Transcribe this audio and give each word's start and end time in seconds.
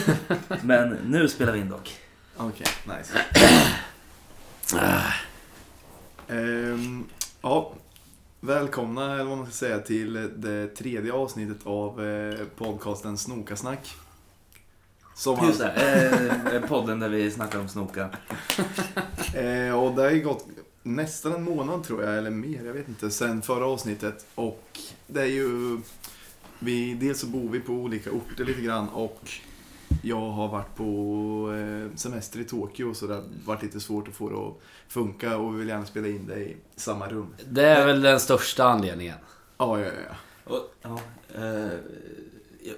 Men 0.62 0.88
nu 0.88 1.28
spelar 1.28 1.52
vi 1.52 1.58
in 1.58 1.68
dock. 1.68 1.96
Okej, 2.36 2.66
nice. 2.84 3.18
Ehm, 6.28 7.04
ja, 7.42 7.72
välkomna, 8.40 9.14
eller 9.14 9.24
vad 9.24 9.38
man 9.38 9.46
ska 9.46 9.54
säga, 9.54 9.78
till 9.78 10.30
det 10.36 10.68
tredje 10.68 11.12
avsnittet 11.12 11.66
av 11.66 12.04
eh, 12.06 12.46
podcasten 12.56 13.18
Snokasnack. 13.18 13.94
Som 15.14 15.46
Just 15.46 15.58
det, 15.58 16.42
eh, 16.52 16.68
podden 16.68 17.00
där 17.00 17.08
vi 17.08 17.30
snackar 17.30 17.58
om 17.58 17.68
snoka. 17.68 18.10
Eh, 19.34 19.82
och 19.82 19.94
det 19.94 20.02
har 20.02 20.10
ju 20.10 20.22
gått 20.22 20.46
nästan 20.82 21.32
en 21.32 21.42
månad 21.42 21.84
tror 21.84 22.04
jag, 22.04 22.18
eller 22.18 22.30
mer, 22.30 22.64
jag 22.64 22.72
vet 22.72 22.88
inte, 22.88 23.10
sen 23.10 23.42
förra 23.42 23.66
avsnittet. 23.66 24.26
Och 24.34 24.78
det 25.06 25.20
är 25.20 25.26
ju, 25.26 25.80
vi, 26.58 26.94
dels 26.94 27.20
så 27.20 27.26
bor 27.26 27.48
vi 27.48 27.60
på 27.60 27.72
olika 27.72 28.10
orter 28.10 28.44
lite 28.44 28.60
grann 28.60 28.88
och 28.88 29.30
jag 30.02 30.30
har 30.30 30.48
varit 30.48 30.76
på 30.76 30.84
eh, 31.52 31.96
semester 31.96 32.40
i 32.40 32.44
Tokyo 32.44 32.94
så 32.94 33.06
det 33.06 33.14
har 33.14 33.24
varit 33.46 33.62
lite 33.62 33.80
svårt 33.80 34.08
att 34.08 34.14
få 34.14 34.28
det 34.28 34.36
att 34.36 34.92
funka 34.92 35.36
och 35.36 35.54
vi 35.54 35.58
vill 35.58 35.68
gärna 35.68 35.86
spela 35.86 36.08
in 36.08 36.26
det 36.26 36.40
i 36.40 36.56
samma 36.76 37.08
rum. 37.08 37.34
Det 37.50 37.66
är 37.66 37.86
väl 37.86 38.02
den 38.02 38.20
största 38.20 38.64
anledningen. 38.64 39.16
Ja, 39.58 39.80
ja, 39.80 39.86
ja. 39.86 40.16
Och, 40.44 40.74
ja, 40.82 40.98
eh, 41.34 41.72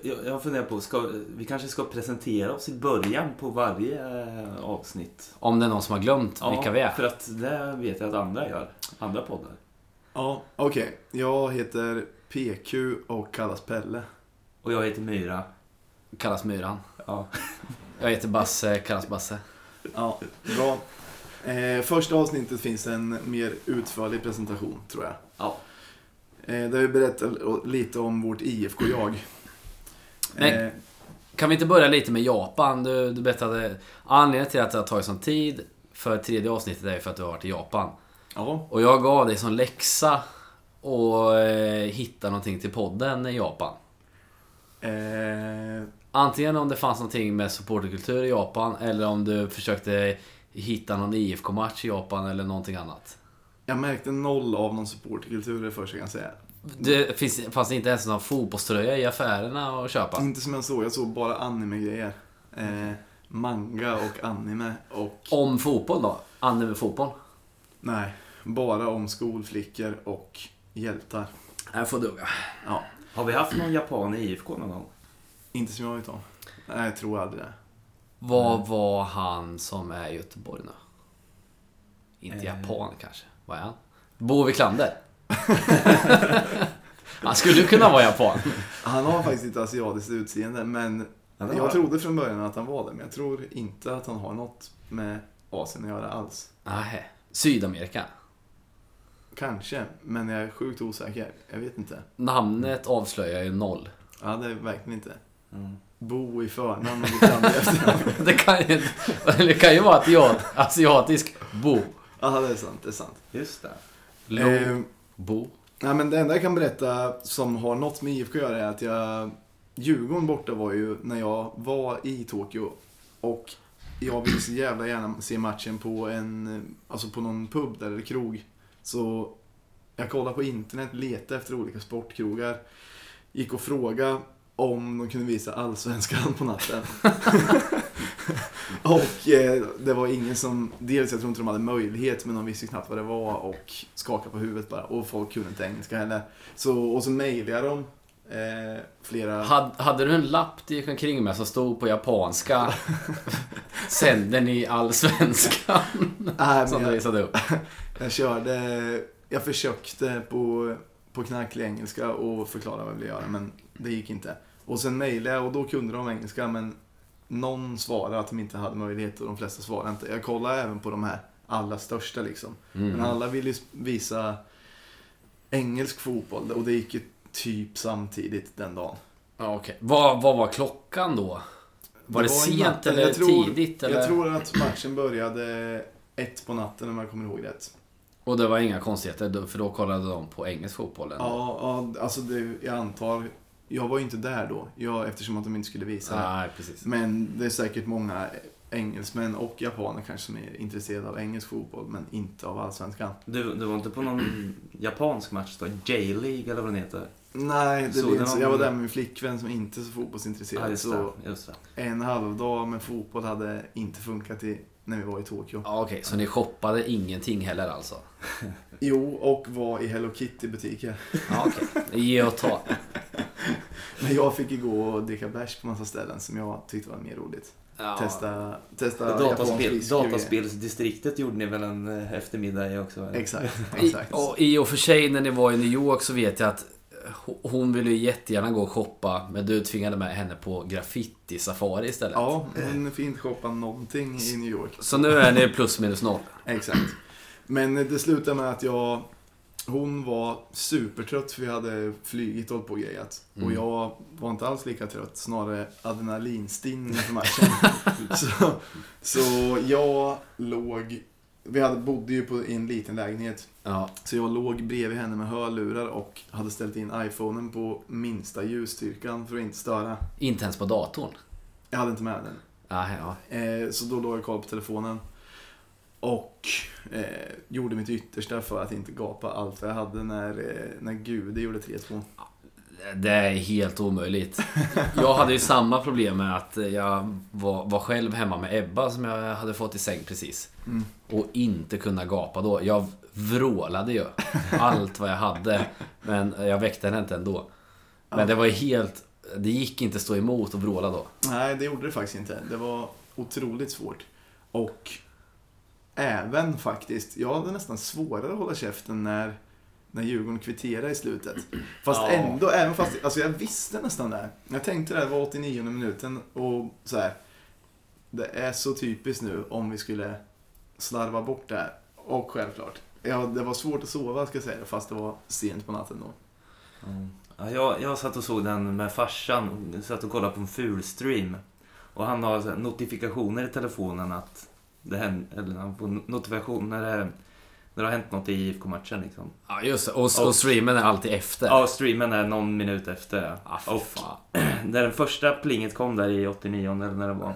jag, 0.03 0.17
jag 0.27 0.43
funderar 0.43 0.65
på, 0.65 0.81
ska, 0.81 1.11
vi 1.37 1.45
kanske 1.45 1.69
ska 1.69 1.85
presentera 1.85 2.53
oss 2.53 2.69
i 2.69 2.75
början 2.75 3.29
på 3.39 3.49
varje 3.49 4.23
eh, 4.23 4.65
avsnitt. 4.65 5.35
Om 5.39 5.61
det 5.61 5.67
är 5.67 5.71
någon 5.71 5.83
som 5.83 5.93
har 5.93 6.03
glömt 6.03 6.43
vilka 6.53 6.71
vi 6.71 6.81
är. 6.81 6.91
för 6.91 7.05
att 7.05 7.29
det 7.41 7.75
vet 7.77 8.01
jag 8.01 8.09
att 8.09 8.15
andra 8.15 8.49
gör. 8.49 8.71
Andra 8.99 9.23
poddar. 9.23 9.53
Ja, 10.13 10.43
okej. 10.57 10.99
Jag 11.11 11.53
heter 11.53 12.05
PQ 12.29 12.75
och 13.07 13.35
kallas 13.35 13.61
Pelle. 13.61 14.03
Och 14.63 14.73
jag 14.73 14.87
heter 14.87 15.01
Myra. 15.01 15.43
Kallas 16.19 16.45
Myran. 16.45 16.77
Ja. 17.07 17.27
Jag 18.01 18.11
heter 18.11 18.29
Basse, 18.29 18.79
kallas 18.79 19.09
Basse. 19.09 19.39
Ja, 19.95 20.21
bra. 20.57 20.79
Eh, 21.53 21.83
första 21.83 22.15
avsnittet 22.15 22.61
finns 22.61 22.87
en 22.87 23.19
mer 23.25 23.55
utförlig 23.67 24.23
presentation, 24.23 24.81
tror 24.89 25.05
jag. 25.05 25.13
Ja. 25.37 25.57
Eh, 26.43 26.71
där 26.71 26.79
vi 26.81 26.89
berättar 26.89 27.67
lite 27.67 27.99
om 27.99 28.23
vårt 28.23 28.41
IFK-jag. 28.43 29.25
Eh, 30.37 30.69
Kan 31.37 31.49
vi 31.49 31.55
inte 31.55 31.67
börja 31.67 31.89
lite 31.89 32.13
med 32.13 32.23
Japan? 32.23 32.85
Du, 32.85 33.13
du 33.13 33.23
berättade 33.23 33.75
anledningen 34.07 34.51
till 34.51 34.61
att 34.61 34.71
det 34.71 34.79
har 34.79 34.87
tagit 34.87 35.05
sån 35.05 35.19
tid 35.19 35.61
för 35.93 36.19
tredje 36.19 36.51
avsnittet 36.51 36.85
är 36.85 36.99
för 37.01 37.11
att 37.11 37.17
du 37.17 37.23
har 37.23 37.31
varit 37.31 37.45
i 37.45 37.49
Japan. 37.49 37.91
ja, 38.35 38.67
Och 38.71 38.83
jag 38.83 39.03
gav 39.03 39.27
dig 39.27 39.37
som 39.37 39.53
läxa 39.53 40.13
att 40.83 41.35
eh, 41.35 41.93
hitta 41.93 42.31
någonting 42.31 42.61
till 42.61 42.71
podden 42.71 43.27
i 43.27 43.37
Japan. 43.37 43.75
Antingen 46.17 46.57
om 46.57 46.69
det 46.69 46.77
fanns 46.77 46.99
någonting 46.99 47.37
med 47.37 47.53
supporterkultur 47.53 48.25
i 48.25 48.29
Japan 48.29 48.77
eller 48.77 49.07
om 49.07 49.25
du 49.25 49.49
försökte 49.49 50.17
hitta 50.53 50.97
någon 50.97 51.15
IFK-match 51.15 51.85
i 51.85 51.89
Japan 51.89 52.27
eller 52.27 52.45
någonting 52.45 52.77
annat. 52.77 53.19
jag 53.67 53.79
märkte 53.79 54.11
noll 54.13 54.55
av 54.55 54.75
någon 54.75 54.87
supporterkultur 54.87 55.63
det 55.63 55.71
första 55.71 55.97
jag 55.97 56.03
kan 56.03 56.11
säga. 56.11 56.31
Det 56.79 57.19
finns, 57.19 57.41
fanns 57.51 57.73
inte 57.73 57.89
ens 57.89 58.07
någon 58.07 58.21
fotbollströja 58.21 58.99
i 58.99 59.07
affärerna 59.07 59.85
att 59.85 59.91
köpa. 59.91 60.21
Inte 60.23 60.41
som 60.41 60.55
jag 60.55 60.65
såg, 60.65 60.85
jag 60.85 60.93
såg 60.93 61.09
bara 61.09 61.37
anime-grejer. 61.37 62.13
Eh, 62.57 62.91
manga 63.29 63.95
och 63.95 64.25
anime 64.25 64.73
och... 64.91 65.21
Om 65.31 65.59
fotboll 65.59 66.03
då? 66.03 66.21
Anime 66.41 66.75
fotboll? 66.75 67.11
Nej, 67.81 68.13
bara 68.45 68.89
om 68.89 69.09
skolflickor 69.09 69.99
och 70.05 70.41
hjältar. 70.73 71.27
Jag 71.73 71.91
får 71.91 71.99
duga. 71.99 72.29
Ja, 72.67 72.85
Har 73.15 73.25
vi 73.25 73.33
haft 73.33 73.57
någon 73.57 73.73
japan 73.73 74.15
i 74.15 74.19
IFK 74.19 74.57
någon 74.57 74.71
gång? 74.71 74.87
Inte 75.55 75.73
som 75.73 75.85
jag 75.85 75.97
vet 75.97 76.09
om. 76.09 76.21
Nej, 76.69 76.85
jag 76.85 76.97
tror 76.97 77.21
aldrig 77.21 77.43
det. 77.43 77.53
Vad 78.19 78.69
var 78.69 79.05
han 79.05 79.59
som 79.59 79.91
är 79.91 80.09
i 80.09 80.15
Göteborg 80.17 80.63
nu? 80.65 80.71
Inte 82.21 82.37
Eh. 82.39 82.45
japan 82.45 82.95
kanske? 82.99 83.25
Vad 83.47 83.59
är 83.59 83.63
han? 83.63 83.73
Bo 84.19 84.45
Wiklander? 84.45 84.97
han 87.23 87.35
skulle 87.35 87.63
kunna 87.63 87.89
vara 87.89 88.03
japan. 88.03 88.39
Han 88.83 89.05
har 89.07 89.23
faktiskt 89.23 89.45
inte 89.45 89.63
asiatiskt 89.63 90.11
utseende, 90.11 90.65
men 90.65 91.07
har 91.39 91.55
jag 91.55 91.71
trodde 91.73 91.99
från 91.99 92.17
början 92.17 92.41
att 92.41 92.57
han 92.57 92.67
var 92.67 92.85
det. 92.85 92.91
Men 92.91 93.01
jag 93.01 93.13
tror 93.13 93.47
inte 93.51 93.97
att 93.97 94.07
han 94.07 94.17
har 94.17 94.33
något 94.35 94.71
med 94.89 95.19
Asien 95.51 95.85
att 95.85 95.91
göra 95.91 96.11
alls. 96.11 96.51
Nej. 96.65 97.11
Sydamerika. 97.33 98.05
Kanske, 99.35 99.85
men 100.03 100.29
jag 100.29 100.43
är 100.43 100.51
sjukt 100.51 100.81
osäker. 100.81 101.33
Jag 101.51 101.59
vet 101.59 101.79
inte. 101.79 102.03
Namnet 102.17 102.87
avslöjar 102.87 103.43
ju 103.43 103.55
noll. 103.55 103.89
Ja, 104.23 104.37
det 104.37 104.47
är 104.47 104.55
verkligen 104.55 104.93
inte. 104.93 105.13
Mm. 105.55 105.77
Bo 105.99 106.43
i 106.43 106.49
förnamn 106.49 107.03
och 107.05 107.23
efternamn. 107.47 108.03
Det 108.25 108.35
kan 108.35 108.59
ju, 108.69 108.83
det 109.39 109.55
kan 109.55 109.75
ju 109.75 109.81
vara 109.81 109.97
asiat, 109.99 110.45
asiatisk 110.55 111.35
Bo. 111.63 111.79
Ja, 112.21 112.41
det 112.41 112.49
är 112.49 112.55
sant. 112.55 112.81
Det 112.83 112.89
är 112.89 112.93
sant. 112.93 113.15
Just 113.33 113.63
det. 113.63 113.71
Lo, 114.27 114.49
Eh, 114.49 114.79
Bo. 115.17 115.49
nej, 115.81 115.95
men 115.95 116.11
det 116.11 116.19
enda 116.19 116.35
jag 116.35 116.43
kan 116.43 116.55
berätta 116.55 117.21
som 117.23 117.57
har 117.57 117.75
något 117.75 118.03
med 118.03 118.13
IFK 118.13 118.39
att 118.39 118.43
göra 118.43 118.59
är 118.59 118.67
att 118.69 118.83
jag... 118.83 119.31
Djurgården 119.77 120.27
borta 120.27 120.55
var 120.55 120.73
ju 120.73 120.97
när 121.03 121.17
jag 121.21 121.53
var 121.57 122.01
i 122.03 122.25
Tokyo. 122.25 122.73
Och 123.21 123.51
jag 124.01 124.25
ville 124.27 124.41
så 124.41 124.53
jävla 124.53 124.87
gärna 124.89 125.21
se 125.21 125.39
matchen 125.39 125.79
på 125.79 126.09
en... 126.09 126.63
Alltså 126.89 127.09
på 127.11 127.21
någon 127.21 127.47
pub 127.47 127.79
där, 127.79 127.87
eller 127.87 128.01
krog. 128.01 128.45
Så 128.83 129.29
jag 129.97 130.11
kollade 130.11 130.35
på 130.35 130.43
internet, 130.43 130.89
letade 130.93 131.41
efter 131.41 131.55
olika 131.55 131.81
sportkrogar. 131.81 132.57
Gick 133.33 133.53
och 133.55 133.61
frågade 133.61 134.19
om 134.57 134.99
de 134.99 135.09
kunde 135.09 135.27
visa 135.27 135.53
Allsvenskan 135.53 136.35
på 136.35 136.45
natten. 136.45 136.83
och 138.83 139.29
eh, 139.29 139.63
det 139.79 139.95
var 139.95 140.07
ingen 140.07 140.37
som, 140.37 140.73
dels 140.79 141.13
jag 141.13 141.21
tror 141.21 141.29
inte 141.29 141.41
de 141.41 141.47
hade 141.47 141.59
möjlighet, 141.59 142.25
men 142.25 142.35
de 142.35 142.45
visste 142.45 142.67
knappt 142.67 142.89
vad 142.89 142.99
det 142.99 143.03
var 143.03 143.35
och 143.35 143.73
skakade 143.95 144.31
på 144.31 144.39
huvudet 144.39 144.69
bara. 144.69 144.85
Och 144.85 145.09
folk 145.09 145.33
kunde 145.33 145.49
inte 145.49 145.65
engelska 145.65 145.99
heller. 145.99 146.21
Så, 146.55 146.85
och 146.85 147.05
så 147.05 147.11
mejlade 147.11 147.69
dem. 147.69 147.85
Eh, 148.31 148.83
flera... 149.03 149.43
Had, 149.43 149.71
hade 149.77 150.05
du 150.05 150.15
en 150.15 150.27
lapp 150.27 150.67
du 150.67 150.75
gick 150.75 150.89
omkring 150.89 151.25
med 151.25 151.37
som 151.37 151.47
stod 151.47 151.81
på 151.81 151.89
japanska? 151.89 152.75
Sänder 153.89 154.41
ni 154.41 154.67
allsvenskan? 154.67 155.81
Som 156.69 156.85
du 156.85 156.91
visade 156.91 157.23
upp. 157.23 157.37
jag 157.99 158.13
körde, 158.13 159.01
jag 159.29 159.43
försökte 159.43 160.23
på, 160.31 160.75
på 161.15 161.25
knacklig 161.25 161.65
engelska 161.65 162.11
och 162.13 162.49
förklara 162.49 162.77
vad 162.77 162.87
jag 162.87 162.95
ville 162.99 163.07
göra, 163.07 163.27
men 163.29 163.53
det 163.75 163.91
gick 163.91 164.11
inte. 164.11 164.37
Och 164.65 164.81
sen 164.81 164.99
mejlade 164.99 165.37
jag 165.37 165.47
och 165.47 165.53
då 165.53 165.65
kunde 165.65 165.93
de 165.97 166.09
engelska, 166.09 166.49
men 166.49 166.75
någon 167.29 167.79
svarade 167.79 168.19
att 168.19 168.29
de 168.29 168.39
inte 168.41 168.59
hade 168.59 168.77
möjlighet 168.77 169.21
och 169.21 169.27
de 169.27 169.37
flesta 169.37 169.63
svarade 169.63 169.91
inte. 169.91 170.07
Jag 170.07 170.23
kollade 170.23 170.63
även 170.63 170.81
på 170.81 170.91
de 170.91 171.05
här 171.05 171.19
allra 171.47 171.79
största 171.79 172.23
liksom. 172.23 172.57
Men 172.73 172.89
Mm. 172.95 173.01
alla 173.05 173.27
ville 173.27 173.55
visa 173.73 174.35
engelsk 175.51 176.01
fotboll 176.01 176.51
och 176.53 176.63
det 176.63 176.73
gick 176.73 176.95
ju 176.95 177.01
typ 177.33 177.79
samtidigt 177.79 178.57
den 178.57 178.75
dagen. 178.75 178.97
Ja, 179.37 179.55
okej. 179.57 179.77
Vad, 179.81 180.23
vad 180.23 180.37
var 180.37 180.47
klockan 180.53 181.17
då? 181.17 181.43
Var 182.07 182.23
det, 182.23 182.27
i 182.27 182.29
sent 182.29 182.59
natten. 182.61 182.93
eller 182.93 183.03
Jag 183.03 183.15
tror- 183.15 183.45
tidigt? 183.45 183.83
Eller? 183.83 183.97
Jag 183.99 184.07
tror 184.07 184.37
att 184.37 184.57
matchen 184.57 184.95
började 184.95 185.45
ett 186.17 186.47
på 186.47 186.55
natten 186.55 186.89
om 186.89 186.99
jag 186.99 187.11
kommer 187.11 187.25
ihåg 187.25 187.45
rätt. 187.45 187.77
Och 188.25 188.37
det 188.37 188.47
var 188.49 188.59
inga 188.59 188.81
konstigheter, 188.81 189.47
för 189.47 189.59
då 189.59 189.71
kollade 189.71 190.09
de 190.09 190.27
på 190.27 190.47
engelsk 190.47 190.77
fotboll? 190.77 191.13
ändå. 191.13 191.25
Ja, 191.25 191.59
ja 191.95 192.01
alltså 192.03 192.21
det, 192.21 192.53
jag 192.63 192.75
antar... 192.75 193.25
Jag 193.69 193.89
var 193.89 193.99
ju 193.99 194.05
inte 194.05 194.17
där 194.17 194.47
då, 194.49 194.69
jag, 194.77 195.09
eftersom 195.09 195.37
att 195.37 195.45
de 195.45 195.57
inte 195.57 195.69
skulle 195.69 195.85
visa 195.85 196.17
det. 196.17 196.23
Nej, 196.23 196.51
precis. 196.57 196.85
Men 196.85 197.29
det 197.39 197.45
är 197.45 197.51
säkert 197.51 197.87
många 197.87 198.27
engelsmän 198.71 199.35
och 199.35 199.55
japaner 199.63 200.03
kanske 200.07 200.27
som 200.27 200.37
är 200.37 200.61
intresserade 200.61 201.09
av 201.09 201.19
engelsk 201.19 201.49
fotboll, 201.49 201.87
men 201.89 202.07
inte 202.11 202.47
av 202.47 202.59
allsvenskan. 202.59 203.11
Du, 203.25 203.55
du 203.55 203.65
var 203.65 203.75
inte 203.75 203.91
på 203.91 204.03
någon 204.03 204.23
japansk 204.73 205.31
match 205.33 205.57
då? 205.59 205.67
J-League 205.85 206.45
eller 206.53 206.55
vad 206.63 206.65
den 206.65 206.75
heter? 206.75 207.09
Nej, 207.33 207.83
det 207.83 207.93
Så 207.93 208.07
blir 208.07 208.15
det 208.15 208.19
inte 208.19 208.31
så. 208.31 208.37
var- 208.37 208.43
Jag 208.43 208.51
var 208.51 208.59
där 208.59 208.71
med 208.71 208.81
min 208.81 208.89
flickvän 208.89 209.39
som 209.39 209.51
inte 209.51 209.81
är 209.81 209.85
så 209.85 209.91
fotbollsintresserad. 209.93 210.65
Ja, 210.65 210.71
just 210.71 210.83
så 210.83 211.13
det. 211.23 211.29
Just 211.29 211.51
det. 211.75 211.83
en 211.83 212.01
halvdag 212.01 212.69
med 212.69 212.83
fotboll 212.83 213.25
hade 213.25 213.63
inte 213.75 214.01
funkat 214.01 214.45
i, 214.45 214.61
när 214.85 214.97
vi 214.97 215.03
var 215.03 215.21
i 215.21 215.23
Tokyo. 215.23 215.63
Ja, 215.65 215.81
okej. 215.83 216.01
Så 216.03 216.17
ni 216.17 216.27
shoppade 216.27 216.91
ingenting 216.91 217.41
heller 217.41 217.69
alltså? 217.69 217.95
Jo, 218.81 219.15
och 219.15 219.49
var 219.49 219.81
i 219.83 219.87
Hello 219.87 220.09
Kitty-butiker. 220.15 220.95
Ja, 221.31 221.47
okej. 221.47 221.85
Ge 222.01 222.23
och 222.23 222.37
ta. 222.37 222.61
Men 224.03 224.15
jag 224.15 224.37
fick 224.37 224.51
ju 224.51 224.57
gå 224.57 224.83
och 224.85 225.03
dricka 225.03 225.29
bärs 225.29 225.57
på 225.57 225.67
massa 225.67 225.85
ställen 225.85 226.21
som 226.21 226.37
jag 226.37 226.63
tyckte 226.69 226.91
var 226.91 226.97
mer 226.99 227.17
roligt. 227.17 227.53
Ja. 227.77 227.97
Testa, 227.99 228.55
testa 228.77 229.09
japansk 229.09 229.31
Dataspel, 229.39 229.73
whisky 229.73 229.95
och 229.95 230.01
grejer. 230.01 230.13
dataspelsdistriktet 230.13 231.19
gjorde 231.19 231.37
ni 231.37 231.47
väl 231.47 231.63
en 231.63 231.89
eh, 232.03 232.13
eftermiddag 232.13 232.73
i 232.73 232.79
också? 232.79 233.01
eller? 233.01 233.19
Exakt, 233.19 233.61
I, 233.83 233.87
exakt. 233.87 234.13
och 234.13 234.35
I 234.39 234.59
och 234.59 234.69
för 234.69 234.77
sig 234.77 235.11
när 235.11 235.21
ni 235.21 235.31
var 235.31 235.53
i 235.53 235.57
New 235.57 235.73
York 235.73 236.03
så 236.03 236.13
vet 236.13 236.41
jag 236.41 236.49
att 236.49 236.65
hon 237.43 237.73
ville 237.73 237.91
ju 237.91 237.97
jättegärna 237.97 238.51
gå 238.51 238.63
och 238.63 238.71
shoppa 238.71 239.29
men 239.33 239.47
du 239.47 239.61
tvingade 239.61 239.97
med 239.97 240.17
henne 240.17 240.35
på 240.35 240.63
graffiti-safari 240.63 241.89
istället. 241.89 242.15
Ja, 242.15 242.47
hon 242.73 242.91
fick 242.91 243.07
inte 243.07 243.21
shoppa 243.21 243.49
någonting 243.49 244.19
i 244.21 244.37
New 244.37 244.51
York. 244.51 244.73
Så 244.81 244.99
nu 244.99 245.09
är 245.09 245.33
ni 245.33 245.49
plus 245.49 245.81
minus 245.81 246.03
noll. 246.03 246.21
Exakt. 246.45 246.95
Men 247.47 247.75
det 247.75 247.99
slutade 247.99 248.35
med 248.35 248.51
att 248.51 248.63
jag 248.63 249.03
hon 249.67 250.05
var 250.05 250.39
supertrött 250.53 251.33
för 251.33 251.43
vi 251.43 251.49
hade 251.49 251.93
flygit 252.03 252.51
och 252.51 252.67
på 252.67 252.75
grejat. 252.75 253.23
Mm. 253.37 253.49
Och 253.49 253.55
jag 253.55 253.97
var 254.11 254.31
inte 254.31 254.49
alls 254.49 254.67
lika 254.67 254.87
trött, 254.87 255.17
snarare 255.17 255.67
adrenalinstinn 255.83 256.87
inför 256.89 257.13
matchen. 257.13 257.49
så, 258.17 258.53
så 259.03 259.59
jag 259.67 260.19
låg, 260.37 261.03
vi 261.45 261.61
hade, 261.61 261.81
bodde 261.81 262.13
ju 262.13 262.23
på, 262.23 262.45
i 262.45 262.55
en 262.55 262.67
liten 262.67 262.97
lägenhet. 262.97 263.49
Ja. 263.63 263.91
Så 264.05 264.17
jag 264.17 264.31
låg 264.31 264.63
bredvid 264.63 264.99
henne 264.99 265.17
med 265.17 265.29
hörlurar 265.29 265.87
och 265.87 266.21
hade 266.31 266.51
ställt 266.51 266.77
in 266.77 266.93
iPhonen 266.95 267.51
på 267.51 267.83
minsta 267.87 268.45
ljusstyrkan 268.45 269.27
för 269.27 269.37
att 269.37 269.43
inte 269.43 269.57
störa. 269.57 269.97
Inte 270.19 270.45
ens 270.45 270.57
på 270.57 270.65
datorn. 270.65 271.11
Jag 271.71 271.79
hade 271.79 271.91
inte 271.91 272.03
med 272.03 272.21
den. 272.25 272.37
Ja, 272.69 272.87
ja. 272.99 273.37
Eh, 273.37 273.71
så 273.71 273.85
då 273.85 274.01
låg 274.01 274.17
jag 274.17 274.25
koll 274.25 274.43
på 274.43 274.49
telefonen. 274.49 274.99
Och 276.01 276.49
eh, 276.93 277.05
gjorde 277.49 277.77
mitt 277.77 277.89
yttersta 277.89 278.43
för 278.43 278.63
att 278.63 278.73
inte 278.73 278.93
gapa 278.93 279.33
allt 279.33 279.63
vad 279.63 279.71
jag 279.71 279.75
hade 279.75 280.03
när, 280.03 280.31
eh, 280.31 280.71
när 280.81 280.93
Gude 280.93 281.41
gjorde 281.41 281.59
3-2. 281.59 282.01
Det 282.95 283.11
är 283.11 283.31
helt 283.31 283.81
omöjligt. 283.81 284.41
Jag 284.97 285.15
hade 285.15 285.33
ju 285.33 285.39
samma 285.39 285.81
problem 285.81 286.17
med 286.17 286.37
att 286.37 286.57
jag 286.57 287.21
var, 287.31 287.65
var 287.65 287.79
själv 287.79 288.15
hemma 288.15 288.39
med 288.39 288.59
Ebba 288.59 288.91
som 288.91 289.05
jag 289.05 289.35
hade 289.35 289.55
fått 289.55 289.75
i 289.75 289.79
säng 289.79 290.01
precis. 290.07 290.51
Mm. 290.67 290.85
Och 291.11 291.27
inte 291.33 291.77
kunna 291.77 292.05
gapa 292.05 292.43
då. 292.43 292.61
Jag 292.63 292.87
vrålade 293.13 293.93
ju 293.93 294.05
allt 294.51 295.01
vad 295.01 295.11
jag 295.11 295.17
hade. 295.17 295.67
Men 296.03 296.35
jag 296.39 296.59
väckte 296.59 296.87
henne 296.87 296.99
inte 296.99 297.15
ändå. 297.15 297.47
Men 298.09 298.27
det 298.27 298.35
var 298.35 298.45
ju 298.45 298.51
helt... 298.51 299.05
Det 299.37 299.51
gick 299.51 299.83
inte 299.83 299.99
stå 299.99 300.17
emot 300.17 300.55
och 300.55 300.63
vråla 300.63 300.91
då. 300.91 301.07
Nej, 301.29 301.57
det 301.57 301.65
gjorde 301.65 301.87
det 301.87 301.93
faktiskt 301.93 302.19
inte. 302.19 302.39
Det 302.51 302.57
var 302.57 302.89
otroligt 303.15 303.71
svårt. 303.71 304.05
Och 304.51 304.91
även 305.95 306.59
faktiskt, 306.59 307.17
jag 307.17 307.35
hade 307.35 307.53
nästan 307.53 307.79
svårare 307.79 308.33
att 308.33 308.39
hålla 308.39 308.55
käften 308.55 309.05
när, 309.05 309.35
när 309.95 310.03
Djurgården 310.03 310.39
kvitterade 310.39 310.91
i 310.91 310.95
slutet. 310.95 311.37
Fast 311.85 312.01
Ja. 312.03 312.09
ändå, 312.09 312.51
även 312.51 312.75
fast, 312.75 313.05
alltså 313.05 313.21
jag 313.21 313.29
visste 313.29 313.81
nästan 313.83 314.11
det. 314.11 314.29
Jag 314.49 314.65
tänkte 314.65 314.95
det, 314.95 315.07
var 315.07 315.21
89 315.23 315.63
minuten 315.63 316.21
och 316.33 316.75
så 316.85 316.99
här. 316.99 317.15
Det 318.11 318.25
är 318.27 318.53
så 318.53 318.75
typiskt 318.75 319.23
nu 319.23 319.45
om 319.51 319.71
vi 319.71 319.79
skulle 319.79 320.15
slarva 320.79 321.23
bort 321.23 321.49
det 321.49 321.55
här. 321.57 321.73
Och 321.97 322.31
självklart, 322.31 322.81
ja, 323.03 323.27
det 323.27 323.43
var 323.43 323.55
svårt 323.55 323.83
att 323.83 323.89
sova 323.89 324.27
ska 324.27 324.37
jag 324.37 324.45
säga, 324.45 324.65
fast 324.65 324.89
det 324.89 324.95
var 324.95 325.15
sent 325.29 325.67
på 325.67 325.73
natten 325.73 326.01
då. 326.01 326.13
Ja, 327.37 327.51
jag, 327.51 327.83
jag 327.83 327.99
satt 327.99 328.17
och 328.17 328.25
såg 328.25 328.45
den 328.45 328.77
med 328.77 328.93
farsan. 328.93 329.73
Jag 329.75 329.85
satt 329.85 330.05
och 330.05 330.11
kollade 330.11 330.35
på 330.35 330.41
en 330.41 330.47
fulstream. 330.47 331.37
Och 331.95 332.07
han 332.07 332.23
har 332.23 332.57
notifikationer 332.57 333.45
i 333.45 333.49
telefonen 333.53 334.13
att 334.13 334.49
det 334.83 334.97
händer, 334.97 335.39
eller 335.39 335.55
han 335.57 335.77
får 335.77 336.01
notifikationer 336.07 337.13
när 337.75 337.85
det, 337.85 337.91
har 337.91 337.99
hänt 337.99 338.13
något 338.13 338.29
i 338.29 338.33
IFK-matchen 338.33 339.01
liksom. 339.01 339.31
Ja, 339.49 339.63
just 339.63 339.87
det. 339.87 339.93
Och, 339.93 340.03
och 340.27 340.35
streamen 340.35 340.77
är 340.77 340.83
alltid 340.83 341.13
efter. 341.13 341.47
Ja, 341.47 341.67
streamen 341.67 342.13
är 342.13 342.25
någon 342.25 342.57
minut 342.57 342.89
efter. 342.89 343.37
Ah, 343.45 343.59
och 343.67 343.83
fan. 343.83 344.17
när 344.65 344.83
den 344.83 344.93
första 344.93 345.33
plinget 345.33 345.75
kom 345.75 345.97
där 345.97 346.09
i 346.09 346.27
89 346.27 346.73
eller 346.73 346.91
när 346.91 347.09
det 347.09 347.15
var. 347.15 347.35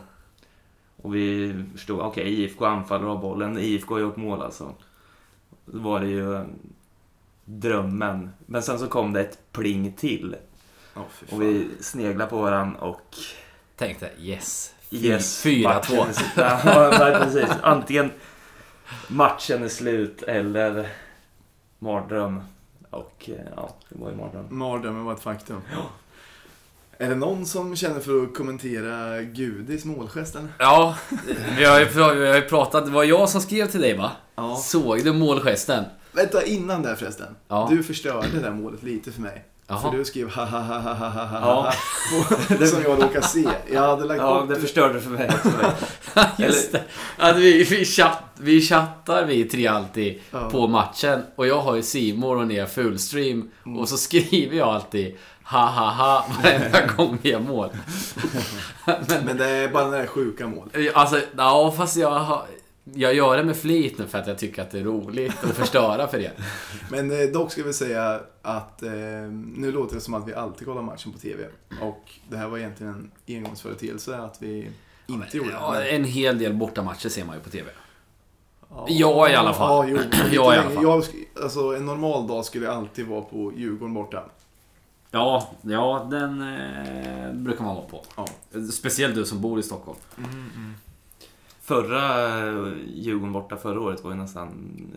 Och 0.96 1.14
vi 1.14 1.55
förstod, 1.73 2.00
okej, 2.00 2.43
IFK 2.43 2.64
anfaller 2.64 3.05
och 3.05 3.14
har 3.14 3.23
bollen. 3.23 3.58
IFK 3.58 3.94
har 3.94 4.00
gjort 4.00 4.17
mål 4.17 4.43
alltså. 4.43 4.75
Då 5.64 5.79
var 5.79 6.00
det 6.00 6.06
ju 6.06 6.44
drömmen. 7.44 8.31
Men 8.46 8.62
sen 8.62 8.79
så 8.79 8.87
kom 8.87 9.12
det 9.12 9.20
ett 9.20 9.38
pling 9.52 9.93
till. 9.93 10.37
Fy 11.11 11.37
Och 11.37 11.43
vi 11.43 11.69
sneglade 11.81 12.31
på 12.31 12.43
varandra 12.43 12.81
och... 12.81 13.17
Tänkte 13.76 14.11
yes. 14.19 14.75
Yes, 14.91 15.44
4-2. 15.44 15.62
matchen 15.62 15.99
är 15.99 16.12
slut. 16.12 16.31
Ja, 16.37 17.19
precis. 17.25 17.50
Antingen 17.62 18.11
matchen 19.08 19.64
är 19.64 19.69
slut 19.69 20.23
eller 20.23 20.88
mardröm. 21.79 22.40
Och 22.90 23.31
eh, 23.31 23.44
ja, 23.56 23.76
det 23.88 23.99
var 23.99 24.11
ju 24.11 24.17
mardröm. 24.17 24.46
Mardrömmen 24.50 25.05
var 25.05 25.12
ett 25.12 25.20
faktum. 25.20 25.61
Är 26.99 27.08
det 27.08 27.14
någon 27.14 27.46
som 27.46 27.76
känner 27.76 28.00
för 28.00 28.23
att 28.23 28.35
kommentera 28.35 29.23
Gudis 29.23 29.85
målgest 29.85 30.37
eller? 30.37 30.49
Ja, 30.58 30.96
vi 31.58 31.64
har, 31.64 31.81
ju, 31.81 31.85
vi 31.94 32.29
har 32.29 32.35
ju 32.35 32.40
pratat. 32.40 32.85
Det 32.85 32.90
var 32.90 33.05
jag 33.05 33.29
som 33.29 33.40
skrev 33.40 33.67
till 33.67 33.81
dig 33.81 33.96
va? 33.96 34.12
Ja. 34.35 34.56
Såg 34.56 35.05
du 35.05 35.12
målgesten? 35.12 35.84
Vänta, 36.12 36.44
innan 36.44 36.82
det 36.82 36.96
förresten. 36.96 37.37
Ja. 37.49 37.69
Du 37.70 37.82
förstörde 37.82 38.29
det 38.34 38.41
där 38.41 38.50
målet 38.50 38.82
lite 38.82 39.12
för 39.12 39.20
mig. 39.20 39.44
Jaha. 39.70 39.79
För 39.79 39.91
du 39.99 40.05
skrev 40.05 40.31
ha 40.31 40.44
ha 40.44 40.59
ha 40.59 40.79
ha 40.79 40.93
ha 40.94 41.09
ha 41.09 41.25
ha 41.26 41.73
Ja. 42.61 42.67
som 42.67 42.82
jag 42.82 43.03
råkade 43.03 43.26
se. 43.26 43.49
Jag 43.73 43.81
hade 43.81 44.05
lagt 44.05 44.20
Ja, 44.20 44.41
bort 44.41 44.49
det 44.49 44.61
förstörde 44.61 45.00
för 45.00 45.11
mig 45.11 45.31
också. 45.35 45.50
Just 46.43 46.73
det. 46.73 46.85
Att 47.17 47.37
vi, 47.37 47.65
vi, 47.65 47.85
chatt, 47.85 48.23
vi 48.35 48.61
chattar 48.61 49.25
vi 49.25 49.44
tre 49.44 49.67
alltid 49.67 50.20
Ja. 50.31 50.50
på 50.50 50.67
matchen. 50.67 51.23
Och 51.37 51.47
jag 51.47 51.61
har 51.61 51.75
ju 51.75 51.82
Simor 51.82 52.37
och 52.37 52.47
ner 52.47 52.67
fullstream. 52.67 53.50
Mm. 53.67 53.79
Och 53.79 53.88
så 53.88 53.97
skriver 53.97 54.56
jag 54.56 54.69
alltid 54.69 55.17
ha 55.44 55.67
ha 55.67 55.91
ha 55.91 56.26
varenda 56.43 56.87
gång 56.97 57.19
vi 57.23 57.31
gör 57.31 57.41
mål. 57.41 57.69
Men 59.25 59.37
det 59.37 59.47
är 59.49 59.69
bara 59.69 59.85
det 59.85 59.99
där 59.99 60.06
sjuka 60.06 60.47
målet. 60.47 60.97
Alltså, 60.97 61.20
ja 61.37 61.75
fast 61.76 61.97
jag 61.97 62.11
har... 62.11 62.43
Jag 62.94 63.14
gör 63.14 63.37
det 63.37 63.44
med 63.44 63.56
flit 63.56 63.99
nu 63.99 64.06
för 64.06 64.19
att 64.19 64.26
jag 64.26 64.38
tycker 64.38 64.62
att 64.62 64.70
det 64.70 64.79
är 64.79 64.85
roligt 64.85 65.44
att 65.44 65.56
förstöra 65.56 66.08
för 66.08 66.19
er. 66.19 66.32
Men 66.90 67.11
eh, 67.11 67.29
dock 67.29 67.52
ska 67.52 67.62
vi 67.62 67.73
säga 67.73 68.20
att 68.43 68.82
eh, 68.82 68.90
nu 69.56 69.73
låter 69.73 69.94
det 69.94 70.00
som 70.00 70.14
att 70.14 70.29
vi 70.29 70.35
alltid 70.35 70.67
kollar 70.67 70.82
matchen 70.82 71.12
på 71.12 71.19
TV. 71.19 71.44
Och 71.81 72.11
det 72.29 72.37
här 72.37 72.49
var 72.49 72.58
egentligen 72.58 73.11
en 73.26 73.37
engångsföreteelse 73.37 74.19
att 74.19 74.43
vi 74.43 74.70
inte 75.06 75.37
gjorde 75.37 75.50
Ja, 75.50 75.73
det. 75.73 75.88
en 75.88 76.05
hel 76.05 76.38
del 76.38 76.55
bortamatcher 76.55 77.08
ser 77.08 77.25
man 77.25 77.37
ju 77.37 77.43
på 77.43 77.50
TV. 77.50 77.70
Ja, 78.70 78.87
jag 78.88 79.31
i 79.31 79.34
alla 79.34 79.55
fall. 79.55 79.88
Ja, 79.91 79.99
jo, 80.12 80.19
Jag 80.32 80.55
i 80.55 80.58
alla 80.58 80.70
fall. 80.70 80.82
Jag, 80.82 81.05
alltså, 81.43 81.76
en 81.76 81.87
normal 81.87 82.26
dag 82.26 82.44
skulle 82.44 82.70
alltid 82.70 83.06
vara 83.06 83.23
på 83.23 83.52
Djurgården 83.56 83.94
borta. 83.94 84.25
Ja, 85.11 85.49
ja 85.62 86.06
den 86.11 86.41
eh, 86.41 87.32
brukar 87.32 87.64
man 87.64 87.75
vara 87.76 87.87
på. 87.87 88.05
Ja. 88.17 88.26
Speciellt 88.73 89.14
du 89.14 89.25
som 89.25 89.41
bor 89.41 89.58
i 89.61 89.62
Stockholm. 89.62 89.99
Förra 91.69 92.29
eh, 92.49 92.73
Djurgården 92.94 93.32
borta 93.32 93.56
förra 93.56 93.81
året 93.81 94.05
var 94.05 94.11
ju 94.11 94.17
nästan 94.17 94.49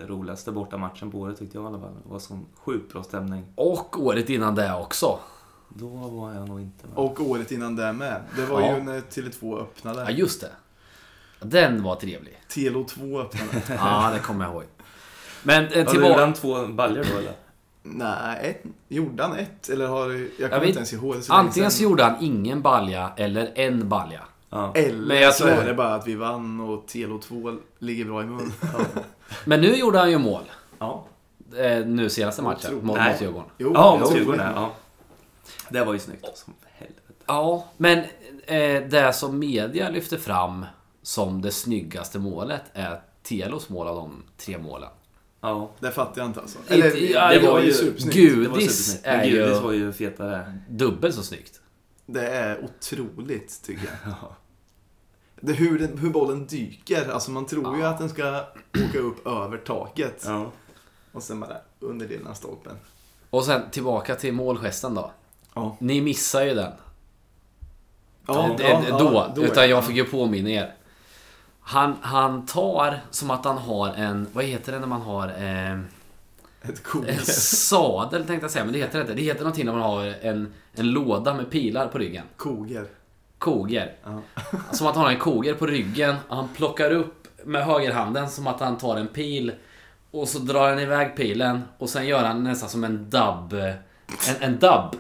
roligaste 0.08 0.52
bortamatchen 0.52 1.12
på 1.12 1.20
året 1.20 1.40
tyckte 1.40 1.58
jag 1.58 1.64
i 1.64 1.68
alla 1.68 1.80
fall. 1.80 1.94
Det 2.04 2.10
var 2.12 2.20
sån 2.20 2.46
sjukt 2.56 2.94
bra 2.94 3.04
stämning. 3.04 3.46
Och 3.56 4.02
året 4.06 4.30
innan 4.30 4.56
det 4.56 4.74
också. 4.74 5.20
Då 5.70 5.88
var 5.88 6.34
jag 6.34 6.48
nog 6.50 6.62
inte 6.62 6.88
med. 6.88 6.98
Och 6.98 7.20
året 7.22 7.52
innan 7.52 7.76
det 7.76 7.94
med. 7.94 8.22
Det 8.36 8.46
var 8.46 8.62
Ja. 8.62 8.78
ju 8.78 8.84
när 8.84 9.02
Tele2 9.02 9.60
öppnade. 9.62 10.02
Ja, 10.02 10.10
just 10.12 10.42
det. 10.42 10.50
Den 11.46 11.84
var 11.84 11.96
trevlig. 11.96 12.38
Telo 12.50 12.84
2 12.84 13.20
öppnade. 13.22 13.62
Ja, 13.78 14.10
det 14.14 14.20
kommer 14.20 14.46
jag 14.46 14.54
ihåg. 14.54 14.64
Men 15.44 15.64
eh, 15.68 15.70
tillbaka... 15.88 16.22
gjorde 16.22 16.34
två 16.34 16.68
baljor 16.68 17.06
då 17.14 17.18
eller? 17.18 17.34
Nej, 17.84 18.50
ett, 18.50 18.64
gjorde 18.88 19.24
han 19.24 19.36
ett? 19.38 19.70
Eller 19.70 19.88
har 19.88 20.10
jag 20.10 20.20
Jag 20.40 20.50
kommer 20.50 20.60
vet- 20.60 20.68
inte 20.68 20.80
ens 20.80 20.94
ihåg. 20.94 21.16
Antingen 21.30 21.72
så 21.72 21.84
gjorde 21.84 22.04
han 22.04 22.16
ingen 22.20 22.62
balja 22.62 23.12
eller 23.18 23.52
en 23.56 23.90
balja. 23.90 24.22
Ja. 24.54 24.72
Eller 24.76 25.06
Men 25.08 25.18
jag 25.22 25.34
så 25.36 25.44
tror- 25.44 25.54
är 25.54 25.66
det 25.68 25.74
bara 25.74 25.96
att 25.96 26.08
vi 26.08 26.16
vann 26.16 26.60
och 26.62 26.88
Telo 26.88 27.20
2 27.20 27.58
ligger 27.80 28.06
bra 28.06 28.22
i 28.22 28.26
mun. 28.26 28.54
Men 29.46 29.62
nu 29.62 29.76
gjorde 29.76 30.00
han 30.00 30.12
ju 30.12 30.18
mål. 30.18 30.44
Ja, 30.80 31.06
Eh, 31.58 31.86
nu 31.86 32.10
senaste 32.10 32.42
matchen 32.42 32.58
Otroligt. 32.66 32.84
mot, 32.84 32.98
Djurgården. 33.22 33.50
Jo, 33.58 33.72
ja 33.74 33.98
mot 34.02 34.16
Djurgården 34.16 34.52
ja. 34.56 34.72
Det 35.70 35.84
var 35.84 35.94
ju 35.94 36.00
snyggt 36.00 36.38
som 36.38 36.54
helvete. 36.64 37.02
Ja, 37.26 37.66
men 37.78 37.98
eh, 38.46 38.84
det 38.90 39.14
som 39.16 39.40
media 39.40 39.90
lyfter 39.90 40.18
fram 40.18 40.66
som 41.02 41.42
det 41.42 41.52
snyggaste 41.52 42.20
målet 42.20 42.62
är 42.74 43.02
Telos 43.24 43.70
mål 43.70 43.88
av 43.88 43.96
de 43.96 44.24
tre 44.38 44.58
målen. 44.58 44.90
Ja. 45.42 45.72
Det 45.80 45.92
fattar 45.92 46.22
jag 46.22 46.30
inte 46.30 46.40
alltså. 46.40 46.60
Eller, 46.68 47.12
ja, 47.12 47.28
det, 47.28 47.40
det 47.40 47.46
var 47.46 47.54
var 47.54 47.62
ju 47.62 47.74
supersnyggt. 47.74 48.16
Var 48.16 48.22
Gudis 48.22 48.86
supersnyggt. 48.86 49.06
är 49.06 49.24
ju- 49.24 49.32
Gudis 49.32 49.60
var 49.62 49.72
ju 49.72 49.94
fetare. 49.94 50.54
Dubbelt 50.70 51.16
så 51.16 51.24
snyggt. 51.24 51.62
Det 52.06 52.28
är 52.28 52.64
otroligt, 52.66 53.62
tycker 53.66 53.90
jag. 54.04 54.14
Det, 55.42 55.54
hur, 55.54 55.80
den, 55.80 55.98
hur 55.98 56.10
bollen 56.10 56.48
dyker. 56.48 57.10
Alltså 57.12 57.32
man 57.32 57.46
tror 57.46 57.78
ju 57.78 57.84
att 57.84 57.98
den 58.00 58.10
ska 58.10 58.44
åka 58.90 59.00
upp 59.00 59.28
över 59.28 59.58
taket. 59.58 60.24
Ja. 60.28 60.52
Och 61.12 61.24
sen 61.24 61.40
bara 61.40 61.58
under 61.80 62.08
lilla 62.08 62.34
stolpen. 62.34 62.74
Och 63.30 63.44
sen 63.46 63.62
tillbaka 63.72 64.16
till 64.16 64.34
målgesten 64.34 64.96
då. 64.96 65.12
Ja. 65.54 65.78
Ni 65.80 66.02
missar 66.02 66.44
ju 66.46 66.54
den. 66.54 66.72
Ja, 68.28 68.50
Eh, 68.50 68.56
ja, 68.60 68.80
eh, 68.82 68.86
ja, 68.90 68.98
då, 69.00 69.32
då 69.36 69.42
utan 69.44 69.56
det. 69.56 69.66
jag 69.68 69.86
fick 69.86 69.96
ju 69.96 70.04
påminna 70.04 70.50
er. 70.50 70.74
Han, 71.62 71.96
han 72.02 72.46
tar 72.46 73.00
som 73.12 73.32
att 73.32 73.46
han 73.46 73.58
har 73.58 73.88
en, 73.94 74.28
vad 74.34 74.44
heter 74.46 74.72
det 74.72 74.80
när 74.80 74.88
man 74.88 75.02
har 75.02 75.28
eh, 75.28 75.80
Ett 76.70 76.84
koker. 76.84 77.10
en 77.10 77.26
sadel 77.26 78.26
tänkte 78.28 78.44
jag 78.44 78.52
säga, 78.52 78.64
men 78.66 78.74
det 78.74 78.80
heter 78.80 78.98
det 78.98 79.02
inte. 79.02 79.14
Det 79.14 79.22
heter 79.22 79.40
någonting 79.42 79.66
när 79.66 79.74
man 79.74 79.82
har 79.82 80.04
en, 80.06 80.54
en 80.74 80.92
låda 80.92 81.34
med 81.34 81.50
pilar 81.52 81.88
på 81.88 81.98
ryggen. 81.98 82.26
Koger. 82.38 82.88
Koger. 83.42 83.92
Ja. 84.04 84.22
Som 84.72 84.88
att 84.88 84.96
han 84.96 85.04
har 85.04 85.12
en 85.12 85.20
koger 85.20 85.54
på 85.54 85.66
ryggen 85.68 86.16
och 86.28 86.36
han 86.36 86.48
plockar 86.56 86.92
upp 86.92 87.28
med 87.46 87.66
högerhanden 87.66 88.30
som 88.30 88.48
att 88.48 88.60
han 88.60 88.78
tar 88.78 88.98
en 88.98 89.08
pil. 89.08 89.52
Och 90.12 90.28
så 90.28 90.40
drar 90.40 90.70
han 90.70 90.80
iväg 90.80 91.16
pilen 91.16 91.62
och 91.78 91.90
sen 91.90 92.08
gör 92.08 92.24
han 92.24 92.44
nästan 92.44 92.70
som 92.70 92.84
en 92.84 93.10
dubb. 93.10 93.54
En, 93.54 94.36
en 94.40 94.60
dubb. 94.60 94.96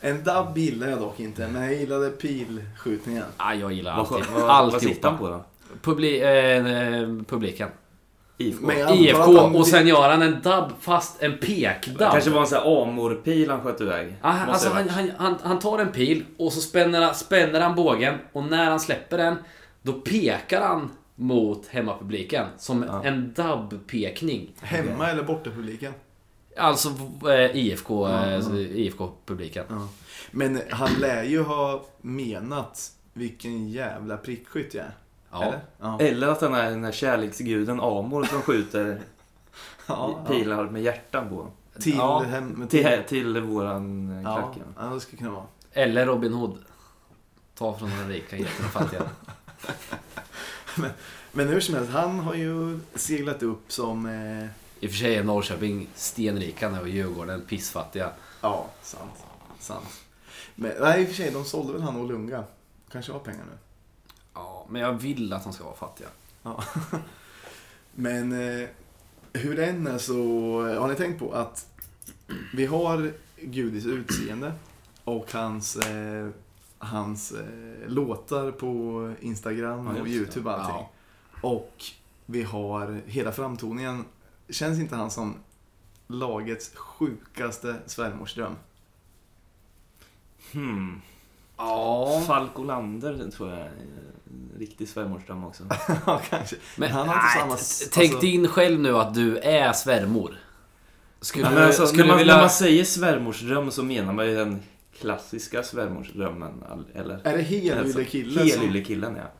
En 0.00 0.24
dubb 0.24 0.58
gillar 0.58 0.88
jag 0.88 0.98
dock 0.98 1.20
inte, 1.20 1.48
men 1.48 1.62
jag 1.62 1.74
gillade 1.74 2.10
pilskjutningen. 2.10 3.24
Ah, 3.36 3.54
jag 3.54 3.72
gillar 3.72 3.96
Vad, 3.96 4.12
alltid. 4.12 4.26
vad, 4.32 4.42
vad 4.72 4.82
sitter 4.82 5.08
han 5.08 5.14
Alltihopa. 5.14 5.16
på 5.18 5.28
då? 5.28 5.44
Publi 5.82 6.20
eh, 6.20 6.66
eh, 6.66 7.08
publiken. 7.28 7.68
IFK. 8.38 8.70
IFK 8.94 9.40
och 9.58 9.66
sen 9.66 9.86
gör 9.86 10.08
han 10.10 10.22
en 10.22 10.40
dubb 10.42 10.72
fast 10.80 11.22
en 11.22 11.38
pekdubb. 11.38 11.98
Det 11.98 12.08
kanske 12.12 12.30
var 12.30 12.40
en 12.40 12.46
sån 12.46 12.58
här 12.58 12.82
Amor-pil 12.82 13.50
han 13.50 13.60
sköt 13.60 13.80
iväg. 13.80 14.06
Måste 14.22 14.30
alltså, 14.30 14.68
han, 14.68 14.88
han, 14.88 15.10
han, 15.16 15.34
han 15.42 15.58
tar 15.58 15.78
en 15.78 15.92
pil 15.92 16.24
och 16.38 16.52
så 16.52 16.60
spänner 16.60 17.02
han, 17.02 17.14
spänner 17.14 17.60
han 17.60 17.74
bågen 17.74 18.14
och 18.32 18.44
när 18.44 18.70
han 18.70 18.80
släpper 18.80 19.18
den 19.18 19.36
då 19.82 19.92
pekar 19.92 20.60
han 20.60 20.90
mot 21.14 21.66
hemmapubliken 21.66 22.46
som 22.58 22.82
Ja. 22.88 23.04
en 23.04 23.32
dubb-pekning. 23.34 24.52
Hemma 24.60 25.10
eller 25.10 25.22
bortapubliken? 25.22 25.92
Alltså 26.56 26.88
eh, 27.28 27.56
IFK, 27.56 28.08
Ja, 28.08 28.26
eh, 28.26 28.32
ja. 28.32 28.56
IFK-publiken. 28.58 29.64
Ja. 29.68 29.88
Men 30.30 30.60
han 30.70 30.90
lär 31.00 31.22
ju 31.22 31.42
ha 31.42 31.84
menat 32.00 32.90
vilken 33.12 33.68
jävla 33.68 34.16
prickskytt 34.16 34.74
jag 34.74 34.84
är. 34.84 34.94
Ja. 35.34 35.42
Eller? 35.44 35.60
Ja. 35.80 36.00
Eller 36.00 36.28
att 36.28 36.40
den 36.40 36.54
här, 36.54 36.70
den 36.70 36.84
här 36.84 36.92
kärleksguden 36.92 37.80
Amor 37.80 38.24
som 38.24 38.42
skjuter 38.42 39.00
Ja, 39.86 40.24
pilar 40.28 40.64
med 40.70 40.82
hjärtan 40.82 41.28
på. 41.28 41.46
Till, 41.80 41.96
Ja. 41.96 42.18
hem, 42.22 42.66
Till, 42.68 43.02
till 43.08 43.40
våran 43.40 44.10
eh, 44.18 44.22
ja, 44.22 44.34
klack. 44.54 44.66
ja, 44.78 44.84
det 44.94 45.00
skulle 45.00 45.18
kunna 45.18 45.30
vara. 45.30 45.44
Eller 45.72 46.06
Robin 46.06 46.32
Hood. 46.32 46.58
Ta 47.58 47.78
från 47.78 47.90
den 47.90 48.08
rika, 48.08 48.36
ge 48.36 48.44
till 48.44 48.62
den 48.62 48.70
fattiga. 48.70 49.02
Men 51.32 51.48
hur 51.48 51.60
som 51.60 51.74
helst, 51.74 51.90
han 51.92 52.18
har 52.18 52.34
ju 52.34 52.80
seglat 52.94 53.42
upp 53.42 53.72
som... 53.72 54.06
Eh, 54.06 54.44
I 54.80 54.86
och 54.86 54.90
för 54.90 54.98
sig 54.98 55.14
är 55.16 55.24
Norrköping 55.24 55.88
stenrika 55.94 56.68
nu 56.70 56.80
och 56.80 56.88
Djurgården 56.88 57.40
pissfattiga. 57.40 58.10
ja, 58.40 58.66
sant. 58.82 59.10
sant. 59.58 59.86
Men, 60.54 60.72
nej, 60.80 61.00
i 61.00 61.04
och 61.04 61.08
för 61.08 61.14
sig, 61.14 61.30
de 61.30 61.44
sålde 61.44 61.72
väl 61.72 61.82
han 61.82 61.96
och 62.00 62.08
Lunga. 62.08 62.44
Kanske 62.92 63.12
har 63.12 63.18
pengar 63.18 63.44
nu. 63.50 63.58
Ja, 64.34 64.66
men 64.68 64.82
jag 64.82 64.92
vill 64.92 65.32
att 65.32 65.44
de 65.44 65.52
ska 65.52 65.64
vara 65.64 65.76
fattiga. 65.76 66.08
Ja. 66.42 66.64
Men 67.94 68.32
eh, 68.32 68.68
hur 69.32 69.56
det 69.56 69.66
än 69.66 69.86
är 69.86 69.98
så 69.98 70.14
har 70.78 70.88
ni 70.88 70.94
tänkt 70.94 71.18
på 71.18 71.32
att 71.32 71.68
vi 72.54 72.66
har 72.66 73.12
Gudis 73.40 73.86
utseende 73.86 74.52
och 75.04 75.32
hans, 75.32 75.76
eh, 75.76 76.28
hans 76.78 77.32
eh, 77.32 77.88
låtar 77.88 78.50
på 78.50 79.12
Instagram 79.20 79.86
Ja, 79.86 80.00
och 80.00 80.06
det. 80.06 80.10
YouTube 80.10 80.50
och 80.50 80.60
allting. 80.60 80.86
Ja. 81.42 81.48
Och 81.48 81.84
vi 82.26 82.42
har 82.42 83.00
hela 83.06 83.32
framtoningen. 83.32 84.04
Känns 84.48 84.78
inte 84.78 84.96
han 84.96 85.10
som 85.10 85.36
lagets 86.06 86.74
sjukaste 86.74 87.76
svärmorsdröm? 87.86 88.56
Hmm. 90.52 91.00
Ja. 91.56 92.22
Falk 92.26 92.58
Olander 92.58 93.30
tror 93.30 93.50
jag 93.50 93.58
är 93.58 93.64
en 93.64 94.58
riktig 94.58 94.88
svärmorsdröm 94.88 95.44
också. 95.44 95.62
ja, 96.06 96.20
kanske. 96.30 96.56
Men 96.76 96.90
han 96.90 97.08
har 97.08 97.14
inte 97.14 97.26
nej, 97.26 97.40
samma... 97.40 97.90
Tänk 97.92 98.12
alltså- 98.12 98.20
dig 98.20 98.34
in 98.34 98.48
själv 98.48 98.80
nu 98.80 98.96
att 98.96 99.14
du 99.14 99.38
är 99.38 99.72
svärmor. 99.72 100.38
Skulle, 101.20 101.52
Ja, 101.52 101.66
alltså, 101.66 101.86
skulle 101.86 102.02
när, 102.02 102.08
man, 102.08 102.18
vilja... 102.18 102.34
när 102.34 102.42
man 102.42 102.50
säger 102.50 102.84
svärmorsdröm 102.84 103.70
så 103.70 103.82
menar 103.82 104.12
man 104.12 104.26
ju 104.26 104.34
den 104.34 104.62
klassiska 105.00 105.62
svärmorsdrömmen. 105.62 106.64
Eller? 106.94 107.20
Är 107.24 107.36
det 107.36 107.42
helyllekillen 107.42 108.48
som... 108.48 108.60
Helyllekillen, 108.60 109.16
ja. 109.16 109.30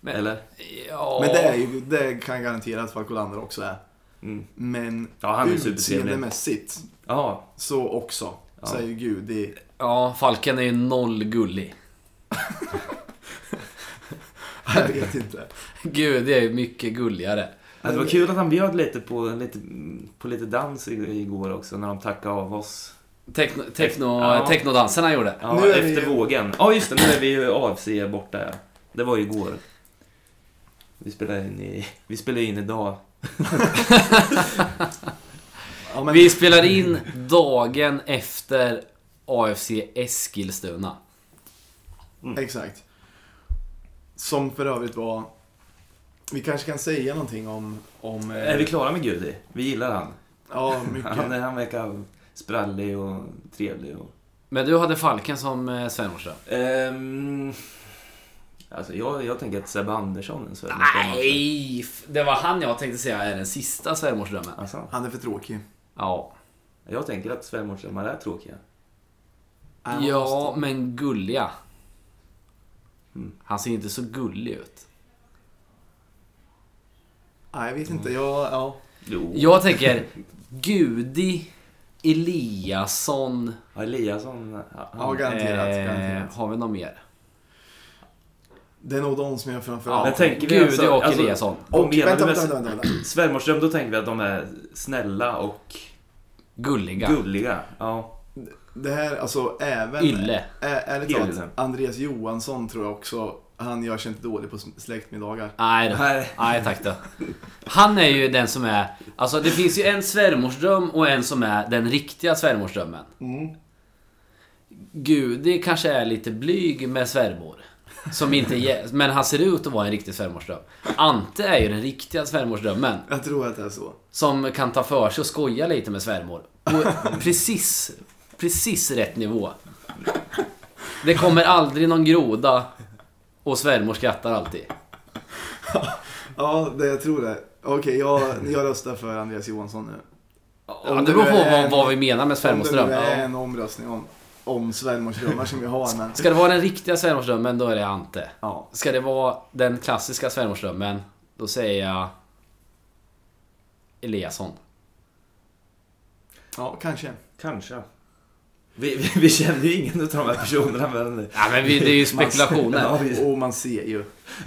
Men- 0.00 0.16
Eller? 0.16 0.42
Ja. 0.88 1.18
Men 1.20 1.28
det, 1.34 1.42
är 1.42 1.54
ju, 1.54 1.80
det 1.80 2.14
kan 2.14 2.34
jag 2.34 2.44
garantera 2.44 2.82
att 2.82 2.92
Falk 2.92 3.10
Olander 3.10 3.38
också 3.38 3.62
är. 3.62 3.76
Mm. 4.22 4.46
Men 4.54 5.08
Ja, 5.20 5.46
utseendemässigt 5.46 6.78
Ja, 7.06 7.44
så 7.56 7.88
också. 7.88 8.34
Ja. 8.60 8.66
Så 8.66 8.76
är 8.76 8.82
ju 8.82 8.94
Gudi... 8.94 9.54
Ja, 9.78 10.16
Falken 10.20 10.58
är 10.58 10.62
ju 10.62 10.72
noll 10.72 11.24
gullig. 11.24 11.74
Jag 14.74 14.88
vet 14.88 15.14
inte. 15.14 15.44
Gud, 15.82 16.26
det 16.26 16.34
är 16.34 16.40
ju 16.42 16.52
mycket 16.52 16.92
gulligare. 16.92 17.48
Ja, 17.82 17.90
det 17.90 17.96
var 17.98 18.04
kul 18.04 18.30
att 18.30 18.36
han 18.36 18.48
bjöd 18.48 18.74
lite 18.76 19.00
på 19.00 19.24
lite, 19.24 19.58
på 20.18 20.28
lite 20.28 20.44
dans 20.46 20.88
igår 20.88 21.52
också 21.52 21.76
när 21.76 21.88
de 21.88 22.00
tackade 22.00 22.34
av 22.34 22.54
oss. 22.54 22.92
Techno, 23.34 23.62
techno, 23.74 24.20
Ja. 24.20 24.46
Technodansen 24.48 25.04
han 25.04 25.12
gjorde. 25.12 25.34
Ja, 25.40 25.60
Nu 25.62 25.70
efter 25.72 26.00
ju- 26.02 26.06
vågen. 26.06 26.54
Ja, 26.58 26.72
just 26.72 26.90
det. 26.90 26.94
Nu 26.96 27.02
är 27.16 27.20
vi 27.20 27.26
ju 27.26 27.52
AFC 27.54 27.88
borta. 28.12 28.38
Ja. 28.44 28.50
Det 28.92 29.04
var 29.04 29.16
ju 29.16 29.22
igår. 29.22 29.52
Vi 30.98 31.10
spelade 31.10 31.40
in, 31.40 31.60
i, 31.60 31.86
vi 32.06 32.16
spelade 32.16 32.44
in 32.44 32.58
idag. 32.58 32.96
Ja, 35.94 36.04
men, 36.04 36.14
Vi 36.14 36.30
spelar 36.30 36.62
in 36.64 36.98
dagen 37.14 38.00
efter 38.06 38.82
AFC 39.26 39.70
Eskilstuna. 39.94 40.96
Exakt. 42.38 42.84
Som 44.16 44.50
för 44.50 44.66
övrigt 44.66 44.96
var... 44.96 45.22
Vi 46.32 46.40
kanske 46.40 46.70
kan 46.70 46.78
säga 46.78 47.14
någonting 47.14 47.48
om... 47.48 47.78
om 48.00 48.30
eh, 48.30 48.36
Är 48.36 48.58
vi 48.58 48.64
klara 48.66 48.92
med 48.92 49.02
Gudi? 49.02 49.34
Vi 49.52 49.62
gillar 49.62 49.94
han. 49.94 50.12
Ja, 50.52 50.80
mycket. 50.92 51.16
Han, 51.16 51.32
är- 51.32 51.40
han 51.40 51.54
verkar 51.56 52.02
sprallig 52.34 52.98
och 52.98 53.24
trevlig. 53.56 53.96
Och, 53.96 54.10
Men 54.48 54.66
du 54.66 54.78
hade 54.78 54.96
Falken 54.96 55.36
som 55.38 55.68
eh, 55.68 55.88
svärmorsa? 55.88 56.32
Ehm, 56.46 57.52
alltså 58.70 58.94
jag, 58.94 59.24
jag 59.24 59.38
tänker 59.38 59.58
att 59.58 59.68
Sebbe 59.68 59.92
Andersson 59.92 60.44
är 60.44 60.48
en 60.50 60.56
svärmorsdröm. 60.56 61.10
Nej! 61.14 61.86
Det 62.08 62.22
var 62.24 62.34
han 62.34 62.62
jag 62.62 62.78
tänkte 62.78 62.98
säga 62.98 63.22
är 63.22 63.36
den 63.36 63.46
sista 63.46 63.94
svärmorsdrömmen. 63.94 64.52
Alltså, 64.56 64.88
Han 64.90 65.04
är 65.04 65.10
för 65.10 65.18
tråkig. 65.18 65.58
Ja. 65.96 66.32
jag 66.88 67.06
tänker 67.06 67.30
att 67.30 67.44
svärmorsdrömmar 67.44 68.04
är 68.04 68.16
tråkiga. 68.16 68.54
Han 69.86 70.04
Ja, 70.04 70.20
måste- 70.20 70.60
men 70.60 70.96
gulliga. 70.96 71.50
Mm. 73.14 73.32
Han 73.44 73.58
ser 73.58 73.70
inte 73.70 73.88
så 73.88 74.02
gullig 74.02 74.52
ut. 74.52 74.86
Nej, 77.54 77.68
jag 77.70 77.78
vet 77.78 77.90
inte. 77.90 78.12
Jag, 78.12 78.46
ja. 78.52 78.76
Jo. 79.04 79.32
Jag 79.34 79.62
tänker 79.62 80.04
Gudi 80.48 81.50
Eliasson. 82.02 83.54
Ja, 83.74 83.82
Eliasson. 83.82 84.62
ja, 84.98 85.12
garanterat. 85.12 85.68
eh, 85.76 85.84
garanterat. 85.84 86.34
har 86.34 86.48
vi 86.48 86.56
något 86.56 86.70
mer? 86.70 87.02
Det 88.80 88.96
är 88.96 89.02
nog 89.02 89.16
de 89.16 89.38
som 89.38 89.52
jag 89.52 89.64
framför 89.64 89.90
Ja, 89.90 90.10
tänker 90.16 90.40
vi 90.40 90.46
Gudi 90.46 90.64
alltså- 90.64 90.88
och 90.90 91.04
alltså- 91.04 91.20
Eliasson. 91.22 91.56
Vad 91.68 91.80
Och, 91.84 91.88
menar 91.94 92.06
vänta, 92.06 92.26
vänta, 92.26 92.54
vänta, 92.54 92.70
vänta. 92.70 92.88
svärmorsdröm, 93.04 93.60
då 93.60 93.68
tänker 93.68 93.90
vi 93.90 93.96
att 93.96 94.06
de 94.06 94.20
är 94.20 94.48
snälla 94.74 95.36
och 95.36 95.76
Gulliga. 96.54 97.08
gulliga. 97.08 97.60
Ja. 97.78 98.15
Det 98.82 98.90
här, 98.90 99.16
alltså 99.16 99.56
även... 99.60 100.04
Ylle. 100.04 100.44
Ä- 100.60 100.82
Ärligt 100.86 101.12
talat, 101.12 101.28
Ylle. 101.28 101.48
Andreas 101.54 101.96
Johansson 101.96 102.68
tror 102.68 102.84
jag 102.84 102.92
också, 102.92 103.34
han 103.56 103.84
gör 103.84 103.98
sig 103.98 104.08
inte 104.08 104.22
dålig 104.22 104.50
på 104.50 104.58
släktmiddagar. 104.76 105.50
Nej, 105.56 105.88
då. 105.88 105.96
Nej. 105.98 106.30
Nej 106.38 106.62
tack 106.64 106.84
då. 106.84 106.92
Han 107.64 107.98
är 107.98 108.08
ju 108.08 108.28
den 108.28 108.48
som 108.48 108.64
är... 108.64 108.86
Alltså 109.16 109.40
det 109.40 109.50
finns 109.50 109.78
ju 109.78 109.82
en 109.82 110.02
svärmorsdröm 110.02 110.90
och 110.90 111.08
en 111.10 111.24
som 111.24 111.42
är 111.42 111.68
den 111.68 111.90
riktiga 111.90 112.34
svärmorsdrömmen. 112.34 113.04
Mm. 113.20 113.56
Gudi 114.92 115.62
kanske 115.62 115.92
är 115.92 116.04
lite 116.04 116.30
blyg 116.30 116.88
med 116.88 117.08
svärmor. 117.08 117.56
Som 118.12 118.34
inte 118.34 118.84
men 118.92 119.10
han 119.10 119.24
ser 119.24 119.38
ut 119.38 119.66
att 119.66 119.72
vara 119.72 119.84
en 119.84 119.90
riktig 119.90 120.14
svärmorsdröm. 120.14 120.58
Ante 120.96 121.44
är 121.44 121.58
ju 121.58 121.68
den 121.68 121.82
riktiga 121.82 122.26
svärmorsdrömmen. 122.26 122.98
Jag 123.10 123.24
tror 123.24 123.46
att 123.46 123.56
det 123.56 123.62
är 123.62 123.68
så. 123.68 123.92
Som 124.10 124.52
kan 124.52 124.72
ta 124.72 124.82
för 124.82 125.10
sig 125.10 125.22
och 125.22 125.26
skoja 125.26 125.66
lite 125.66 125.90
med 125.90 126.02
svärmor. 126.02 126.42
På 126.64 126.82
precis, 127.20 127.92
precis 128.38 128.90
rätt 128.90 129.16
nivå. 129.16 129.50
Det 131.04 131.14
kommer 131.14 131.42
aldrig 131.42 131.88
någon 131.88 132.04
groda 132.04 132.66
och 133.42 133.58
svärmor 133.58 133.94
skrattar 133.94 134.32
alltid. 134.32 134.64
Ja, 136.38 136.72
det, 136.78 136.86
jag 136.86 137.02
tror 137.02 137.22
det. 137.22 137.38
Okej, 137.62 137.98
jag, 137.98 138.20
jag 138.46 138.64
röstar 138.64 138.94
för 138.96 139.16
Andreas 139.18 139.48
Johansson 139.48 139.86
nu. 139.86 139.92
Ja, 140.66 140.74
Om 140.86 141.04
det 141.04 141.12
beror 141.12 141.22
på 141.24 141.28
är 141.30 141.50
vad, 141.50 141.64
en- 141.64 141.70
vad 141.70 141.88
vi 141.88 141.96
menar 141.96 142.16
med 142.16 142.22
Om 142.24 142.28
det 142.28 142.36
svärmorsdröm. 142.36 142.88
nu 142.88 142.94
är 142.94 143.24
en 143.24 143.34
omröstning 143.34 143.88
om, 143.90 144.04
om 144.44 144.72
svärmorsdrömmar 144.72 145.44
som 145.44 145.60
vi 145.60 145.66
har, 145.66 145.96
men... 145.98 146.14
Ska 146.14 146.28
det 146.28 146.34
vara 146.34 146.48
den 146.52 146.60
riktiga 146.60 146.96
svärmorsdrömmen, 146.96 147.58
då 147.58 147.66
är 147.66 147.76
det 147.76 147.86
Ante. 147.86 148.30
Ja. 148.40 148.68
Ska 148.72 148.92
det 148.92 149.00
vara 149.00 149.36
den 149.52 149.78
klassiska 149.78 150.30
svärmorsdrömmen, 150.30 151.02
då 151.36 151.46
säger 151.46 151.86
jag 151.88 152.08
Eliasson. 154.00 154.50
Ja, 156.56 156.76
kanske. 156.82 157.10
Kanske. 157.40 157.82
Vi, 158.78 158.96
vi, 158.96 159.20
vi 159.20 159.28
känner 159.28 159.64
ju 159.64 159.72
ingen 159.74 160.00
av 160.00 160.06
de 160.08 160.16
här 160.26 160.34
personerna 160.34 160.90
men... 160.94 161.26
Ja, 161.34 161.48
men 161.52 161.64
vi, 161.64 161.78
det 161.78 161.90
är 161.90 161.94
ju 161.94 162.06
spekulationer. 162.06 162.78
Ja, 162.82 162.98
vi, 163.02 163.24
Och 163.24 163.38
man 163.38 163.52
ser 163.52 163.84
ju. 163.84 164.04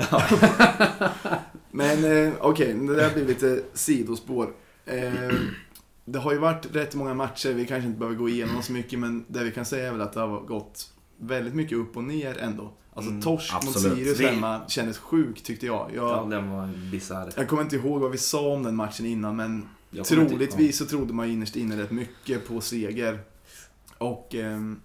Men 1.72 2.28
eh, 2.28 2.34
okej, 2.40 2.74
det 2.74 2.96
där 2.96 3.14
blir 3.14 3.26
lite 3.26 3.62
sidospår. 3.74 4.50
Eh, 4.86 5.12
det 6.06 6.20
har 6.20 6.32
ju 6.34 6.38
varit 6.38 6.76
rätt 6.76 6.96
många 6.96 7.14
matcher, 7.14 7.54
vi 7.54 7.66
kanske 7.66 7.88
inte 7.88 8.00
behöver 8.00 8.18
gå 8.18 8.30
igenom 8.30 8.64
så 8.64 8.72
mycket, 8.72 9.00
men 9.00 9.26
det 9.28 9.44
vi 9.44 9.52
kan 9.52 9.66
säga 9.66 9.88
är 9.88 9.92
väl 9.92 10.02
att 10.02 10.14
det 10.14 10.20
har 10.20 10.40
gått 10.42 10.90
väldigt 11.20 11.54
mycket 11.56 11.78
upp 11.78 11.98
och 11.98 12.04
ner 12.04 12.38
ändå. 12.38 12.74
Alltså 12.94 13.12
Mm, 13.12 13.22
torsk 13.22 13.54
mot 13.54 13.64
absolut. 13.68 13.98
Sirius 13.98 14.18
Det- 14.18 14.28
hemma 14.28 14.62
kändes 14.68 14.98
sjukt 14.98 15.44
tyckte 15.46 15.66
jag. 15.66 15.92
ja, 15.96 16.18
Jag, 16.18 16.30
den 16.30 16.50
var 16.52 16.70
jag 17.36 17.48
kommer 17.48 17.64
inte 17.64 17.76
ihåg 17.76 18.02
vad 18.02 18.12
vi 18.12 18.18
sa 18.18 18.54
om 18.54 18.64
den 18.64 18.76
matchen 18.76 19.06
innan, 19.06 19.36
men 19.36 19.68
troligtvis 20.06 20.78
så 20.78 20.86
trodde 20.86 21.14
man 21.14 21.30
innerst 21.30 21.56
inne 21.56 21.84
rätt 21.84 21.92
mycket 21.92 22.48
på 22.48 22.62
seger. 22.62 23.20
Och 24.00 24.36
ehm, 24.36 24.82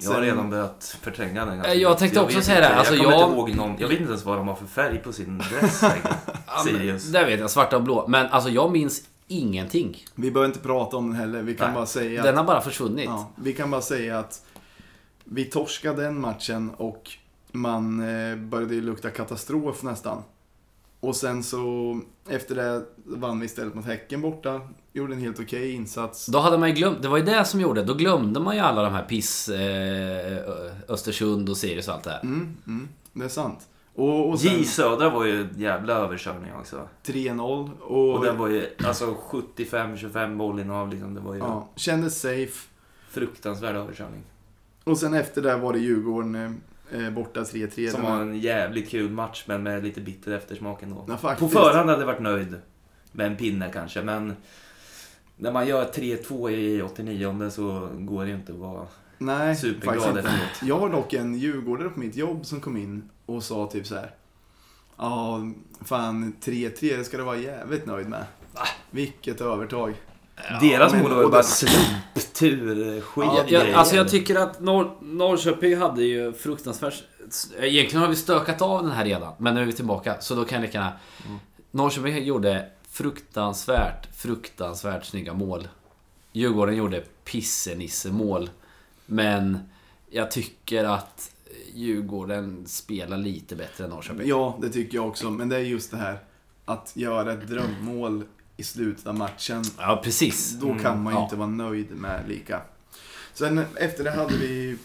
Jag 0.00 0.10
har 0.10 0.20
redan 0.20 0.50
börjat 0.50 0.96
förtränga 1.02 1.44
den 1.44 1.54
ganska 1.56 1.72
Eh, 1.74 1.80
jag 1.80 1.98
tänkte 1.98 2.20
också 2.20 2.36
vet 2.36 2.44
säga 2.44 2.58
inte- 2.58 2.68
det. 2.68 2.76
Alltså, 2.76 2.94
jag 2.94 3.04
kommer 3.04 3.16
jag- 3.18 3.28
inte 3.28 3.36
ihåg 3.38 3.54
någon, 3.56 3.76
jag 3.78 3.88
vet 3.88 4.00
inte 4.00 4.10
ens 4.10 4.24
vad 4.24 4.36
de 4.36 4.48
har 4.48 4.54
för 4.54 4.66
färg 4.66 4.98
på 4.98 5.12
sin 5.12 5.38
dress 5.38 5.84
Sirius. 6.64 7.04
Det 7.04 7.24
vet 7.24 7.40
jag, 7.40 7.50
svarta 7.50 7.76
och 7.76 7.82
blå. 7.82 8.08
Men 8.08 8.26
alltså 8.26 8.50
jag 8.50 8.72
minns 8.72 9.02
ingenting. 9.28 10.04
Vi 10.14 10.30
behöver 10.30 10.46
inte 10.48 10.58
prata 10.60 10.96
om 10.96 11.06
den 11.10 11.16
heller. 11.20 11.42
Vi 11.42 11.54
kan 11.54 11.66
Nej, 11.66 11.74
bara 11.74 11.86
säga 11.86 12.22
Den 12.22 12.36
har 12.36 12.44
bara 12.44 12.60
försvunnit. 12.60 13.04
ja, 13.06 13.30
vi 13.36 13.52
kan 13.52 13.70
bara 13.70 13.80
säga 13.80 14.18
att 14.18 14.42
vi 15.24 15.44
torskade 15.44 16.02
den 16.02 16.20
matchen 16.20 16.70
och 16.76 17.10
man 17.52 18.00
eh, 18.30 18.36
började 18.36 18.74
ju 18.74 18.80
lukta 18.80 19.10
katastrof 19.10 19.82
nästan. 19.82 20.22
Och 21.00 21.16
sen 21.16 21.42
så 21.42 22.00
efter 22.28 22.54
det 22.54 22.84
vann 23.04 23.40
vi 23.40 23.46
istället 23.46 23.74
mot 23.74 23.84
Häcken 23.84 24.20
borta. 24.20 24.60
Gjorde 24.92 25.14
en 25.14 25.20
helt 25.20 25.40
okej 25.40 25.72
insats. 25.72 26.26
Då 26.26 26.38
hade 26.38 26.58
man 26.58 26.68
ju 26.68 26.74
glömt, 26.74 27.02
det 27.02 27.08
var 27.08 27.16
ju 27.18 27.24
det 27.24 27.44
som 27.44 27.60
gjorde, 27.60 27.84
då 27.84 27.94
glömde 27.94 28.40
man 28.40 28.54
ju 28.56 28.60
alla 28.62 28.82
de 28.82 28.92
här 28.92 29.02
piss, 29.04 29.48
eh, 29.48 30.42
Östersund 30.88 31.48
och 31.48 31.56
Sirius 31.56 31.88
och 31.88 31.94
allt 31.94 32.04
det 32.04 32.10
här. 32.10 32.20
Mm, 32.22 32.56
mm, 32.66 32.88
det 33.12 33.24
är 33.24 33.28
sant. 33.28 33.68
Och, 33.94 34.30
och 34.30 34.40
sen 34.40 34.58
J 34.58 34.64
Södra 34.64 35.10
var 35.10 35.24
ju 35.24 35.40
en 35.40 35.60
jävla 35.60 35.92
överkörning 35.92 36.52
också. 36.60 36.88
3-0. 37.04 37.70
Och, 37.80 38.14
Och 38.14 38.24
den 38.24 38.38
var 38.38 38.48
ju 38.48 38.66
alltså 38.84 39.16
75-25 39.30 40.36
bollinnehav 40.36 40.88
liksom. 40.90 41.14
Det 41.14 41.20
var 41.20 41.34
ju 41.34 41.40
ja, 41.40 41.68
kändes 41.76 42.20
safe. 42.20 42.68
fruktansvärd 43.10 43.76
överkörning. 43.76 44.22
Och 44.84 44.98
sen 44.98 45.14
efter 45.14 45.42
det 45.42 45.56
var 45.56 45.72
det 45.72 45.78
Djurgården 45.78 46.34
eh, 46.34 46.50
borta 47.12 47.42
3-3. 47.42 47.90
Som 47.90 48.02
var 48.02 48.20
en 48.20 48.40
jävligt 48.40 48.90
kul 48.90 49.10
match 49.10 49.44
men 49.46 49.62
med 49.62 49.84
lite 49.84 50.00
bitter 50.00 50.32
eftersmak 50.32 50.82
ändå. 50.82 51.04
Ja, 51.22 51.34
På 51.38 51.48
förhand 51.48 51.90
hade 51.90 52.02
jag 52.02 52.06
varit 52.06 52.20
nöjd 52.20 52.60
med 53.12 53.26
en 53.26 53.36
pinne 53.36 53.70
kanske 53.72 54.02
men 54.02 54.36
när 55.36 55.52
man 55.52 55.66
gör 55.66 55.84
3-2 55.84 56.50
i 56.50 56.82
89 56.82 57.50
så 57.50 57.88
går 57.98 58.24
det 58.24 58.30
ju 58.30 58.36
inte 58.36 58.52
att 58.52 58.58
vara 58.58 58.86
Nej, 59.18 59.56
superglad 59.56 60.18
efteråt. 60.18 60.62
Jag 60.62 60.78
har 60.78 60.88
dock 60.88 61.12
en 61.12 61.38
djurgårdare 61.38 61.88
på 61.88 62.00
mitt 62.00 62.16
jobb 62.16 62.46
som 62.46 62.60
kom 62.60 62.76
in 62.76 63.10
och 63.26 63.42
sa 63.42 63.66
typ 63.66 63.86
så 63.86 63.94
här. 63.94 64.10
Ja, 64.96 65.40
fan 65.80 66.34
3-3 66.42 66.96
det 66.96 67.04
ska 67.04 67.16
du 67.16 67.22
vara 67.22 67.36
jävligt 67.36 67.86
nöjd 67.86 68.08
med. 68.08 68.24
Vilket 68.90 69.40
övertag. 69.40 69.94
Deras 70.60 70.92
men- 70.92 71.02
mål 71.02 71.14
var 71.14 71.22
ju 71.22 71.28
bara 71.28 71.42
slumptur, 71.42 73.00
skit 73.00 73.30
Ja, 73.36 73.44
jag, 73.48 73.70
alltså 73.70 73.96
jag 73.96 74.08
tycker 74.08 74.36
att 74.36 74.60
Norr, 74.60 74.90
Norrköping 75.00 75.76
hade 75.76 76.02
ju 76.02 76.32
fruktansvärt... 76.32 77.04
Egentligen 77.60 78.02
har 78.02 78.08
vi 78.08 78.16
stökat 78.16 78.62
av 78.62 78.82
den 78.82 78.92
här 78.92 79.04
redan, 79.04 79.34
men 79.38 79.54
nu 79.54 79.62
är 79.62 79.66
vi 79.66 79.72
tillbaka. 79.72 80.20
Så 80.20 80.34
då 80.34 80.44
kan 80.44 80.56
jag 80.56 80.66
lika 80.66 80.78
gärna... 80.78 80.92
Norrköping 81.70 82.24
gjorde 82.24 82.66
fruktansvärt, 82.90 84.16
fruktansvärt 84.16 85.04
snygga 85.04 85.34
mål. 85.34 85.68
Djurgården 86.32 86.76
gjorde 86.76 87.02
pissenissemål. 87.24 88.50
Men 89.06 89.58
jag 90.10 90.30
tycker 90.30 90.84
att 90.84 91.30
Djurgården 91.74 92.66
spelar 92.66 93.16
lite 93.16 93.56
bättre 93.56 93.84
än 93.84 93.90
Norrköping. 93.90 94.28
Ja, 94.28 94.58
det 94.60 94.68
tycker 94.68 94.98
jag 94.98 95.08
också. 95.08 95.30
Men 95.30 95.48
det 95.48 95.56
är 95.56 95.60
just 95.60 95.90
det 95.90 95.96
här 95.96 96.18
att 96.64 96.92
göra 96.94 97.32
ett 97.32 97.48
drömmål 97.48 98.24
i 98.58 98.62
slutet 98.62 99.06
av 99.06 99.14
matchen. 99.14 99.64
Ja, 99.78 100.00
precis. 100.04 100.52
Då 100.52 100.74
kan 100.74 101.02
man 101.02 101.12
ju 101.12 101.18
ja. 101.18 101.24
inte 101.24 101.36
vara 101.36 101.48
nöjd 101.48 101.90
med 101.90 102.28
lika. 102.28 102.60
Sen 103.34 103.64
efter 103.74 104.04
det 104.04 104.10
hade 104.10 104.36
vi 104.36 104.78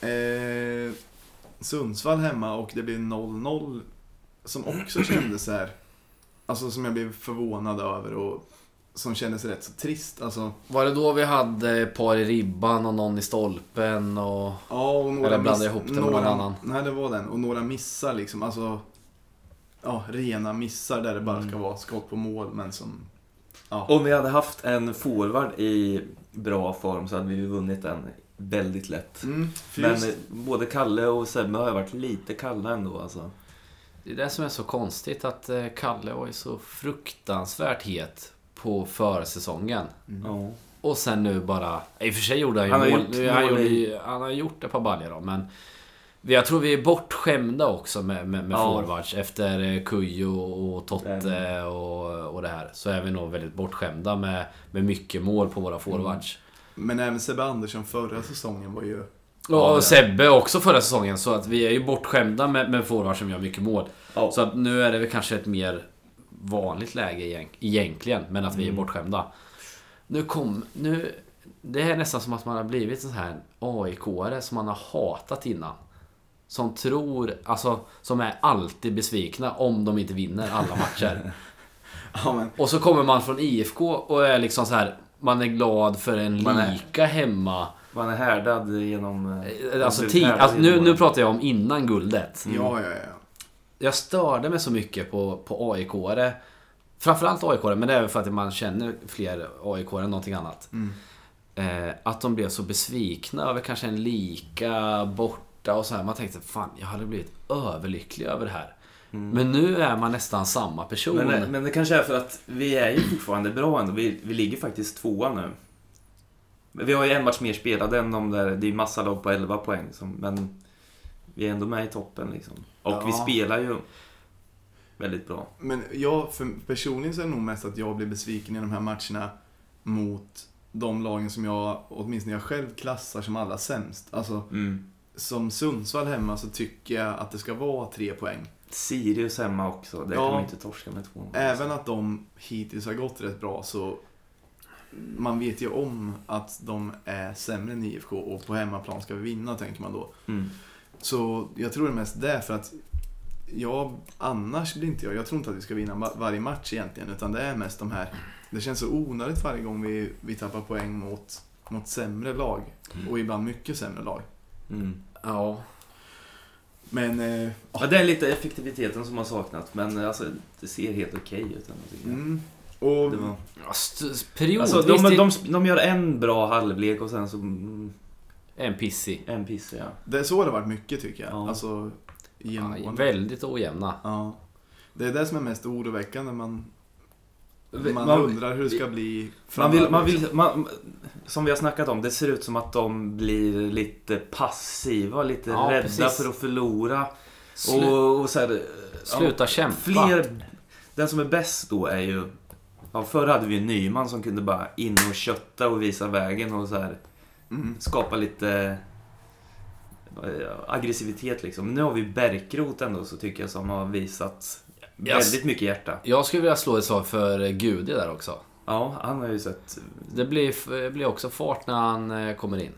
eh, 0.00 0.94
Sundsvall 1.60 2.18
hemma 2.18 2.54
och 2.54 2.70
det 2.74 2.82
blev 2.82 2.98
0-0. 2.98 3.80
Som 4.44 4.64
också 4.68 5.02
kändes 5.04 5.44
så 5.44 5.52
här. 5.52 5.70
Alltså 6.46 6.70
som 6.70 6.84
jag 6.84 6.94
blev 6.94 7.12
förvånad 7.12 7.80
över 7.80 8.14
och 8.14 8.50
som 8.94 9.14
kändes 9.14 9.44
rätt 9.44 9.64
så 9.64 9.72
trist. 9.72 10.22
Alltså, 10.22 10.52
Var 10.66 10.84
det 10.84 10.94
då 10.94 11.12
vi 11.12 11.24
hade 11.24 11.80
ett 11.80 11.94
par 11.94 12.16
i 12.16 12.24
ribban 12.24 12.86
och 12.86 12.94
någon 12.94 13.18
i 13.18 13.22
stolpen 13.22 14.18
och... 14.18 14.52
ja, 14.68 14.90
och 14.90 15.14
några 15.14 15.34
Eller 15.34 15.50
jag 15.50 15.64
ihop 15.64 15.82
det 15.86 15.92
med 15.92 16.02
några, 16.02 16.20
någon 16.20 16.32
annan? 16.40 16.54
Nej, 16.62 16.82
det 16.82 16.90
var 16.90 17.10
den. 17.10 17.28
Och 17.28 17.40
några 17.40 17.60
missar 17.60 18.14
liksom. 18.14 18.42
Alltså, 18.42 18.80
ja, 19.82 20.04
rena 20.08 20.52
missar 20.52 21.02
där 21.02 21.14
det 21.14 21.20
bara 21.20 21.48
ska 21.48 21.58
vara 21.58 21.76
skott 21.76 22.10
på 22.10 22.16
mål 22.16 22.50
men 22.52 22.72
som... 22.72 23.00
Ja. 23.72 23.86
Om 23.88 24.04
vi 24.04 24.12
hade 24.12 24.28
haft 24.28 24.64
en 24.64 24.94
forward 24.94 25.60
i 25.60 26.00
bra 26.32 26.72
form 26.72 27.08
så 27.08 27.16
hade 27.16 27.28
vi 27.28 27.46
vunnit 27.46 27.82
den 27.82 28.06
väldigt 28.36 28.88
lätt. 28.88 29.22
Mm, 29.22 29.48
Men 29.76 29.90
just- 29.90 30.04
eh, 30.08 30.14
både 30.28 30.66
Kalle 30.66 31.06
och 31.06 31.28
Sebbe 31.28 31.58
har 31.58 31.70
varit 31.72 31.94
lite 31.94 32.34
kalla 32.34 32.70
ändå 32.70 33.00
alltså. 33.00 33.30
Det 34.04 34.10
är 34.12 34.16
det 34.16 34.30
som 34.30 34.44
är 34.44 34.48
så 34.48 34.62
konstigt 34.64 35.24
att 35.24 35.48
eh, 35.48 35.64
Kalle 35.76 36.12
var 36.12 36.26
ju 36.26 36.32
så 36.32 36.58
fruktansvärt 36.58 37.82
het 37.82 38.32
på 38.54 38.86
försäsongen. 38.86 39.86
Ja. 40.24 40.48
Och 40.80 40.98
sen 40.98 41.22
nu 41.22 41.40
bara... 41.40 41.80
I 41.98 42.10
och 42.10 42.14
för 42.14 42.20
sig 42.22 42.38
gjorde 42.38 42.60
han 42.60 42.66
ju 42.68 42.72
Han 42.72 42.80
har 42.80 42.88
mål. 42.90 43.00
gjort 43.00 43.08
Nu, 43.10 43.28
han, 43.28 43.44
mål 43.44 43.58
i- 43.58 43.98
han 44.04 44.20
har 44.20 44.30
gjort 44.30 44.64
ett 44.64 44.72
par 44.72 44.80
baljor 44.80 45.10
då, 45.10 45.20
men... 45.20 45.46
Jag 46.22 46.46
tror 46.46 46.60
vi 46.60 46.72
är 46.72 46.82
bortskämda 46.82 47.66
också 47.66 48.02
med, 48.02 48.28
med, 48.28 48.48
med 48.48 48.58
Ja. 48.58 48.82
forwards. 48.82 49.14
Efter 49.14 49.60
eh, 49.76 49.82
Kujo 49.82 50.40
och 50.40 50.86
Totte 50.86 51.36
Mm. 51.36 51.66
och, 51.66 52.34
och 52.34 52.42
det 52.42 52.48
här. 52.48 52.70
Så 52.72 52.90
är 52.90 53.02
vi 53.02 53.10
nog 53.10 53.30
väldigt 53.30 53.54
bortskämda 53.54 54.16
med, 54.16 54.44
med 54.70 54.84
mycket 54.84 55.22
mål 55.22 55.48
på 55.48 55.60
våra 55.60 55.78
forwards. 55.78 56.38
Men 56.74 57.00
även 57.00 57.20
Sebbe 57.20 57.44
Andersson 57.44 57.84
förra 57.84 58.22
säsongen 58.22 58.74
var 58.74 58.82
ju... 58.82 59.04
Ja, 59.48 59.74
och 59.76 59.84
Sebbe 59.84 60.28
också 60.28 60.60
förra 60.60 60.80
säsongen. 60.80 61.18
Så 61.18 61.34
att 61.34 61.46
vi 61.46 61.66
är 61.66 61.70
ju 61.70 61.84
bortskämda 61.84 62.48
med, 62.48 62.70
med 62.70 62.84
forwards 62.84 63.18
som 63.18 63.30
gör 63.30 63.38
mycket 63.38 63.62
mål. 63.62 63.88
Ja. 64.14 64.30
Så 64.32 64.40
att 64.42 64.56
nu 64.56 64.82
är 64.82 64.92
det 64.92 64.98
väl 64.98 65.10
kanske 65.10 65.34
ett 65.36 65.46
mer 65.46 65.86
vanligt 66.30 66.94
läge 66.94 67.24
egent- 67.24 67.56
egentligen. 67.60 68.22
Men 68.30 68.44
att 68.44 68.56
vi 68.56 68.68
är 68.68 68.72
bortskämda. 68.72 69.26
Nu 70.06 70.22
kom... 70.24 70.64
Nu... 70.72 71.14
Det 71.62 71.82
är 71.82 71.96
nästan 71.96 72.20
som 72.20 72.32
att 72.32 72.44
man 72.44 72.56
har 72.56 72.64
blivit 72.64 73.00
sån 73.02 73.10
här 73.10 73.34
AIK-are 73.58 74.40
som 74.40 74.54
man 74.54 74.68
har 74.68 74.78
hatat 74.92 75.46
innan. 75.46 75.72
Som 76.50 76.74
tror... 76.74 77.34
Alltså, 77.44 77.80
som 78.02 78.20
är 78.20 78.34
alltid 78.42 78.94
besvikna 78.94 79.50
om 79.52 79.84
de 79.84 79.98
inte 79.98 80.14
vinner 80.14 80.50
alla 80.52 80.76
matcher. 80.76 81.32
Ja, 82.24 82.46
och 82.56 82.68
så 82.70 82.78
kommer 82.78 83.02
man 83.02 83.22
från 83.22 83.38
IFK 83.38 83.90
och 83.94 84.26
är 84.26 84.38
liksom 84.38 84.66
så 84.66 84.74
här... 84.74 84.96
Man 85.18 85.42
är 85.42 85.46
glad 85.46 85.98
för 86.00 86.16
en 86.18 86.42
Man 86.42 86.58
är- 86.58 86.72
lika 86.72 87.06
hemma... 87.06 87.66
Man 87.92 88.08
är 88.08 88.16
härdad 88.16 88.82
genom... 88.82 89.42
eh, 89.72 89.84
Alltså, 89.84 90.00
blivit 90.00 90.12
tid, 90.12 90.24
härdad 90.24 90.40
alltså 90.40 90.58
nu, 90.58 90.68
genom 90.68 90.84
nu 90.84 90.96
pratar 90.96 91.20
jag 91.20 91.30
om 91.30 91.40
innan 91.40 91.86
guldet. 91.86 92.46
ja, 92.56 92.80
ja, 92.80 92.86
ja. 92.88 93.12
Jag 93.78 93.94
störde 93.94 94.50
mig 94.50 94.60
så 94.60 94.70
mycket 94.72 95.10
på, 95.10 95.36
på 95.36 95.74
AIK-are. 95.74 96.32
Framförallt 96.98 97.44
aik 97.44 97.62
men 97.62 97.80
det 97.88 97.94
är 97.94 98.00
väl 98.00 98.08
för 98.10 98.20
att 98.20 98.32
man 98.32 98.50
känner 98.50 98.94
fler 99.06 99.48
aik 99.64 99.92
än 99.92 100.10
någonting 100.10 100.34
annat. 100.34 100.68
Mm. 100.72 100.92
Eh, 101.88 101.94
att 102.02 102.20
de 102.20 102.34
blev 102.34 102.48
så 102.48 102.62
besvikna 102.62 103.50
över 103.50 103.60
kanske 103.60 103.86
en 103.86 104.02
lika 104.02 105.04
borta 105.62 105.74
och 105.78 105.86
så 105.86 105.94
här. 105.96 106.04
Man 106.04 106.14
tänkte 106.14 106.40
fan, 106.40 106.70
jag 106.78 106.86
hade 106.86 107.06
blivit 107.06 107.32
överlycklig 107.48 108.26
över 108.26 108.44
det 108.46 108.52
här. 108.52 108.74
Men 109.10 109.52
nu 109.52 109.76
är 109.76 109.96
man 109.96 110.12
nästan 110.12 110.46
samma 110.46 110.84
person. 110.84 111.16
Men, 111.16 111.28
det- 111.40 111.48
men 111.48 111.64
det 111.64 111.70
kanske 111.70 111.94
är 111.96 112.02
för 112.02 112.16
att 112.16 112.40
vi 112.46 112.74
är 112.76 112.90
ju 112.90 113.00
fortfarande 113.00 113.50
bra 113.50 113.80
ändå. 113.80 113.92
Vi, 113.92 114.20
vi 114.24 114.34
ligger 114.34 114.56
faktiskt 114.56 114.96
tvåa 114.96 115.34
nu. 115.34 115.50
Men 116.72 116.86
Vi 116.86 116.92
har 116.92 117.04
ju 117.04 117.12
en 117.12 117.24
match 117.24 117.40
mer 117.40 117.52
spelad 117.52 117.94
än 117.94 118.10
de 118.10 118.30
där. 118.30 118.50
Det 118.50 118.66
är 118.66 118.68
ju 118.70 118.74
massa 118.74 119.02
lag 119.02 119.22
på 119.22 119.30
11 119.30 119.56
poäng. 119.56 119.86
Som, 119.92 120.10
men 120.10 120.60
vi 121.34 121.46
är 121.46 121.50
ändå 121.50 121.66
med 121.66 121.84
i 121.84 121.88
toppen 121.88 122.30
liksom. 122.30 122.54
Och 122.82 122.92
Ja. 122.92 123.02
vi 123.06 123.12
spelar 123.12 123.58
ju 123.58 123.76
väldigt 124.96 125.26
bra. 125.28 125.48
Men 125.58 125.82
jag, 125.92 126.34
för 126.34 126.48
personligen 126.66 127.14
så 127.14 127.20
är 127.20 127.24
det 127.24 127.30
nog 127.30 127.40
mest 127.40 127.64
att 127.64 127.76
jag 127.78 127.96
blir 127.96 128.06
besviken 128.06 128.56
i 128.56 128.60
de 128.60 128.70
här 128.70 128.80
matcherna 128.80 129.30
mot 129.82 130.46
de 130.72 131.02
lagen 131.02 131.30
som 131.30 131.44
jag, 131.44 131.82
åtminstone 131.88 132.32
jag 132.34 132.42
själv, 132.42 132.74
klassar 132.74 133.22
som 133.22 133.36
allra 133.36 133.58
sämst. 133.58 134.08
Alltså, 134.10 134.42
Mm. 134.50 134.89
Som 135.20 135.50
Sundsvall 135.50 136.06
hemma 136.06 136.36
så 136.36 136.48
tycker 136.48 136.94
jag 136.94 137.18
att 137.18 137.30
det 137.30 137.38
ska 137.38 137.54
vara 137.54 137.86
tre 137.90 138.12
poäng. 138.14 138.38
Sirius 138.70 139.38
hemma 139.38 139.68
också. 139.68 140.04
Det 140.04 140.14
Ja. 140.14 140.24
kan 140.26 140.34
man 140.34 140.44
inte 140.44 140.56
torska 140.56 140.90
med 140.90 141.04
två. 141.12 141.26
Även 141.32 141.70
att 141.70 141.86
de 141.86 142.26
hittills 142.36 142.86
har 142.86 142.94
gått 142.94 143.20
rätt 143.20 143.40
bra 143.40 143.62
så 143.62 143.98
man 145.16 145.38
vet 145.38 145.60
ju 145.62 145.68
om 145.68 146.14
att 146.26 146.60
de 146.62 146.92
är 147.04 147.34
sämre 147.34 147.72
än 147.72 147.84
IFK 147.84 148.16
och 148.18 148.46
på 148.46 148.54
hemmaplan 148.54 149.02
ska 149.02 149.14
vi 149.14 149.22
vinna 149.22 149.54
tänker 149.54 149.82
man 149.82 149.92
då. 149.92 150.12
Mm. 150.26 150.50
Så 150.98 151.48
jag 151.56 151.72
tror 151.72 151.84
det 151.86 151.90
är 151.92 151.94
mest 151.94 152.20
det 152.20 152.42
för 152.42 152.54
att 152.54 152.72
jag, 153.54 153.96
annars 154.18 154.74
blir 154.74 154.88
inte 154.88 155.06
jag, 155.06 155.14
jag 155.14 155.26
tror 155.26 155.38
inte 155.38 155.50
att 155.50 155.56
vi 155.56 155.60
ska 155.60 155.74
vinna 155.74 155.94
va- 155.94 156.12
varje 156.16 156.40
match 156.40 156.72
egentligen 156.72 157.08
utan 157.08 157.32
det 157.32 157.42
är 157.42 157.56
mest 157.56 157.78
de 157.78 157.90
här, 157.90 158.12
det 158.50 158.60
känns 158.60 158.78
så 158.78 158.88
onödigt 158.90 159.44
varje 159.44 159.62
gång 159.62 159.82
vi, 159.82 160.12
vi 160.20 160.34
tappar 160.34 160.60
poäng 160.60 160.92
mot, 160.98 161.42
mot 161.68 161.88
sämre 161.88 162.34
lag 162.34 162.62
och 163.10 163.18
ibland 163.18 163.44
mycket 163.44 163.76
sämre 163.78 164.02
lag. 164.04 164.22
Mm. 164.70 165.02
Ja. 165.22 165.62
Men, 166.90 167.20
eh, 167.20 167.50
Ja, 167.72 167.86
det 167.86 167.98
är 167.98 168.04
lite 168.04 168.32
effektiviteten 168.32 169.04
som 169.04 169.16
har 169.18 169.24
saknat. 169.24 169.74
Men 169.74 169.98
eh, 169.98 170.06
alltså, 170.08 170.24
det 170.60 170.66
ser 170.66 170.92
helt 170.92 171.14
okej 171.14 171.40
ut 171.42 171.52
ändå 171.68 171.82
tycker 171.90 172.08
jag. 172.08 172.14
mm, 172.18 172.40
och 172.78 173.10
Det 173.10 173.16
var... 173.16 173.34
Ja, 173.66 173.72
periodvis 174.38 174.74
Alltså, 174.74 174.92
de, 174.96 175.08
till- 175.08 175.16
de, 175.16 175.30
de 175.52 175.66
gör 175.66 175.76
en 175.76 176.20
bra 176.20 176.46
halvlek 176.46 177.00
och 177.00 177.10
sen 177.10 177.28
så 177.28 177.36
mm, 177.36 177.92
en 178.56 178.74
pissig. 178.74 179.22
en 179.26 179.44
piss, 179.44 179.74
ja. 179.78 179.84
det 180.04 180.18
är 180.18 180.22
så 180.22 180.44
det 180.44 180.50
har 180.50 180.58
varit 180.60 180.68
mycket 180.68 181.00
tycker 181.00 181.24
jag. 181.24 181.32
Ja. 181.32 181.48
Alltså, 181.48 181.90
Ja, 182.42 182.50
genomgående. 182.50 183.04
väldigt 183.04 183.44
ojämna. 183.44 183.94
Ja. 184.04 184.36
Det 184.94 185.06
är 185.06 185.12
det 185.12 185.26
som 185.26 185.36
är 185.36 185.40
mest 185.40 185.66
oroväckande. 185.66 186.32
Man, 186.32 186.64
Man, 187.70 187.94
Man- 187.94 188.08
undrar 188.20 188.54
hur 188.56 188.64
det 188.64 188.70
ska 188.70 188.86
bli 188.86 189.30
Man 189.56 189.70
vill, 189.70 189.80
framöver. 189.80 189.90
man 189.90 190.04
vill, 190.04 190.26
man, 190.32 190.68
som 191.26 191.44
vi 191.44 191.50
har 191.50 191.56
snackat 191.58 191.88
om, 191.88 192.02
det 192.02 192.10
ser 192.10 192.28
ut 192.28 192.44
som 192.44 192.56
att 192.56 192.72
de 192.72 193.16
blir 193.16 193.70
lite 193.70 194.16
passiva, 194.16 195.22
lite 195.22 195.50
Ja, 195.50 195.68
rädda 195.70 195.82
precis. 195.82 196.16
för 196.16 196.28
att 196.28 196.36
förlora. 196.36 197.06
Slu, 197.54 197.86
Och, 197.86 198.20
och 198.20 198.30
så 198.30 198.40
här, 198.40 198.60
sluta 199.04 199.42
ja, 199.42 199.46
kämpa. 199.46 199.76
Fler, 199.80 200.44
den 200.94 201.08
som 201.08 201.18
är 201.20 201.24
bäst 201.24 201.70
då 201.70 201.86
är 201.86 201.98
ju... 202.00 202.22
Ja, 202.92 203.02
förr 203.02 203.26
hade 203.26 203.46
vi 203.46 203.58
en 203.58 203.66
Nyman 203.66 204.08
som 204.08 204.22
kunde 204.22 204.42
bara 204.42 204.68
in 204.76 204.96
och 205.08 205.14
kötta 205.14 205.68
och 205.68 205.82
visa 205.82 206.06
vägen 206.08 206.54
och 206.54 206.68
så 206.68 206.74
här 206.78 206.98
Mm. 207.50 207.74
skapa 207.78 208.16
lite 208.16 208.76
eh, 210.22 210.30
aggressivitet 210.68 211.42
liksom. 211.42 211.74
Nu 211.74 211.82
har 211.82 211.92
vi 211.92 212.02
Bärkroth 212.02 212.84
ändå 212.84 213.04
så 213.04 213.16
tycker 213.16 213.42
jag 213.42 213.50
som 213.50 213.70
har 213.70 213.86
visat 213.86 214.60
Yes. 215.06 215.26
väldigt 215.26 215.44
mycket 215.44 215.62
hjärta. 215.62 215.98
Jag 216.02 216.26
skulle 216.26 216.40
vilja 216.42 216.56
slå 216.56 216.76
ett 216.76 216.84
slag 216.84 217.06
för 217.06 217.48
Gudi 217.48 217.92
där 217.92 218.10
också. 218.10 218.34
Ja, 218.66 218.94
han 219.02 219.20
har 219.20 219.28
ju 219.28 219.38
sett... 219.38 219.78
Det 220.14 220.24
blir, 220.24 220.90
blir 220.90 221.06
också 221.06 221.30
fart 221.30 221.66
när 221.66 221.74
han 221.74 222.10
eh, 222.10 222.36
kommer 222.36 222.62
in. 222.62 222.72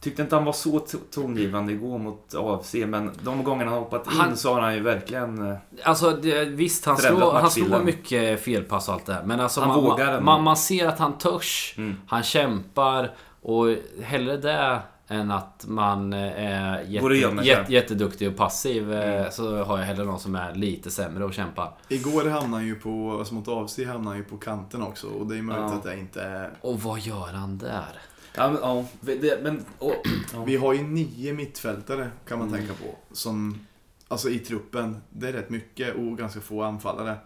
Tyckte 0.00 0.22
inte 0.22 0.34
han 0.36 0.44
var 0.44 0.52
så 0.52 0.78
to- 0.78 0.98
tongivande 1.10 1.72
igår 1.72 1.98
mot 1.98 2.34
AFC, 2.34 2.74
men 2.74 3.10
de 3.22 3.44
gångerna 3.44 3.70
han 3.70 3.80
hoppat 3.80 4.06
in 4.06 4.12
Han- 4.12 4.36
så 4.36 4.54
har 4.54 4.60
han 4.60 4.74
ju 4.74 4.80
verkligen... 4.80 5.50
eh, 5.50 5.56
Alltså 5.82 6.10
det, 6.10 6.44
visst, 6.44 6.84
han 6.86 6.96
slår, 6.96 7.10
han 7.10 7.20
slår 7.20 7.42
matchbilden. 7.42 7.84
mycket 7.84 8.40
felpass 8.44 8.88
och 8.88 8.94
allt 8.94 9.06
det 9.06 9.14
här. 9.14 9.22
Men 9.24 9.40
alltså 9.40 9.60
man, 9.60 10.24
man, 10.24 10.42
man 10.42 10.56
ser 10.56 10.86
att 10.88 10.98
han 10.98 11.18
törs. 11.18 11.74
Mm. 11.78 11.94
Han 12.06 12.22
kämpar. 12.22 13.14
Och 13.44 13.66
hellre 14.02 14.36
det 14.36 14.78
än 15.12 15.30
att 15.30 15.64
man 15.68 16.12
eh, 16.12 16.18
är 16.52 16.82
jätte, 16.82 17.14
jätte, 17.48 17.72
jätteduktig 17.72 18.28
och 18.28 18.36
passiv. 18.36 18.92
eh, 18.92 19.12
Mm. 19.20 19.32
Så 19.32 19.64
har 19.64 19.78
jag 19.78 19.84
hellre 19.86 20.04
någon 20.04 20.20
som 20.20 20.34
är 20.34 20.54
lite 20.54 20.90
sämre 20.90 21.24
och 21.24 21.34
kämpar. 21.34 21.74
Igår 21.88 22.24
hamnade 22.30 22.62
han 22.62 22.66
ju 22.66 22.74
på, 22.74 23.16
alltså 23.18 23.34
mot 23.34 23.48
AFC 23.48 23.78
hamnade 23.78 24.08
han 24.08 24.16
ju 24.16 24.24
på 24.24 24.36
kanten 24.38 24.82
också 24.82 25.06
och 25.06 25.26
det 25.26 25.38
är 25.38 25.42
möjligt 25.42 25.64
Ja. 25.70 25.74
att 25.74 25.82
det 25.82 25.98
inte 25.98 26.22
är... 26.22 26.50
Och 26.60 26.82
vad 26.82 27.00
gör 27.00 27.32
han 27.32 27.58
där? 27.58 27.98
Ja, 28.34 28.50
men... 28.50 28.58
Ja, 28.62 28.84
det, 29.00 29.42
men 29.42 29.64
och, 29.78 29.94
ja. 30.32 30.44
Vi 30.44 30.56
har 30.56 30.72
ju 30.72 30.82
nio 30.82 31.32
mittfältare 31.32 32.10
kan 32.28 32.38
man 32.38 32.48
Mm. 32.48 32.60
tänka 32.60 32.74
på. 32.82 33.14
Som, 33.14 33.66
alltså 34.08 34.30
i 34.30 34.38
truppen. 34.38 35.02
Det 35.10 35.28
är 35.28 35.32
rätt 35.32 35.50
mycket 35.50 35.94
och 35.94 36.18
ganska 36.18 36.40
få 36.40 36.62
anfallare. 36.62 37.16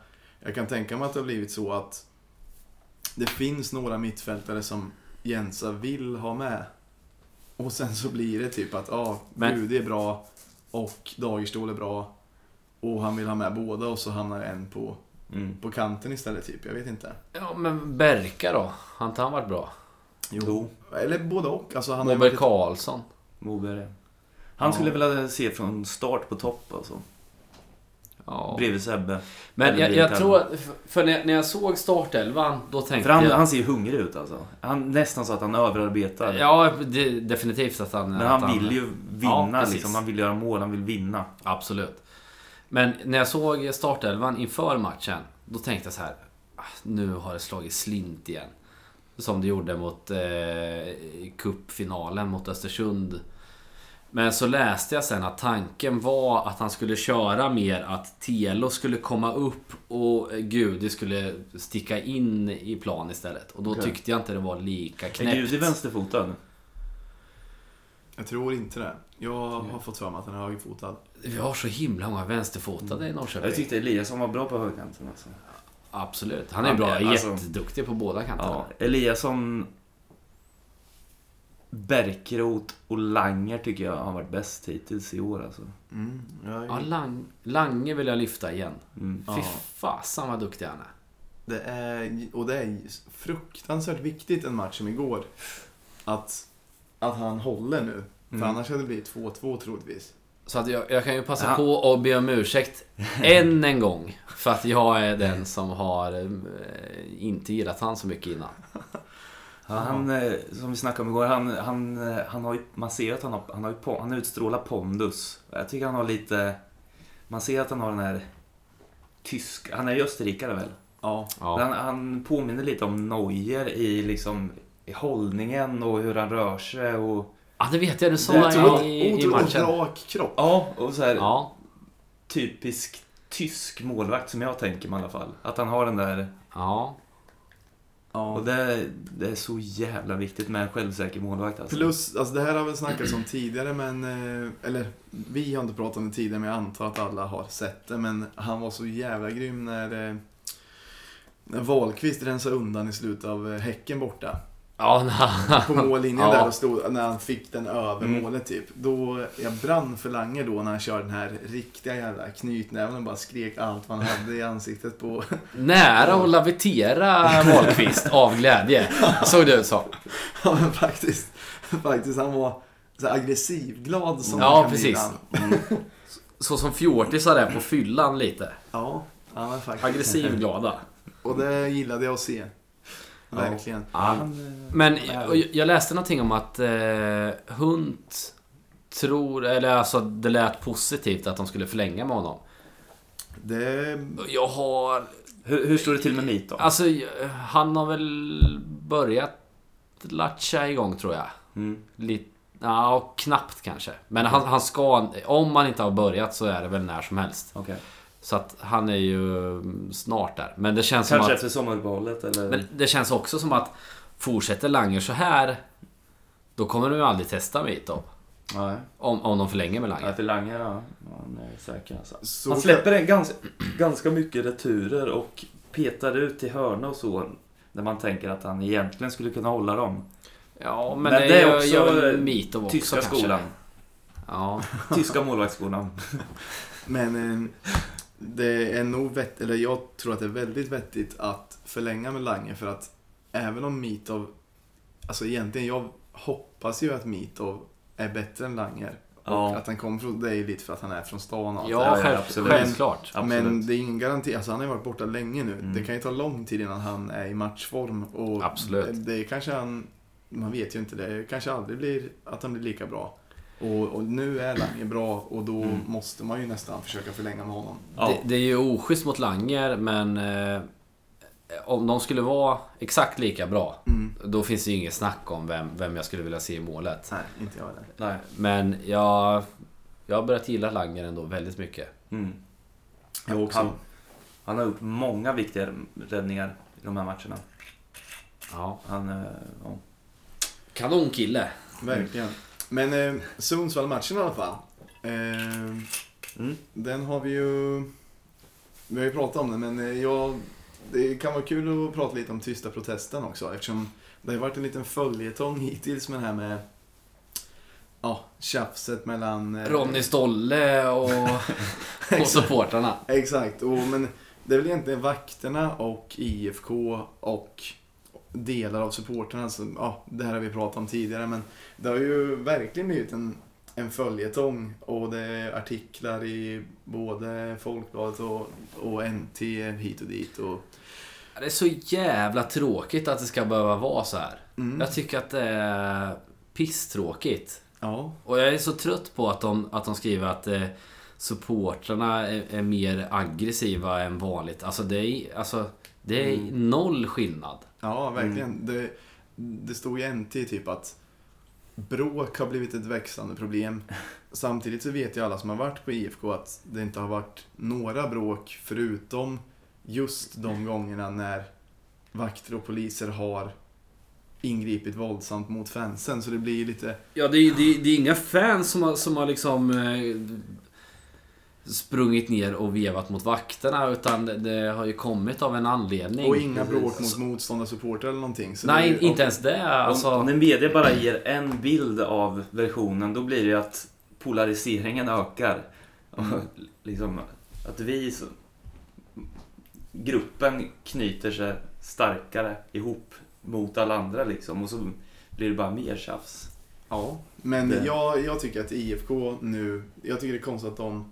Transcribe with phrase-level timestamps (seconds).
[0.40, 2.06] Jag kan tänka mig att det har blivit så att
[3.14, 6.64] det finns några mittfältare som Jensa vill ha med.
[7.56, 10.24] Och sen så blir det typ att ja, Men- Gudi är bra
[10.70, 12.12] och Dagerstål är bra.
[12.80, 14.96] Och han vill ha med båda och så hamnar en på,
[15.32, 15.56] Mm.
[15.62, 16.64] på kanten istället typ.
[16.64, 17.12] Jag vet inte.
[17.32, 18.70] Ja, men Berka då?
[18.76, 19.68] Har inte han varit bra?
[20.30, 20.68] Jo,
[21.02, 21.76] Eller både och.
[21.76, 23.02] Alltså han Moberg varit- Karlsson?
[23.38, 23.86] Moberg.
[24.56, 24.72] Han Ja.
[24.72, 27.00] skulle vilja se från start på topp alltså.
[28.26, 28.54] Ja.
[28.58, 29.18] Bredvid Sebbe.
[29.54, 30.46] Men jag, jag tror att,
[30.86, 33.36] för när, när jag såg startelvan, då tänkte För han, jag...
[33.36, 34.38] han ser ju hungrig ut alltså.
[34.60, 36.34] Han, nästan så att han överarbetar.
[36.34, 38.10] Ja, det, definitivt att han...
[38.12, 38.80] Men att han vill ju
[39.22, 39.74] Ja, vinna precis.
[39.74, 39.94] liksom.
[39.94, 41.24] Han vill göra mål, han vill vinna.
[41.42, 42.02] Absolut.
[42.68, 46.14] Men när jag såg startelvan inför matchen, då tänkte jag så här.
[46.56, 48.48] "Ah, Nu har det slagit slint igen.
[49.18, 50.16] Som det gjorde mot eh,
[51.36, 53.20] cupfinalen mot Östersund.
[54.10, 58.70] Men så läste jag sen att tanken var att han skulle köra mer att Telo
[58.70, 63.50] skulle komma upp och Gudi skulle sticka in i plan istället.
[63.52, 63.82] Och då Okej.
[63.84, 65.50] tyckte jag inte det var lika Är knäppt.
[65.50, 66.32] Gud vänsterfotad?
[68.16, 68.96] Jag tror inte det.
[69.18, 70.96] Jag har fått för mig att han är högerfotad.
[71.22, 73.48] Vi har så himla många vänsterfotade i Norrköping.
[73.48, 75.28] Jag tyckte Eliasson var bra på högerkanten alltså.
[75.90, 76.52] Absolut.
[76.52, 76.88] Han är Han bra.
[76.88, 78.50] är- alltså- jätteduktig på båda kanterna.
[78.78, 79.66] Ja, Eliasson...
[81.76, 85.62] Bärkroth och Langer tycker jag har varit bäst hittills i år alltså.
[85.92, 88.72] Mm, jag, Ja, Lang, Lange vill jag lyfta igen.
[88.96, 89.24] Mm.
[89.26, 89.42] Fy Ja.
[89.74, 90.86] fasen vad duktig han är.
[91.46, 92.78] Det är, och det är
[93.12, 95.24] fruktansvärt viktigt en match som igår.
[96.04, 96.46] Att,
[96.98, 98.04] att han håller nu.
[98.28, 98.48] För Mm.
[98.48, 100.12] annars hade det blivit 2-2 troligtvis.
[100.46, 101.54] Så att jag, jag kan ju passa Ja.
[101.56, 102.84] på att be om ursäkt
[103.22, 104.20] än en gång.
[104.28, 106.30] För att jag är den som har eh,
[107.18, 108.48] inte gillat han så mycket innan.
[109.66, 112.90] Ja, han, eh, som vi snackade om igår, han, han, eh, han har ju, man
[112.90, 115.40] ser att han har, han har, ju, han utstrålar pondus.
[115.50, 116.54] Jag tycker han har lite,
[117.28, 118.20] man ser att han har den här
[119.22, 120.68] tysk, han är ju österrikare väl?
[121.00, 121.28] Ja.
[121.40, 121.58] Ja.
[121.60, 124.52] Han, han påminner lite om Neuer i liksom
[124.84, 127.34] i hållningen och hur han rör sig och...
[127.58, 128.12] ja, det vet jag.
[128.12, 129.62] Du sa Det tror i, i, i matchen.
[129.62, 130.34] rak kropp.
[130.36, 131.52] Ja, och så här Ja,
[132.28, 135.28] typisk tysk målvakt som jag tänker mig i alla fall.
[135.42, 136.28] Att han har den där...
[136.54, 136.96] ja.
[138.16, 138.32] Ja.
[138.32, 138.86] Och det,
[139.18, 141.76] det är så jävla viktigt med en självsäker målvakt alltså.
[141.76, 145.74] Plus, alltså det här har väl snackats om tidigare men, eh, eller vi har inte
[145.74, 147.98] pratat om det tidigare men jag antar att alla har sett det.
[147.98, 150.16] Men han var så jävla grym när, eh,
[151.44, 154.40] när Wahlqvist rensade undan i slutet av eh, Häcken borta.
[154.78, 155.02] Ja,
[155.48, 155.60] na.
[155.66, 156.34] På mållinjen Ja.
[156.34, 158.22] där och stod, när han fick den över Mm.
[158.22, 158.64] målet typ.
[158.74, 163.02] Då, jag brann för Lange då när han körde den här riktiga jävla knytnäven och
[163.02, 165.24] bara skrek allt han hade i ansiktet på.
[165.52, 168.88] Nära att lavitera Wahlqvist av glädje.
[169.24, 169.82] Såg det ut som.
[170.44, 171.32] Ja men faktiskt,
[171.82, 172.62] faktiskt han var
[173.00, 174.86] så aggressiv, glad som Ja, man precis.
[175.30, 175.58] ibland.
[176.40, 178.48] Så som fjortisar är på fyllan lite.
[178.72, 179.84] Ja, ja men faktiskt.
[179.84, 180.74] Aggressiv glada.
[181.22, 182.44] Och det gillade jag att se.
[183.30, 183.84] Verkligen.
[183.92, 183.98] Ja.
[183.98, 188.34] Han, eh, Men jag- jag läste någonting om att eh, Hunt
[189.00, 192.38] tror, eller alltså det lät positivt att de skulle förlänga med honom.
[193.44, 195.04] Det, Jag har...
[195.44, 196.56] hur, hur står det till med Meat då?
[196.56, 196.84] Alltså,
[197.48, 199.30] han har väl börjat
[200.02, 201.26] latcha igång tror jag.
[201.56, 201.82] Mm.
[201.96, 202.24] Lite...
[202.60, 203.90] Ja, knappt kanske.
[204.08, 205.08] Men han, han ska...
[205.26, 207.50] Om han inte har börjat så är det väl när som helst.
[207.52, 207.76] Okej.
[208.26, 209.62] Så att han är ju
[209.92, 210.54] snart där.
[210.56, 211.34] Men det känns Kanske som att...
[211.36, 212.48] efter sommaruppehållet eller?
[212.48, 213.70] Men det känns också som att
[214.18, 215.56] fortsätter Langer så här
[216.54, 218.02] Då kommer de ju aldrig testa Mitov.
[218.54, 218.76] Nej.
[218.98, 220.14] Om, om de förlänger med Nej, Langer.
[220.14, 220.82] för Lange ja.
[221.18, 222.16] Han är säker alltså.
[222.22, 223.34] så Han släpper en ganska,
[223.78, 227.30] ganska mycket returer och petar ut till hörna och så.
[227.72, 230.04] När man tänker att han egentligen skulle kunna hålla dem.
[230.58, 233.16] Ja, men, Men det, det är är också gör Mitov också Tyska kanske.
[233.16, 233.40] skolan.
[234.28, 234.62] Ja.
[234.94, 235.90] Tyska målvaktsskolan.
[236.86, 237.50] Men eh,
[238.18, 242.22] det är nog vett, eller jag tror att det är väldigt vettigt att förlänga med
[242.22, 242.90] Lange för att
[243.32, 244.26] även om Mitov,
[245.08, 247.60] alltså egentligen jag hoppas ju att Mitov
[247.96, 248.98] är bättre än Langer.
[249.24, 249.50] Ja.
[249.50, 251.56] Och att han kommer från, det är ju lite för att han är från stan
[251.56, 252.02] och allt det Ja, där.
[252.02, 252.48] själv, absolut.
[252.52, 253.12] självklart.
[253.14, 253.28] Absolut.
[253.44, 255.52] Men det är ingen garanti, alltså han har ju varit borta länge nu.
[255.52, 255.72] Mm.
[255.72, 258.04] Det kan ju ta lång tid innan han är i matchform.
[258.04, 258.86] Och Absolut.
[258.86, 259.86] Det, det kanske han,
[260.28, 263.18] man vet ju inte, det kanske aldrig blir att han blir lika bra.
[263.60, 265.80] Och, och nu är Lange bra och då Mm.
[265.86, 267.76] måste man ju nästan försöka förlänga med honom.
[267.96, 268.08] Ja.
[268.08, 270.60] Det, det är ju oschysst mot Langer, men eh,
[271.64, 274.14] om de skulle vara exakt lika bra, Mm.
[274.24, 277.08] då finns det ju inget snack om vem, vem jag skulle vilja se i målet.
[277.12, 277.82] Nej, inte jag heller.
[277.96, 278.16] Nej.
[278.36, 279.42] Men jag,
[280.06, 281.88] jag har börjat gilla Langer ändå väldigt mycket.
[282.10, 282.34] Mm.
[283.28, 283.58] Jag också.
[283.58, 283.70] Han,
[284.44, 285.68] han har gjort många viktiga
[286.08, 287.36] räddningar i de här matcherna.
[288.52, 288.78] Ja.
[288.86, 289.22] Han, eh,
[289.64, 289.70] ja.
[290.72, 291.48] Kanonkille.
[291.82, 292.28] Verkligen.
[292.68, 294.54] Men eh, Sundsvall-matchen i alla fall.
[295.02, 295.76] Eh,
[296.38, 296.56] Mm.
[296.72, 297.82] den har vi ju...
[298.88, 300.40] Vi har ju pratat om den, men eh, jag,
[300.92, 303.54] det kan vara kul att prata lite om tysta protesten också.
[303.54, 303.90] Eftersom
[304.22, 306.58] det har varit en liten följetong hittills med det här med
[308.00, 309.54] ja, tjafset mellan...
[309.54, 311.10] eh, Ronny Stolle och,
[312.20, 312.96] och supportrarna.
[313.08, 314.08] Exakt, och, men
[314.44, 317.62] det är väl egentligen vakterna och IFK och
[318.44, 319.48] delar av supporterna.
[319.50, 321.42] Så, ja, det här har vi pratat om tidigare, men
[321.76, 323.36] det har ju verkligen blivit en,
[323.74, 328.50] en följetong och det är artiklar i både Folkbladet och,
[328.82, 329.40] och NT
[329.78, 330.38] hit och dit.
[330.38, 330.60] Och,
[331.38, 334.38] Det är så jävla tråkigt att det ska behöva vara så här.
[334.56, 336.16] mm, Jag tycker att det är
[336.54, 337.62] pisstråkigt.
[337.80, 340.62] ja, Och jag är så trött på att de, att de skriver att eh,
[341.16, 344.62] supportrarna är, är mer aggressiva än vanligt.
[344.64, 345.64] Alltså det är, alltså,
[346.02, 346.70] det är Mm.
[346.70, 347.58] noll skillnad.
[347.80, 348.66] Ja, verkligen.
[348.66, 348.90] Det,
[349.36, 350.98] det stod i NT typ att
[351.74, 353.82] bråk har blivit ett växande problem.
[354.32, 357.46] Samtidigt så vet ju alla som har varit på IFK att det inte har varit
[357.56, 359.38] några bråk förutom
[359.82, 361.44] just de gångerna när
[362.12, 363.52] vakter och poliser har
[364.40, 366.22] ingripit våldsamt mot fansen.
[366.22, 366.96] Så det blir ju lite...
[367.14, 370.16] Ja, det är, det, är, det är inga fans som har, som har liksom eh,
[371.66, 376.26] sprungit ner och vevat mot vakterna utan det, har ju kommit av en anledning.
[376.28, 378.56] Och inga bråk mot motståndarsupportrar eller någonting.
[378.56, 379.62] Så Nej, det, inte ens det.
[379.68, 383.56] Alltså, Om, om en media bara ger en bild av versionen, då blir det ju
[383.56, 385.62] att polariseringen ökar.
[386.10, 386.24] Och
[386.82, 387.20] liksom,
[387.68, 388.24] att vi, så,
[389.92, 394.62] gruppen knyter sig starkare ihop mot alla andra liksom.
[394.62, 394.90] Och så
[395.30, 396.48] blir det bara mer tjafs.
[396.88, 399.82] Ja, men Det- jag, jag tycker att IFK nu...
[400.02, 401.04] Jag tycker det är konstigt att de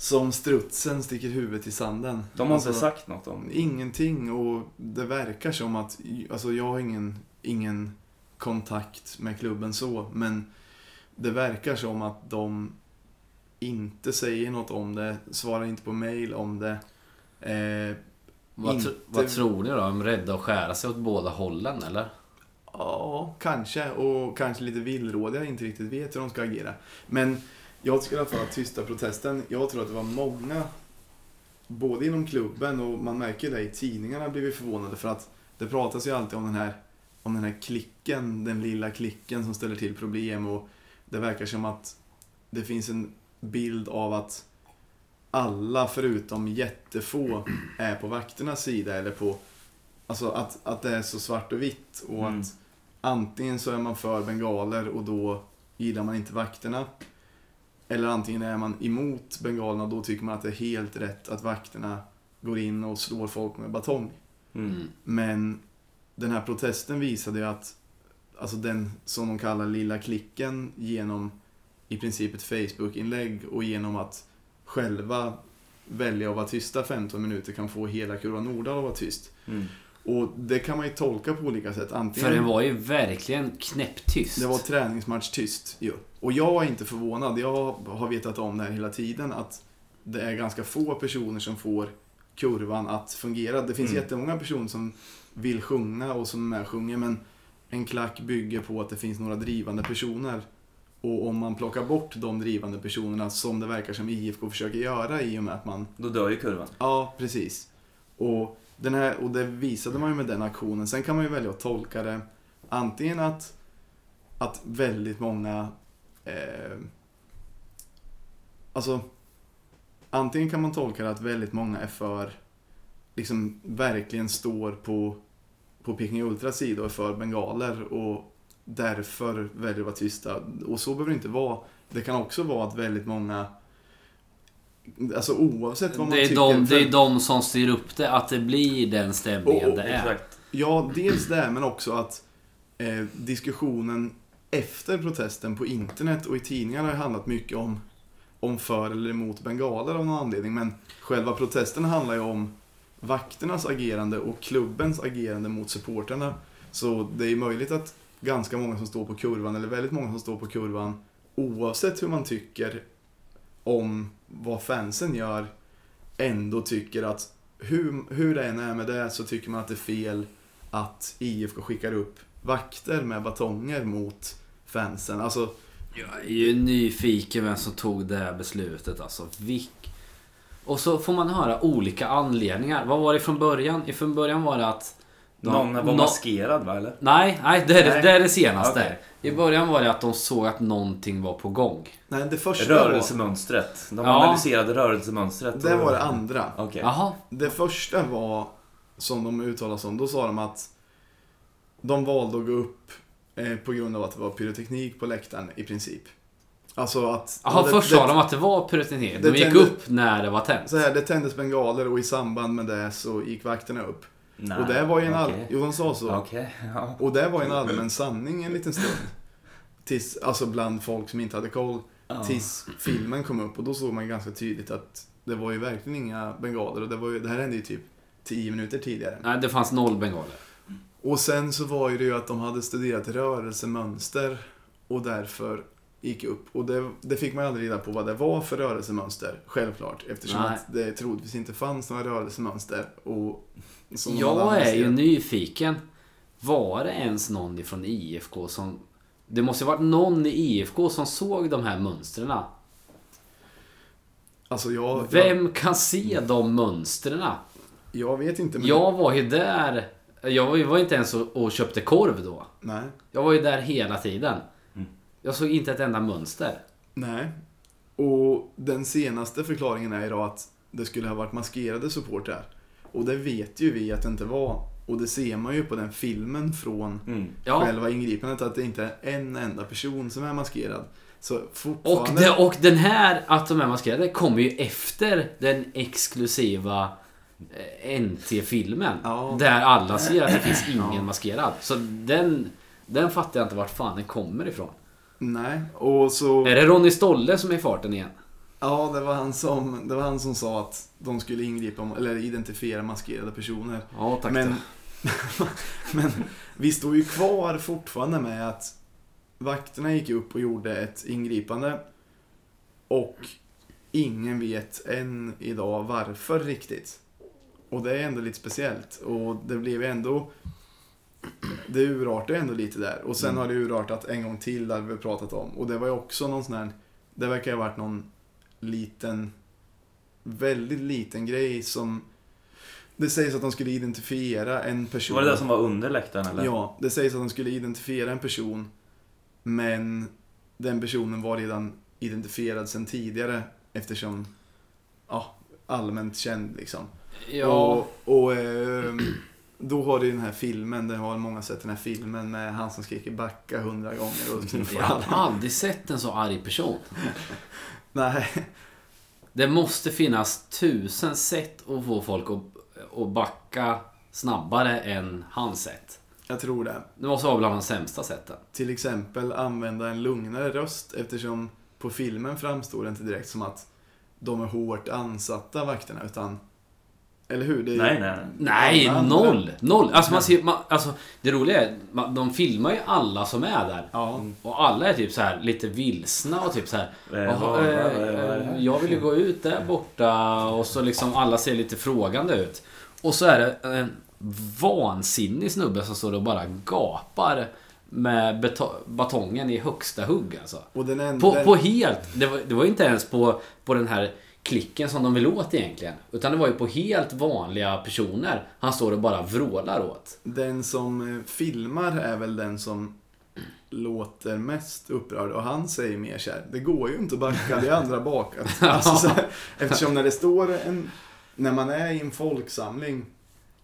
[0.00, 2.24] som strutsen sticker huvudet i sanden.
[2.34, 5.98] De har Alltså, inte sagt något om Ingenting och det verkar som att,
[6.30, 7.92] alltså jag har ingen, ingen
[8.38, 10.46] kontakt med klubben så, men
[11.16, 12.72] det verkar som att de
[13.60, 16.78] inte säger något om det, svarar inte på mail om det.
[17.40, 17.96] Eh,
[18.54, 19.76] vad, tr- inte- vad tror ni då?
[19.76, 22.08] Är de rädda att skära sig åt båda hållen eller?
[22.72, 23.90] Ja, kanske.
[23.90, 26.74] Och kanske lite villrådiga, inte riktigt vet hur de ska agera.
[27.06, 27.40] Men
[27.82, 30.62] jag tycker i alla fall att tysta protesten, jag tror att det var många,
[31.66, 36.06] både inom klubben och man märker det i tidningarna, blivit förvånade för att det pratas
[36.06, 36.72] ju alltid om den här,
[37.22, 40.68] om den här klicken, den lilla klicken som ställer till problem och
[41.04, 41.96] det verkar som att
[42.50, 44.44] det finns en bild av att
[45.30, 49.38] alla förutom jättefå är på vakternas sida eller på
[50.08, 52.40] Alltså att, att det är så svart och vitt och Mm.
[52.40, 52.56] att
[53.00, 55.42] antingen så är man för bengaler och då
[55.76, 56.86] gillar man inte vakterna.
[57.88, 61.28] Eller antingen är man emot bengalerna och då tycker man att det är helt rätt
[61.28, 61.98] att vakterna
[62.40, 64.10] går in och slår folk med batong.
[64.52, 64.70] Mm.
[64.70, 64.88] Mm.
[65.04, 65.58] Men
[66.14, 67.76] den här protesten visade ju att
[68.38, 71.30] alltså den som de kallar lilla klicken genom
[71.88, 74.26] i princip ett Facebook-inlägg och genom att
[74.64, 75.32] själva
[75.84, 79.32] välja att vara tysta 15 minuter kan få hela kurva Nordahl att vara tyst.
[79.46, 79.64] Mm.
[80.08, 81.92] Och det kan man ju tolka på olika sätt.
[81.92, 84.40] Antingen För den var ju verkligen knäpptyst.
[84.40, 85.92] det var träningsmatch tyst ju.
[86.20, 87.38] Och jag är inte förvånad.
[87.38, 89.62] Jag har vetat om det här hela tiden att
[90.04, 91.88] det är ganska få personer som får
[92.34, 93.62] kurvan att fungera.
[93.62, 94.02] Det finns Mm.
[94.02, 94.92] jättemånga personer som
[95.34, 97.18] vill sjunga och som är med och sjunger men
[97.70, 100.40] en klack bygger på att det finns några drivande personer.
[101.00, 105.22] Och om man plockar bort de drivande personerna som det verkar som IFK försöker göra
[105.22, 106.68] i och med att man Då dör ju kurvan.
[106.78, 107.68] Ja, precis.
[108.16, 110.86] Och, den här, och det visade man ju med den aktionen.
[110.86, 112.20] Sen kan man ju välja att tolka det
[112.68, 113.56] antingen att,
[114.38, 115.68] att väldigt många...
[116.24, 116.78] Eh,
[118.72, 119.00] alltså,
[120.10, 122.32] antingen kan man tolka det att väldigt många är för
[123.14, 125.16] liksom verkligen står på,
[125.82, 130.42] på Peking Ultras sida och är för bengaler och därför väljer att vara tysta.
[130.66, 131.58] Och så behöver det inte vara.
[131.88, 133.46] Det kan också vara att väldigt många
[135.16, 136.40] Alltså oavsett vad man Det är, tycker.
[136.40, 139.76] de, för- det är de som styr upp det, att det blir den stämningen och-
[139.76, 139.98] det är.
[139.98, 140.38] Exakt.
[140.50, 142.22] Ja, dels det, men också att
[142.78, 144.10] eh, diskussionen
[144.50, 147.80] efter protesten på internet och i tidningarna har handlat mycket om,
[148.40, 150.54] om för eller emot bengaler av någon anledning.
[150.54, 152.52] Men själva protesten handlar ju om
[153.00, 156.34] vakternas agerande och klubbens agerande mot supporterna.
[156.70, 160.18] Så det är möjligt att ganska många som står på kurvan, eller väldigt många som
[160.20, 161.00] står på kurvan,
[161.34, 162.82] oavsett hur man tycker
[163.68, 165.46] om vad fansen gör,
[166.16, 169.74] ändå tycker att hur, hur det än är med det så tycker man att det
[169.74, 170.26] är fel
[170.70, 175.20] att IFK skickar upp vakter med batonger mot fansen.
[175.20, 175.50] Alltså,
[175.94, 179.26] Jag är ju nyfiken vem som tog det här beslutet alltså.
[179.38, 179.94] Vilk...
[180.64, 182.86] Och så får man höra olika anledningar.
[182.86, 183.92] Vad var det från början?
[183.94, 184.94] Från början var det att
[185.40, 186.96] de- Någon var nå- maskerad va eller?
[187.00, 188.02] Nej, nej, det är, det- Nej.
[188.02, 188.80] det är det senaste.
[188.80, 188.98] Okej.
[189.22, 191.88] I början var det att de såg att någonting var på gång.
[192.08, 193.86] nej, det första Rörelsemönstret.
[193.90, 194.10] De Ja.
[194.22, 195.62] analyserade rörelsemönstret.
[195.62, 196.44] det och- var det andra.
[196.56, 196.80] Okej.
[196.84, 197.12] Jaha.
[197.30, 198.48] Det första var,
[198.96, 200.68] som de uttalade som, då sa de att
[201.80, 202.92] de valde att gå upp
[203.36, 206.02] eh, på grund av att det var pyroteknik på läktaren i princip.
[206.74, 207.40] Alltså att...
[207.44, 209.22] Jaha, det, först sa de att det var pyroteknik.
[209.22, 210.70] De gick tände- upp när det var tänt.
[210.70, 214.04] Så här, det tändes bengaler och i samband med det så gick vakterna upp.
[214.40, 215.30] Nej, och det var ju en all...
[215.30, 215.46] okej.
[215.50, 216.14] Jo, de sa så.
[216.16, 216.96] Okej, ja.
[216.98, 218.98] Och det var ju en allmän sanning en liten stund.
[219.84, 221.80] Tills, alltså bland folk som inte hade koll.
[222.08, 222.24] Ja.
[222.24, 225.96] Tills filmen kom upp och då såg man ganska tydligt att det var ju verkligen
[225.96, 227.80] inga bengaler och det, var ju, det här hände ju typ
[228.24, 229.18] 10 minuter tidigare.
[229.22, 230.34] Nej, det fanns noll bengaler.
[231.02, 234.38] Och sen så var ju det ju att de hade studerat rörelsemönster
[234.88, 235.64] och därför
[236.00, 236.46] gick upp.
[236.52, 240.04] Och det, det fick man aldrig reda på vad det var för rörelsemönster, självklart.
[240.08, 240.54] Eftersom Nej.
[240.54, 242.88] att det troligtvis inte fanns några rörelsemönster.
[243.04, 243.48] Och
[244.18, 245.74] Jag är ju nyfiken.
[246.40, 248.78] Var det ens någon ifrån IFK som...
[249.26, 252.32] Det måste ha varit någon i IFK som såg de här mönstren.
[254.48, 257.24] Alltså jag, jag, Vem kan se de mönstren?
[257.92, 258.58] jag vet inte.
[258.58, 259.88] Men Jag var ju där.
[260.22, 262.46] Jag var ju var inte ens och, och köpte korv då.
[262.60, 262.82] Nej.
[263.12, 264.38] Jag var ju där hela tiden.
[264.74, 264.88] Mm.
[265.22, 266.58] Jag såg inte ett enda mönster.
[266.94, 267.28] Nej.
[267.96, 272.46] Och den senaste förklaringen är idag att det skulle ha varit maskerade supportrar.
[272.92, 274.62] Och det vet ju vi att det inte var.
[274.86, 277.28] Och det ser man ju på den filmen från Mm.
[277.44, 277.60] Ja.
[277.64, 280.84] själva ingripandet att det inte är en enda person som är maskerad.
[281.20, 282.20] Så Och, fortfarande...
[282.20, 286.88] det, och den här, att de är maskerade, kommer ju efter den exklusiva
[287.84, 288.96] eh, NT-filmen.
[289.02, 289.36] Ja.
[289.38, 291.52] Där alla ser att det finns ingen maskerad.
[291.60, 292.50] Så den,
[292.86, 294.70] den fattar jag inte vart fan den kommer ifrån.
[295.18, 296.46] Nej, och så...
[296.46, 298.08] Är det Ronny Stolle som är i farten igen?
[298.60, 302.16] Ja, det var, han som, det var han som sa att de skulle ingripa, eller
[302.16, 303.80] identifiera maskerade personer.
[303.96, 304.32] Ja, tack.
[304.32, 304.54] Men,
[305.94, 306.10] men
[306.56, 308.74] vi står ju kvar fortfarande med att
[309.38, 311.80] vakterna gick upp och gjorde ett ingripande.
[312.88, 313.18] Och
[313.92, 316.98] ingen vet än idag varför riktigt.
[317.68, 318.96] Och det är ändå lite speciellt.
[318.96, 320.30] Och det blev ju ändå...
[321.66, 323.02] Det urartade ändå lite där.
[323.04, 325.50] Och sen har det urartat en gång till, där vi pratat om.
[325.58, 326.72] Och det var ju också någon sån här...
[327.14, 328.04] Det verkar ha varit någon
[328.60, 329.32] liten...
[330.22, 332.02] Väldigt liten grej som...
[332.96, 335.14] Det sägs att de skulle identifiera en person.
[335.14, 336.44] Var det det som var under läktaren eller?
[336.44, 338.70] Ja, det sägs att de skulle identifiera en person.
[339.42, 340.08] Men
[340.56, 343.42] den personen var redan identifierad sedan tidigare
[343.72, 344.26] eftersom,
[345.08, 346.84] ja, allmänt känd liksom.
[347.30, 347.46] Ja,
[348.04, 349.00] Och, och ehm,
[349.58, 352.70] då har du den här filmen, det har många sett den här filmen med han
[352.70, 356.78] som skriker backa hundra gånger och knuffar jag har aldrig sett en så arg person.
[357.92, 358.46] Nej,
[359.32, 366.00] Det måste finnas tusen sätt att få folk att, att backa snabbare än hans sätt.
[366.26, 366.82] jag tror det.
[366.94, 368.36] Det måste vara bland de sämsta sätten.
[368.52, 373.66] Till exempel använda en lugnare röst eftersom på filmen framstår det inte direkt som att
[374.18, 376.38] de är hårt ansatta vakterna utan
[377.28, 377.62] eller hur?
[377.62, 379.02] Det är, Nej, nej, nej.
[379.02, 379.50] Noll!
[379.60, 379.90] Noll!
[379.92, 380.90] Alltså, man ser, man, alltså
[381.22, 383.88] det roliga är, man, de filmar ju alla som är där.
[383.92, 386.90] Ja, Och alla är typ så här lite vilsna och typ så här.
[387.12, 389.64] Eh, "Jaha, eh, vad- vad är det här?" eh, jag vill ju gå ut där
[389.68, 392.62] borta och så liksom alla ser lite frågande ut.
[393.02, 393.90] Och så är det en
[394.60, 397.46] vansinnig snubbe som står och bara gapar
[397.90, 398.52] med
[398.86, 400.56] batongen i högsta hugg alltså.
[400.72, 401.20] och den enda...
[401.20, 404.10] På, på helt, det var, det var inte ens på, på den här
[404.48, 405.94] klicken som de vill åt egentligen.
[406.12, 410.18] Utan det var ju på helt vanliga personer han står och bara vrålar åt.
[410.22, 412.98] Den som eh, filmar är väl den som
[413.70, 417.60] låter mest upprörd och han säger mer så här, det går ju inte att backa,
[417.60, 418.48] det är andra bakat.
[418.60, 419.26] Alltså, så här,
[419.58, 420.90] eftersom när det står en
[421.36, 423.06] när man är i en folksamling,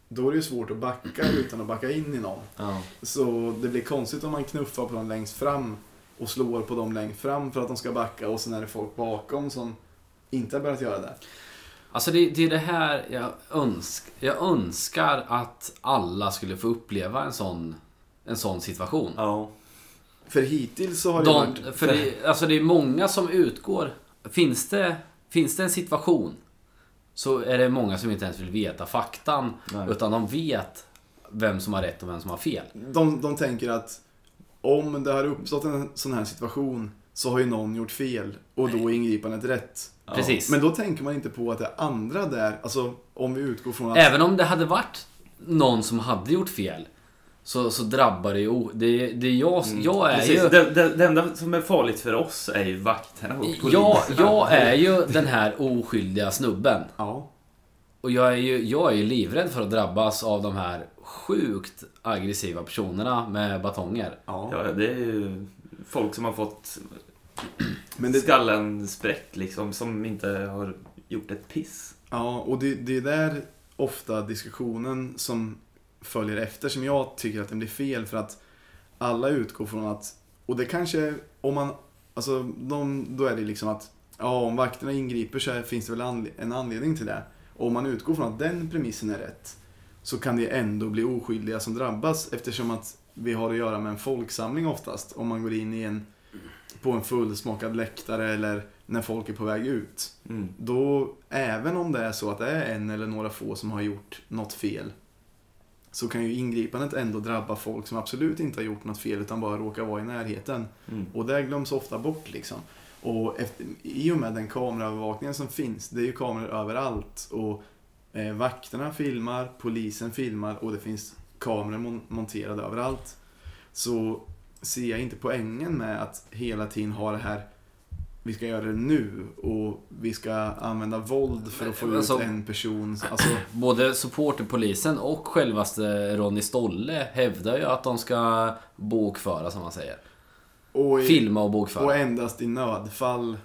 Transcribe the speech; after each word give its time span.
då 0.09 0.28
är 0.28 0.32
det 0.32 0.37
ju 0.37 0.43
svårt 0.43 0.70
att 0.70 0.76
backa 0.76 1.28
utan 1.32 1.61
att 1.61 1.66
backa 1.66 1.91
in 1.91 2.14
i 2.14 2.18
någon. 2.18 2.39
Ja. 2.57 2.82
Så 3.03 3.55
det 3.62 3.68
blir 3.68 3.82
konstigt 3.82 4.24
om 4.24 4.32
man 4.32 4.45
knuffar 4.45 4.87
på 4.87 4.95
dem 4.95 5.09
längst 5.09 5.37
fram 5.37 5.76
och 6.18 6.30
slår 6.30 6.61
på 6.61 6.74
dem 6.74 6.93
längst 6.93 7.20
fram 7.20 7.53
för 7.53 7.61
att 7.61 7.68
de 7.68 7.76
ska 7.76 7.93
backa 7.93 8.28
och 8.28 8.41
sen 8.41 8.55
är 8.55 8.61
det 8.61 8.66
folk 8.66 8.97
bakom 8.97 9.51
som 9.51 9.76
inte 10.31 10.57
har 10.57 10.62
börjat 10.62 10.81
göra 10.81 10.99
det. 10.99 11.14
Alltså 11.93 12.11
det, 12.11 12.31
det 12.31 12.45
är 12.45 12.51
det 12.51 12.59
här 12.59 13.07
jag, 13.11 13.33
önsk, 13.51 14.05
jag 14.20 14.43
önskar 14.43 15.25
att 15.29 15.72
alla 15.81 16.31
skulle 16.31 16.57
få 16.57 16.68
uppleva 16.68 17.25
en 17.25 17.33
sån, 17.33 17.75
en 18.25 18.37
sån 18.37 18.61
situation. 18.61 19.12
Ja. 19.16 19.51
För 20.29 20.43
hittills 20.43 21.03
så 21.03 21.12
har 21.12 21.18
det 21.18 21.25
De, 21.25 21.35
varit... 21.35 21.77
för 21.77 21.87
det, 21.87 22.25
alltså 22.25 22.47
det 22.47 22.55
är 22.55 22.62
många 22.62 23.09
som 23.09 23.29
utgår. 23.29 23.95
Finns 24.31 24.68
det, 24.68 24.97
finns 25.29 25.57
det 25.57 25.62
en 25.62 25.70
situation 25.70 26.35
så 27.14 27.39
är 27.39 27.59
det 27.59 27.68
många 27.68 27.99
som 27.99 28.11
inte 28.11 28.25
ens 28.25 28.39
vill 28.41 28.51
veta 28.51 28.87
faktan. 28.87 29.53
Nej. 29.72 29.91
Utan 29.91 30.11
de 30.11 30.27
vet 30.27 30.87
vem 31.31 31.61
som 31.61 31.72
har 31.72 31.83
rätt 31.83 32.03
och 32.03 32.09
vem 32.09 32.20
som 32.20 32.31
har 32.31 32.37
fel. 32.37 32.64
De, 32.72 33.20
de 33.20 33.37
tänker 33.37 33.70
att 33.70 34.01
om 34.61 35.05
det 35.05 35.12
har 35.12 35.25
uppstått 35.25 35.64
en 35.64 35.91
sån 35.95 36.12
här 36.12 36.25
situation 36.25 36.91
så 37.12 37.31
har 37.31 37.39
ju 37.39 37.47
någon 37.47 37.75
gjort 37.75 37.91
fel 37.91 38.35
och 38.55 38.70
då 38.70 38.91
är 38.91 38.95
ingripandet 38.95 39.45
rätt. 39.45 39.91
Ja. 40.07 40.15
Precis. 40.15 40.51
Men 40.51 40.61
då 40.61 40.71
tänker 40.71 41.03
man 41.05 41.15
inte 41.15 41.29
på 41.31 41.53
att 41.53 41.59
det 41.59 41.65
är 41.65 41.73
andra 41.77 42.27
där, 42.27 42.59
alltså 42.63 42.95
om 43.15 43.35
vi 43.35 43.41
utgår 43.41 43.73
från 43.73 43.93
att... 43.93 43.99
Även 43.99 44.23
om 44.23 44.37
det 44.37 44.45
hade 44.45 44.65
varit 44.65 45.07
någon 45.39 45.83
som 45.83 45.99
hade 45.99 46.33
gjort 46.33 46.49
fel. 46.49 46.87
Så, 47.47 47.71
så 47.71 47.83
drabbar 47.83 48.35
det 48.35 48.41
ju... 48.41 48.69
Det, 48.73 49.13
det 49.13 49.27
är 49.27 49.33
jag, 49.33 49.65
jag 49.83 50.11
är 50.11 50.15
Mm. 50.15 50.21
Precis. 50.21 50.45
ju... 50.45 50.49
Det, 50.49 50.71
det, 50.71 50.97
det 50.97 51.05
enda 51.07 51.35
som 51.35 51.55
är 51.55 51.61
farligt 51.61 52.01
för 52.01 52.15
oss 52.15 52.51
är 52.55 52.65
ju 52.65 52.77
vakterna 52.77 53.35
och 53.35 53.41
polisen. 53.41 53.71
Jag, 53.73 53.99
jag 54.19 54.53
är 54.53 54.75
ju 54.75 55.07
den 55.07 55.27
här 55.27 55.55
oskyldiga 55.59 56.31
snubben. 56.31 56.83
Ja. 56.97 57.31
Och 58.01 58.11
jag 58.11 58.33
är, 58.33 58.37
ju, 58.37 58.65
jag 58.65 58.93
är 58.93 58.97
ju 58.97 59.03
livrädd 59.03 59.51
för 59.51 59.63
att 59.63 59.71
drabbas 59.71 60.23
av 60.25 60.43
de 60.43 60.57
här 60.57 60.87
sjukt 61.03 61.85
aggressiva 62.03 62.63
personerna 62.63 63.29
med 63.29 63.63
batonger. 63.63 64.19
ja. 64.27 64.49
Ja, 64.53 64.73
det 64.73 64.87
är 64.87 64.97
ju 64.97 65.47
folk 65.89 66.15
som 66.15 66.25
har 66.25 66.33
fått 66.33 66.79
Men 67.97 68.12
det, 68.12 68.20
skallen 68.20 68.89
spräckt 68.89 69.37
liksom, 69.37 69.72
som 69.72 70.05
inte 70.05 70.28
har 70.28 70.76
gjort 71.09 71.30
ett 71.30 71.49
piss. 71.49 71.95
Ja, 72.11 72.39
och 72.39 72.59
det, 72.59 72.74
det 72.74 72.97
är 72.97 73.01
där 73.01 73.43
ofta 73.76 74.22
diskussionen 74.22 75.14
som 75.16 75.57
följer 76.01 76.37
efter 76.37 76.68
som 76.68 76.85
jag 76.85 77.16
tycker 77.16 77.41
att 77.41 77.49
den 77.49 77.59
blir 77.59 77.68
fel 77.68 78.07
för 78.07 78.16
att 78.16 78.43
alla 78.99 79.28
utgår 79.28 79.66
från 79.66 79.87
att, 79.87 80.16
och 80.47 80.57
det 80.57 80.64
kanske, 80.64 81.14
om 81.41 81.55
man, 81.55 81.74
alltså 82.14 82.43
de, 82.43 83.07
då 83.16 83.26
är 83.26 83.37
det 83.37 83.43
liksom 83.43 83.68
att, 83.68 83.91
ja 84.18 84.41
om 84.41 84.57
vakterna 84.57 84.93
ingriper 84.93 85.39
så 85.39 85.62
finns 85.62 85.87
det 85.87 85.93
väl 85.93 86.01
anle- 86.01 86.30
en 86.39 86.53
anledning 86.53 86.97
till 86.97 87.07
det. 87.07 87.22
Och 87.57 87.66
om 87.66 87.72
man 87.72 87.87
utgår 87.87 88.14
från 88.14 88.32
att 88.32 88.39
den 88.39 88.70
premissen 88.70 89.11
är 89.11 89.18
rätt 89.18 89.57
så 90.03 90.18
kan 90.18 90.37
det 90.37 90.47
ändå 90.47 90.89
bli 90.89 91.03
oskyldiga 91.03 91.61
som 91.61 91.74
drabbas 91.74 92.32
eftersom 92.32 92.70
att 92.70 92.97
vi 93.14 93.32
har 93.32 93.51
att 93.51 93.57
göra 93.57 93.80
med 93.80 93.93
en 93.93 93.99
folksamling 93.99 94.66
oftast. 94.66 95.12
Om 95.12 95.28
man 95.28 95.43
går 95.43 95.53
in 95.53 95.74
i 95.74 95.82
en, 95.82 96.07
på 96.83 96.93
en 96.93 97.03
fullsmakad 97.03 97.77
läktare 97.77 98.35
eller 98.35 98.66
när 98.87 99.03
folk 99.03 99.29
är 99.29 99.33
på 99.33 99.45
väg 99.45 99.66
ut. 99.66 100.12
Mm. 100.29 100.49
Då, 100.59 101.14
även 101.29 101.77
om 101.77 101.93
det 101.93 102.05
är 102.05 102.12
så 102.12 102.31
att 102.31 102.39
det 102.39 102.51
är 102.51 102.75
en 102.75 102.91
eller 102.91 103.07
några 103.07 103.31
få 103.31 103.57
som 103.57 103.70
har 103.70 103.81
gjort 103.81 104.22
något 104.29 104.53
fel, 104.53 104.93
så 105.91 106.09
kan 106.09 106.25
ju 106.25 106.33
ingripandet 106.33 106.93
ändå 106.93 107.20
drabba 107.20 107.57
folk 107.57 107.87
som 107.87 107.99
absolut 107.99 108.41
inte 108.41 108.61
har 108.61 108.64
gjort 108.64 108.85
något 108.85 108.99
fel 108.99 109.20
utan 109.20 109.41
bara 109.41 109.59
råkar 109.59 109.83
vara 109.83 110.01
i 110.01 110.05
närheten. 110.05 110.66
Mm. 110.93 111.07
Och 111.14 111.27
det 111.27 111.43
glöms 111.43 111.72
ofta 111.72 111.99
bort 111.99 112.33
liksom. 112.33 112.59
Och 113.03 113.41
efter, 113.41 113.66
i 113.83 114.12
och 114.12 114.16
med 114.16 114.35
den 114.35 114.49
kameraövervakningen 114.49 115.35
som 115.35 115.49
finns, 115.49 115.89
det 115.89 116.01
är 116.01 116.05
ju 116.05 116.12
kameror 116.12 116.49
överallt. 116.49 117.29
Och 117.31 117.62
eh, 118.12 118.35
vakterna 118.35 118.93
filmar, 118.93 119.53
polisen 119.59 120.12
filmar 120.12 120.64
och 120.64 120.72
det 120.72 120.79
finns 120.79 121.14
kameror 121.39 121.79
mon- 121.79 122.01
monterade 122.09 122.62
överallt. 122.62 123.16
Så 123.72 124.20
ser 124.65 124.85
jag 124.91 125.01
inte 125.01 125.17
poängen 125.17 125.73
med 125.73 126.03
att 126.03 126.27
hela 126.31 126.67
tiden 126.67 126.93
ha 126.93 127.12
det 127.12 127.19
här 127.19 127.43
vi 128.27 128.33
ska 128.35 128.47
göra 128.47 128.65
det 128.65 128.73
nu 128.73 129.27
och 129.43 129.87
vi 129.89 130.12
ska 130.15 130.33
använda 130.35 130.99
våld 130.99 131.53
för 131.53 131.69
att 131.69 131.77
få 131.77 131.87
Men 131.87 131.97
alltså- 131.97 132.17
ut 132.17 132.23
en 132.23 132.43
person. 132.43 132.99
Alltså, 133.11 133.29
Både 133.53 133.95
supporterpolisen 133.95 134.99
och 134.99 135.27
självaste 135.29 136.17
Ronny 136.17 136.43
Stolle 136.43 137.09
hävdar 137.12 137.57
ju 137.59 137.65
att 137.65 137.83
de 137.83 137.99
ska 137.99 138.51
bokföra 138.77 139.51
som 139.51 139.62
man 139.62 139.73
säger. 139.73 139.97
och, 140.73 141.01
i, 141.03 141.07
Filma 141.07 141.43
och 141.43 141.51
bokföra. 141.51 141.85
och 141.85 141.95
endast 141.95 142.43
i 142.43 142.47
nödfall 142.47 143.37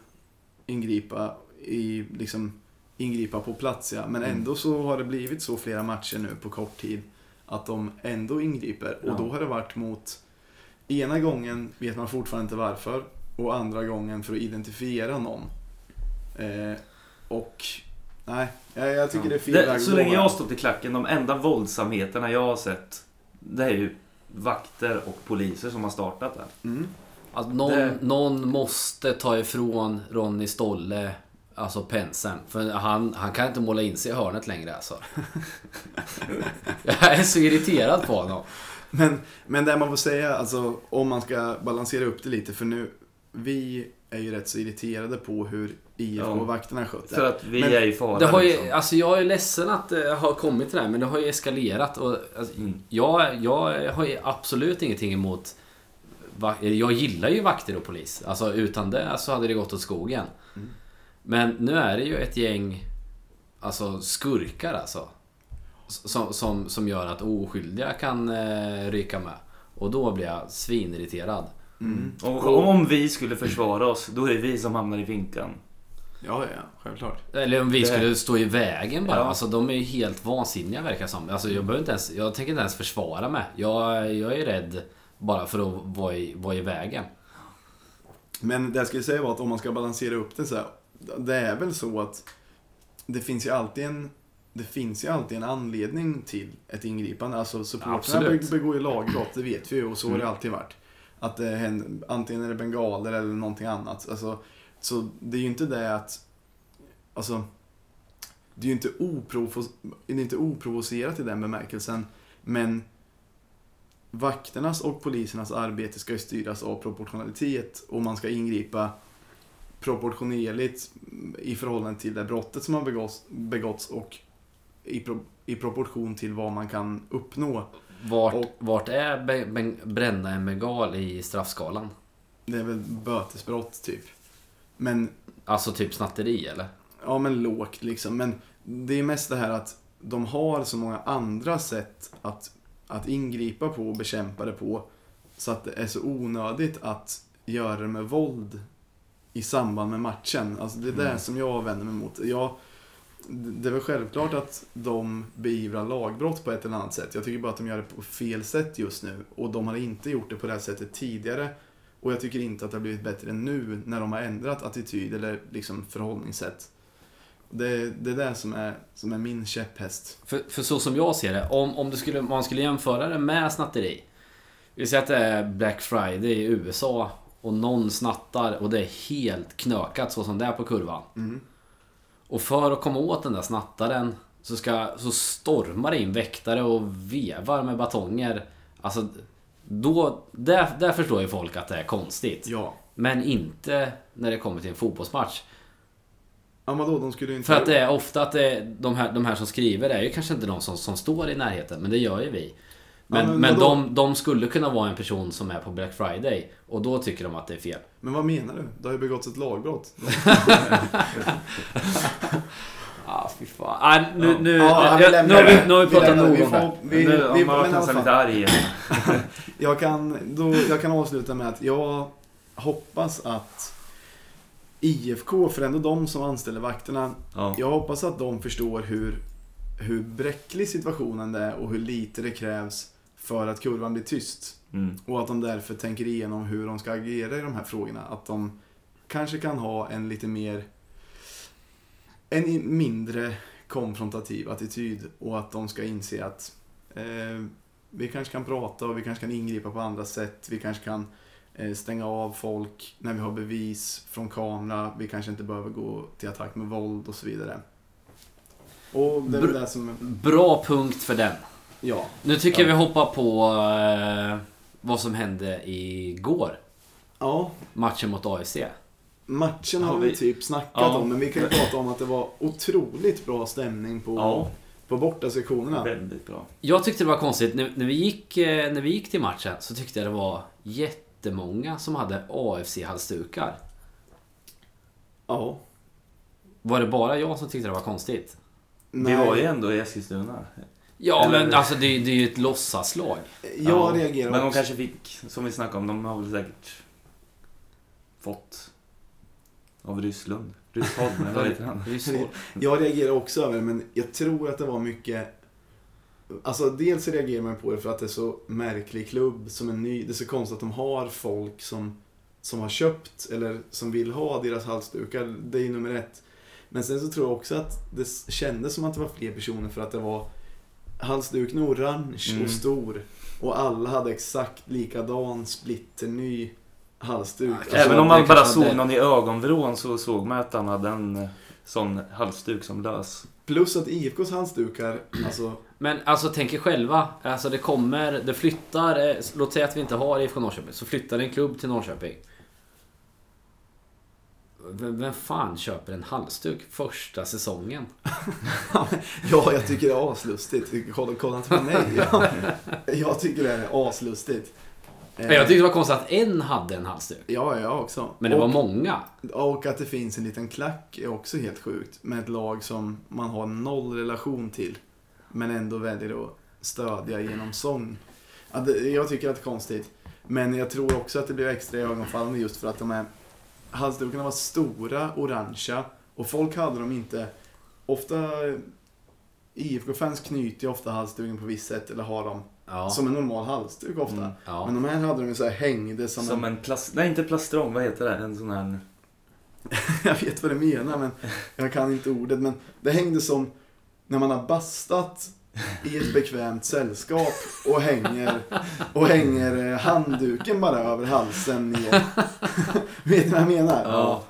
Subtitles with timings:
[0.66, 2.54] ingripa, i, liksom,
[2.98, 3.94] ingripa på plats.
[3.94, 4.08] Ja.
[4.08, 4.38] Men Mm.
[4.38, 7.02] ändå så har det blivit så flera matcher nu på kort tid
[7.46, 8.98] att de ändå ingriper.
[9.04, 9.16] Och Ja.
[9.18, 10.20] då har det varit mot...
[10.90, 13.04] Ena gången vet man fortfarande inte varför
[13.36, 15.42] och andra gången för att identifiera någon.
[16.36, 16.74] Eh,
[17.28, 17.64] och
[18.26, 20.94] nej, jag, jag tycker det är fel det, Så länge jag har stått i klacken,
[20.94, 23.04] de enda våldsamheterna jag har sett,
[23.40, 23.96] det är ju
[24.28, 26.68] vakter och poliser som har startat det.
[26.68, 26.88] Mm.
[27.34, 31.12] Att någon, Det- någon måste ta ifrån Ronny Stolle
[31.56, 32.40] Alltså penseln.
[32.50, 34.98] För han, han kan inte måla in sig i hörnet längre alltså.
[36.84, 38.44] Jag är så irriterad på honom.
[38.98, 42.66] Men, men det man får säga, alltså om man ska balansera upp det lite, för
[42.66, 42.92] nu,
[43.32, 47.82] vi är ju rätt så irriterade på hur IFK-vakterna skött För att vi Men är
[47.82, 48.20] i fara.
[48.20, 48.68] Det har ju, liksom.
[48.74, 51.30] alltså jag är ledsen att det har kommit till det här, men det har ju
[51.30, 51.98] eskalerat.
[51.98, 52.74] Och, alltså, Mm.
[52.90, 55.56] jag, jag har ju absolut ingenting emot...
[56.60, 58.24] Jag gillar ju vakter och polis.
[58.26, 60.26] Alltså utan det så hade det gått åt skogen.
[60.56, 60.70] Mm.
[61.24, 62.84] Men nu är det ju ett gäng
[63.60, 65.10] alltså skurkar alltså.
[65.90, 69.34] Som, som, som gör att oskyldiga kan eh, ryka med.
[69.76, 71.46] Och då blir jag svinirriterad.
[71.82, 72.12] Mm.
[72.24, 75.50] Och om vi skulle försvara oss, då är det vi som hamnar i finkan.
[76.26, 77.36] Ja, ja, självklart.
[77.36, 79.18] Eller om vi Det- skulle stå i vägen bara.
[79.18, 79.24] Ja.
[79.24, 81.30] Alltså de är ju helt vansinniga verkar det som.
[81.30, 83.44] Alltså jag behöver inte ens, jag tänker inte ens försvara mig.
[83.56, 84.82] Jag, jag är rädd
[85.18, 87.04] bara för att vara i, vara i vägen.
[88.42, 90.66] Men det jag skulle säga var att om man ska balansera upp det så här,
[91.18, 92.24] det är väl så att
[93.06, 94.10] det finns ju alltid en
[94.60, 97.38] det finns ju alltid en anledning till ett ingripande.
[97.38, 100.34] Alltså supportrarna be- begår ju lagbrott, det vet vi ju och så har det Mm.
[100.36, 100.74] alltid varit.
[101.20, 104.10] Att det händer, antingen är det bengaler eller någonting annat.
[104.10, 104.40] Alltså,
[104.80, 106.26] så det är ju inte det att...
[107.14, 107.44] Alltså,
[108.56, 109.64] det är ju inte, oprovo,
[110.06, 112.06] det är inte oprovocerat i den bemärkelsen.
[112.42, 112.84] Men
[114.12, 118.90] vakternas och polisernas arbete ska ju styras av proportionalitet och man ska ingripa
[119.80, 120.92] proportionerligt
[121.40, 124.18] i förhållande till det brottet som har begåtts, begåtts och
[124.90, 127.68] i, pro, i proportion till vad man kan uppnå.
[128.10, 129.46] Vart, Och- vart är be,
[129.84, 131.90] bränna en bengal i straffskalan?
[132.46, 134.04] Det är väl bötesbrott typ.
[134.78, 135.10] Men,
[135.46, 136.66] Alltså typ snatteri eller?
[137.06, 138.18] ja men lågt liksom.
[138.18, 138.34] Men
[138.64, 142.52] det är mest det här att de har så många andra sätt att,
[142.88, 144.84] att ingripa på och bekämpa det på.
[145.38, 148.60] Så att det är så onödigt att göra det med våld
[149.34, 150.58] i samband med matchen.
[150.60, 151.20] Alltså det är det Mm.
[151.20, 152.20] som jag vänder mig mot.
[152.20, 152.56] Jag,
[153.28, 157.16] det är väl självklart att de beivrar lagbrott på ett eller annat sätt.
[157.16, 159.26] Jag tycker bara att de gör det på fel sätt just nu.
[159.36, 161.50] Och de har inte gjort det på det här sättet tidigare.
[162.02, 165.14] Och jag tycker inte att det har blivit bättre nu när de har ändrat attityd
[165.14, 166.72] eller liksom förhållningssätt.
[167.50, 170.18] Det, det är det som är, som är min käpphäst.
[170.26, 173.08] För, för så som jag ser det, om, om, du skulle, om man skulle jämföra
[173.08, 174.04] det med snatteri.
[174.76, 177.12] Vi säger att det är Black Friday i USA
[177.42, 181.04] och någon snattar och det är helt knökat så som det är på kurvan.
[181.16, 181.42] Mm.
[182.30, 186.62] Och för att komma åt den där snattaren så, ska, så stormar det in väktare
[186.62, 186.82] och
[187.14, 188.46] vevar med batonger.
[188.82, 189.08] Alltså,
[189.64, 192.48] då, där, där förstår ju folk att det är konstigt.
[192.48, 192.74] Ja.
[192.96, 195.42] Men inte när det kommer till en fotbollsmatch.
[196.66, 197.48] Ja, vadå, de skulle inte...
[197.48, 200.10] För att det är ofta att det de, här, de här som skriver är ju
[200.10, 202.54] kanske inte de som, som står i närheten, men det gör ju vi.
[203.12, 205.94] Men, Ja, men men, de, de skulle kunna vara en person som är på Black
[205.94, 207.80] Friday och då tycker de att det är fel.
[208.02, 208.64] Men vad menar du?
[208.80, 209.94] Det har ju begåtts ett lagbrott.
[213.12, 213.78] Ah, fy fan.
[213.82, 215.66] Ah, nu, nu, Ja, vi nu, nu, har vi, det.
[215.68, 216.78] nu har vi pratat nog om får- det.
[216.82, 217.96] vi, nu vi, har men i man nästan fall.
[217.96, 218.50] lite arg igen.
[219.58, 222.08] Jag kan, då, jag kan avsluta med att jag
[222.56, 223.74] hoppas att
[224.80, 227.56] IFK, för ändå de som anställer vakterna, Ja.
[227.58, 229.16] jag hoppas att de förstår hur,
[229.80, 232.88] hur bräcklig situationen är och hur lite det krävs
[233.30, 234.58] för att kurvan blir tyst.
[234.74, 234.96] Mm.
[235.06, 238.02] Och att de därför tänker igenom hur de ska agera i de här frågorna.
[238.02, 238.60] Att de
[239.08, 240.64] kanske kan ha en lite mer,
[242.30, 243.34] en mindre
[243.68, 246.56] konfrontativ attityd och att de ska inse att
[246.94, 247.46] eh,
[247.90, 250.48] vi kanske kan prata och vi kanske kan ingripa på andra sätt.
[250.50, 251.08] Vi kanske kan
[251.54, 254.96] eh, stänga av folk när vi har bevis från kamera.
[255.00, 257.62] Vi kanske inte behöver gå till attack med våld och så vidare.
[258.94, 261.36] Och det är Br- det som, Bra punkt för den.
[261.82, 262.06] Ja.
[262.24, 263.46] Nu tycker jag vi hoppar på
[264.34, 264.38] eh,
[264.82, 266.60] vad som hände igår.
[267.20, 268.58] Ja, Matchen mot AFC.
[269.26, 270.98] Matchen har vi typ snackat Ja.
[270.98, 274.50] om, men vi kan ju prata om att det var otroligt bra stämning på, Ja,
[274.88, 275.84] på bortasektionerna.
[275.84, 276.46] väldigt bra.
[276.62, 277.56] Jag tyckte det var konstigt.
[277.56, 280.42] När, när, vi gick, eh, när vi gick till matchen så tyckte jag det var
[280.64, 283.54] jättemånga som hade AFC-halsdukar.
[285.28, 285.58] Ja.
[286.62, 288.38] Var det bara jag som tyckte det var konstigt?
[288.92, 290.46] Vi var ju ändå i Eskilstuna.
[291.02, 293.18] Ja, Eller- men alltså det, det är ju ett låtsaslag.
[293.42, 296.72] Jag Ja, reagerar Men de kanske fick, som vi snackade om, de har väl säkert
[298.20, 298.72] fått
[299.82, 300.54] av Ryssland.
[300.74, 301.84] Ryssholm, eller vad heter han?
[302.62, 305.28] Jag reagerar också över det, men jag tror att det var mycket...
[306.44, 309.74] Alltså dels reagerar man på det för att det är så märklig klubb som är
[309.74, 310.04] ny.
[310.04, 311.98] Det är så konstigt att de har folk som,
[312.42, 315.36] som har köpt eller som vill ha deras halsdukar.
[315.44, 316.24] Det är ju nummer ett.
[316.70, 319.70] Men sen så tror jag också att det kändes som att det var fler personer
[319.70, 320.30] för att det var
[321.00, 322.44] halsduken orange Mm.
[322.44, 323.02] och stor.
[323.42, 326.52] Och alla hade exakt likadan splitterny
[326.98, 327.50] halsduk.
[327.50, 330.54] Ja, Alltså, Även om man bara såg hade- någon i ögonvrån så såg man att
[330.54, 331.30] han hade en eh,
[331.66, 333.24] sån halsduk som lös.
[333.46, 337.08] Plus att IFKs halsdukar, alltså Men alltså tänk er själva.
[337.22, 339.10] Alltså det kommer, det flyttar.
[339.10, 340.74] eh, Låt säga att vi inte har IFK Norrköping.
[340.74, 342.14] Så flyttar en klubb till Norrköping.
[344.72, 347.86] Vem, vem fan köper en halsduk första säsongen?
[349.32, 350.74] Ja, jag tycker det är aslustigt.
[350.94, 351.78] Kolla, kolla inte på mig.
[352.12, 352.28] Ja,
[352.86, 354.54] jag tycker det är aslustigt.
[355.16, 357.24] Jag tyckte det var konstigt att en hade en halsduk.
[357.28, 358.10] Ja, jag också.
[358.20, 359.00] Men det och, var många.
[359.34, 362.00] och att det finns en liten klack är också helt sjukt.
[362.02, 364.78] Med ett lag som man har noll relation till.
[365.32, 367.98] Men ändå väljer att stödja genom sång.
[368.94, 369.92] Jag tycker att det är konstigt.
[370.28, 373.06] Men jag tror också att det blev extra ögonfallande just för att de här
[373.72, 375.86] halsdukarna var stora, orangea.
[376.16, 377.28] Och folk hade dem inte...
[377.86, 378.30] Ofta...
[379.54, 382.90] IFK-fans knyter ju ofta halsduken på visst sätt eller har dem Ja.
[382.90, 384.18] som en normal halsduk ofta.
[384.18, 384.32] Mm.
[384.46, 384.66] ja.
[384.66, 386.52] Men de här hade de så här hängde som, Som en...
[386.54, 386.96] en plast...
[386.96, 387.74] Nej, inte plastrong.
[387.74, 388.16] Vad heter det?
[388.16, 388.80] En sån här...
[390.04, 391.12] Jag vet vad du menar men
[391.56, 392.40] jag kan inte ordet.
[392.40, 393.52] Men det hängde som
[394.08, 395.30] när man har bastat
[395.84, 397.34] i ett bekvämt sällskap
[397.68, 398.40] och hänger,
[398.94, 401.92] och hänger eh, handduken bara över halsen ner.
[403.04, 403.84] Vet du vad jag menar?
[403.86, 404.24] Ja.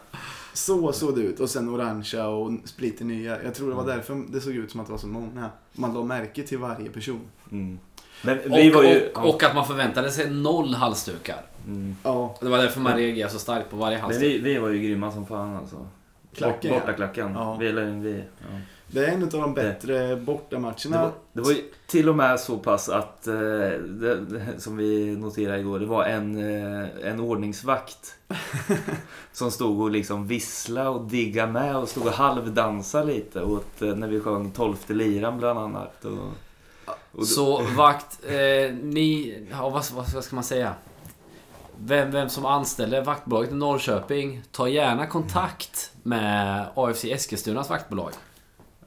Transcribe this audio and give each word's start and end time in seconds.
Så 0.54 0.94
såg 0.94 1.16
det 1.16 1.22
ut. 1.22 1.40
Och 1.40 1.50
sen 1.50 1.70
orangea 1.70 2.28
och 2.28 2.52
splitter 2.66 3.06
nya. 3.06 3.44
Jag 3.44 3.56
tror 3.56 3.70
det 3.70 3.76
var 3.76 3.88
därför 3.88 4.24
det 4.30 4.42
såg 4.42 4.54
ut 4.54 4.72
som 4.72 4.80
att 4.80 4.86
det 4.86 4.92
var 4.92 5.00
så 5.00 5.08
många. 5.08 5.50
Man 5.74 5.94
la 5.94 6.04
märke 6.04 6.44
till 6.44 6.58
varje 6.58 6.90
person. 6.90 7.22
Mm. 7.52 7.80
Men 8.22 8.40
vi 8.46 8.72
Och, 8.72 8.76
var 8.76 8.84
ju... 8.84 9.10
och, 9.16 9.30
och 9.36 9.44
att 9.44 9.56
man 9.56 9.66
förväntade 9.68 10.12
sig 10.12 10.30
noll 10.30 10.74
halsdukar. 10.74 11.42
Mm. 11.68 11.96
Ja, 12.04 12.36
Det 12.42 12.50
var 12.50 12.58
därför 12.58 12.80
man 12.80 12.98
reagerade 12.98 13.34
så 13.34 13.40
starkt 13.40 13.70
på 13.70 13.76
varje 13.78 13.98
Men 13.98 14.02
halsduk. 14.04 14.24
vi, 14.24 14.38
vi 14.40 14.58
var 14.58 14.70
ju 14.70 14.80
grymma 14.82 15.12
som 15.12 15.26
fan 15.26 15.56
alltså. 15.56 15.88
Klacken, 16.36 16.74
Borta 16.74 16.94
klacken. 16.94 17.34
Ja. 17.34 17.56
Vi, 17.56 17.68
eller 17.68 17.86
vi, 17.86 18.24
ja. 18.40 18.60
Det 18.92 19.06
är 19.06 19.12
en 19.12 19.24
av 19.24 19.30
de 19.30 19.54
bättre 19.54 20.08
Det 20.08 20.16
bortamatcherna. 20.16 21.02
var, 21.02 21.12
det 21.34 21.42
var 21.42 21.52
ju 21.52 21.64
till 21.88 22.10
och 22.10 22.16
med 22.16 22.40
så 22.40 22.58
pass 22.58 22.90
att, 22.90 23.28
eh, 23.28 23.34
det, 23.34 24.26
det, 24.26 24.60
som 24.60 24.78
vi 24.78 25.16
noterade 25.16 25.60
igår, 25.60 25.80
det 25.80 25.86
var 25.86 26.06
en, 26.06 26.38
eh, 26.38 26.88
en 27.04 27.20
ordningsvakt 27.20 28.16
som 29.32 29.52
stod 29.52 29.82
och 29.82 29.92
liksom 29.92 30.28
vissla 30.28 30.90
och 30.90 31.02
digga 31.08 31.48
med 31.48 31.76
och 31.76 31.90
stod 31.90 32.06
och 32.06 32.14
halvdansa 32.14 33.04
lite 33.04 33.42
åt, 33.42 33.82
eh, 33.82 33.96
när 33.96 34.08
vi 34.08 34.20
sjöng 34.20 34.52
Tolfte 34.52 34.94
liran 34.94 35.38
bland 35.38 35.60
annat. 35.60 36.06
Och, 36.06 36.34
och 37.12 37.28
Så 37.28 37.62
vakt, 37.78 38.20
eh, 38.28 38.74
ni, 38.84 39.38
ja, 39.52 39.70
vad, 39.70 39.86
vad, 39.92 40.14
vad 40.14 40.24
ska 40.24 40.36
man 40.36 40.44
säga? 40.44 40.74
Vem, 41.82 42.12
vem 42.12 42.30
som 42.30 42.46
anställer 42.46 43.02
vaktbolaget 43.02 43.52
i 43.52 43.56
Norrköping, 43.56 44.42
ta 44.52 44.68
gärna 44.68 45.08
kontakt 45.08 45.92
med 46.04 46.66
AFC 46.76 47.06
Eskilstunas 47.06 47.70
vaktbolag. 47.70 48.12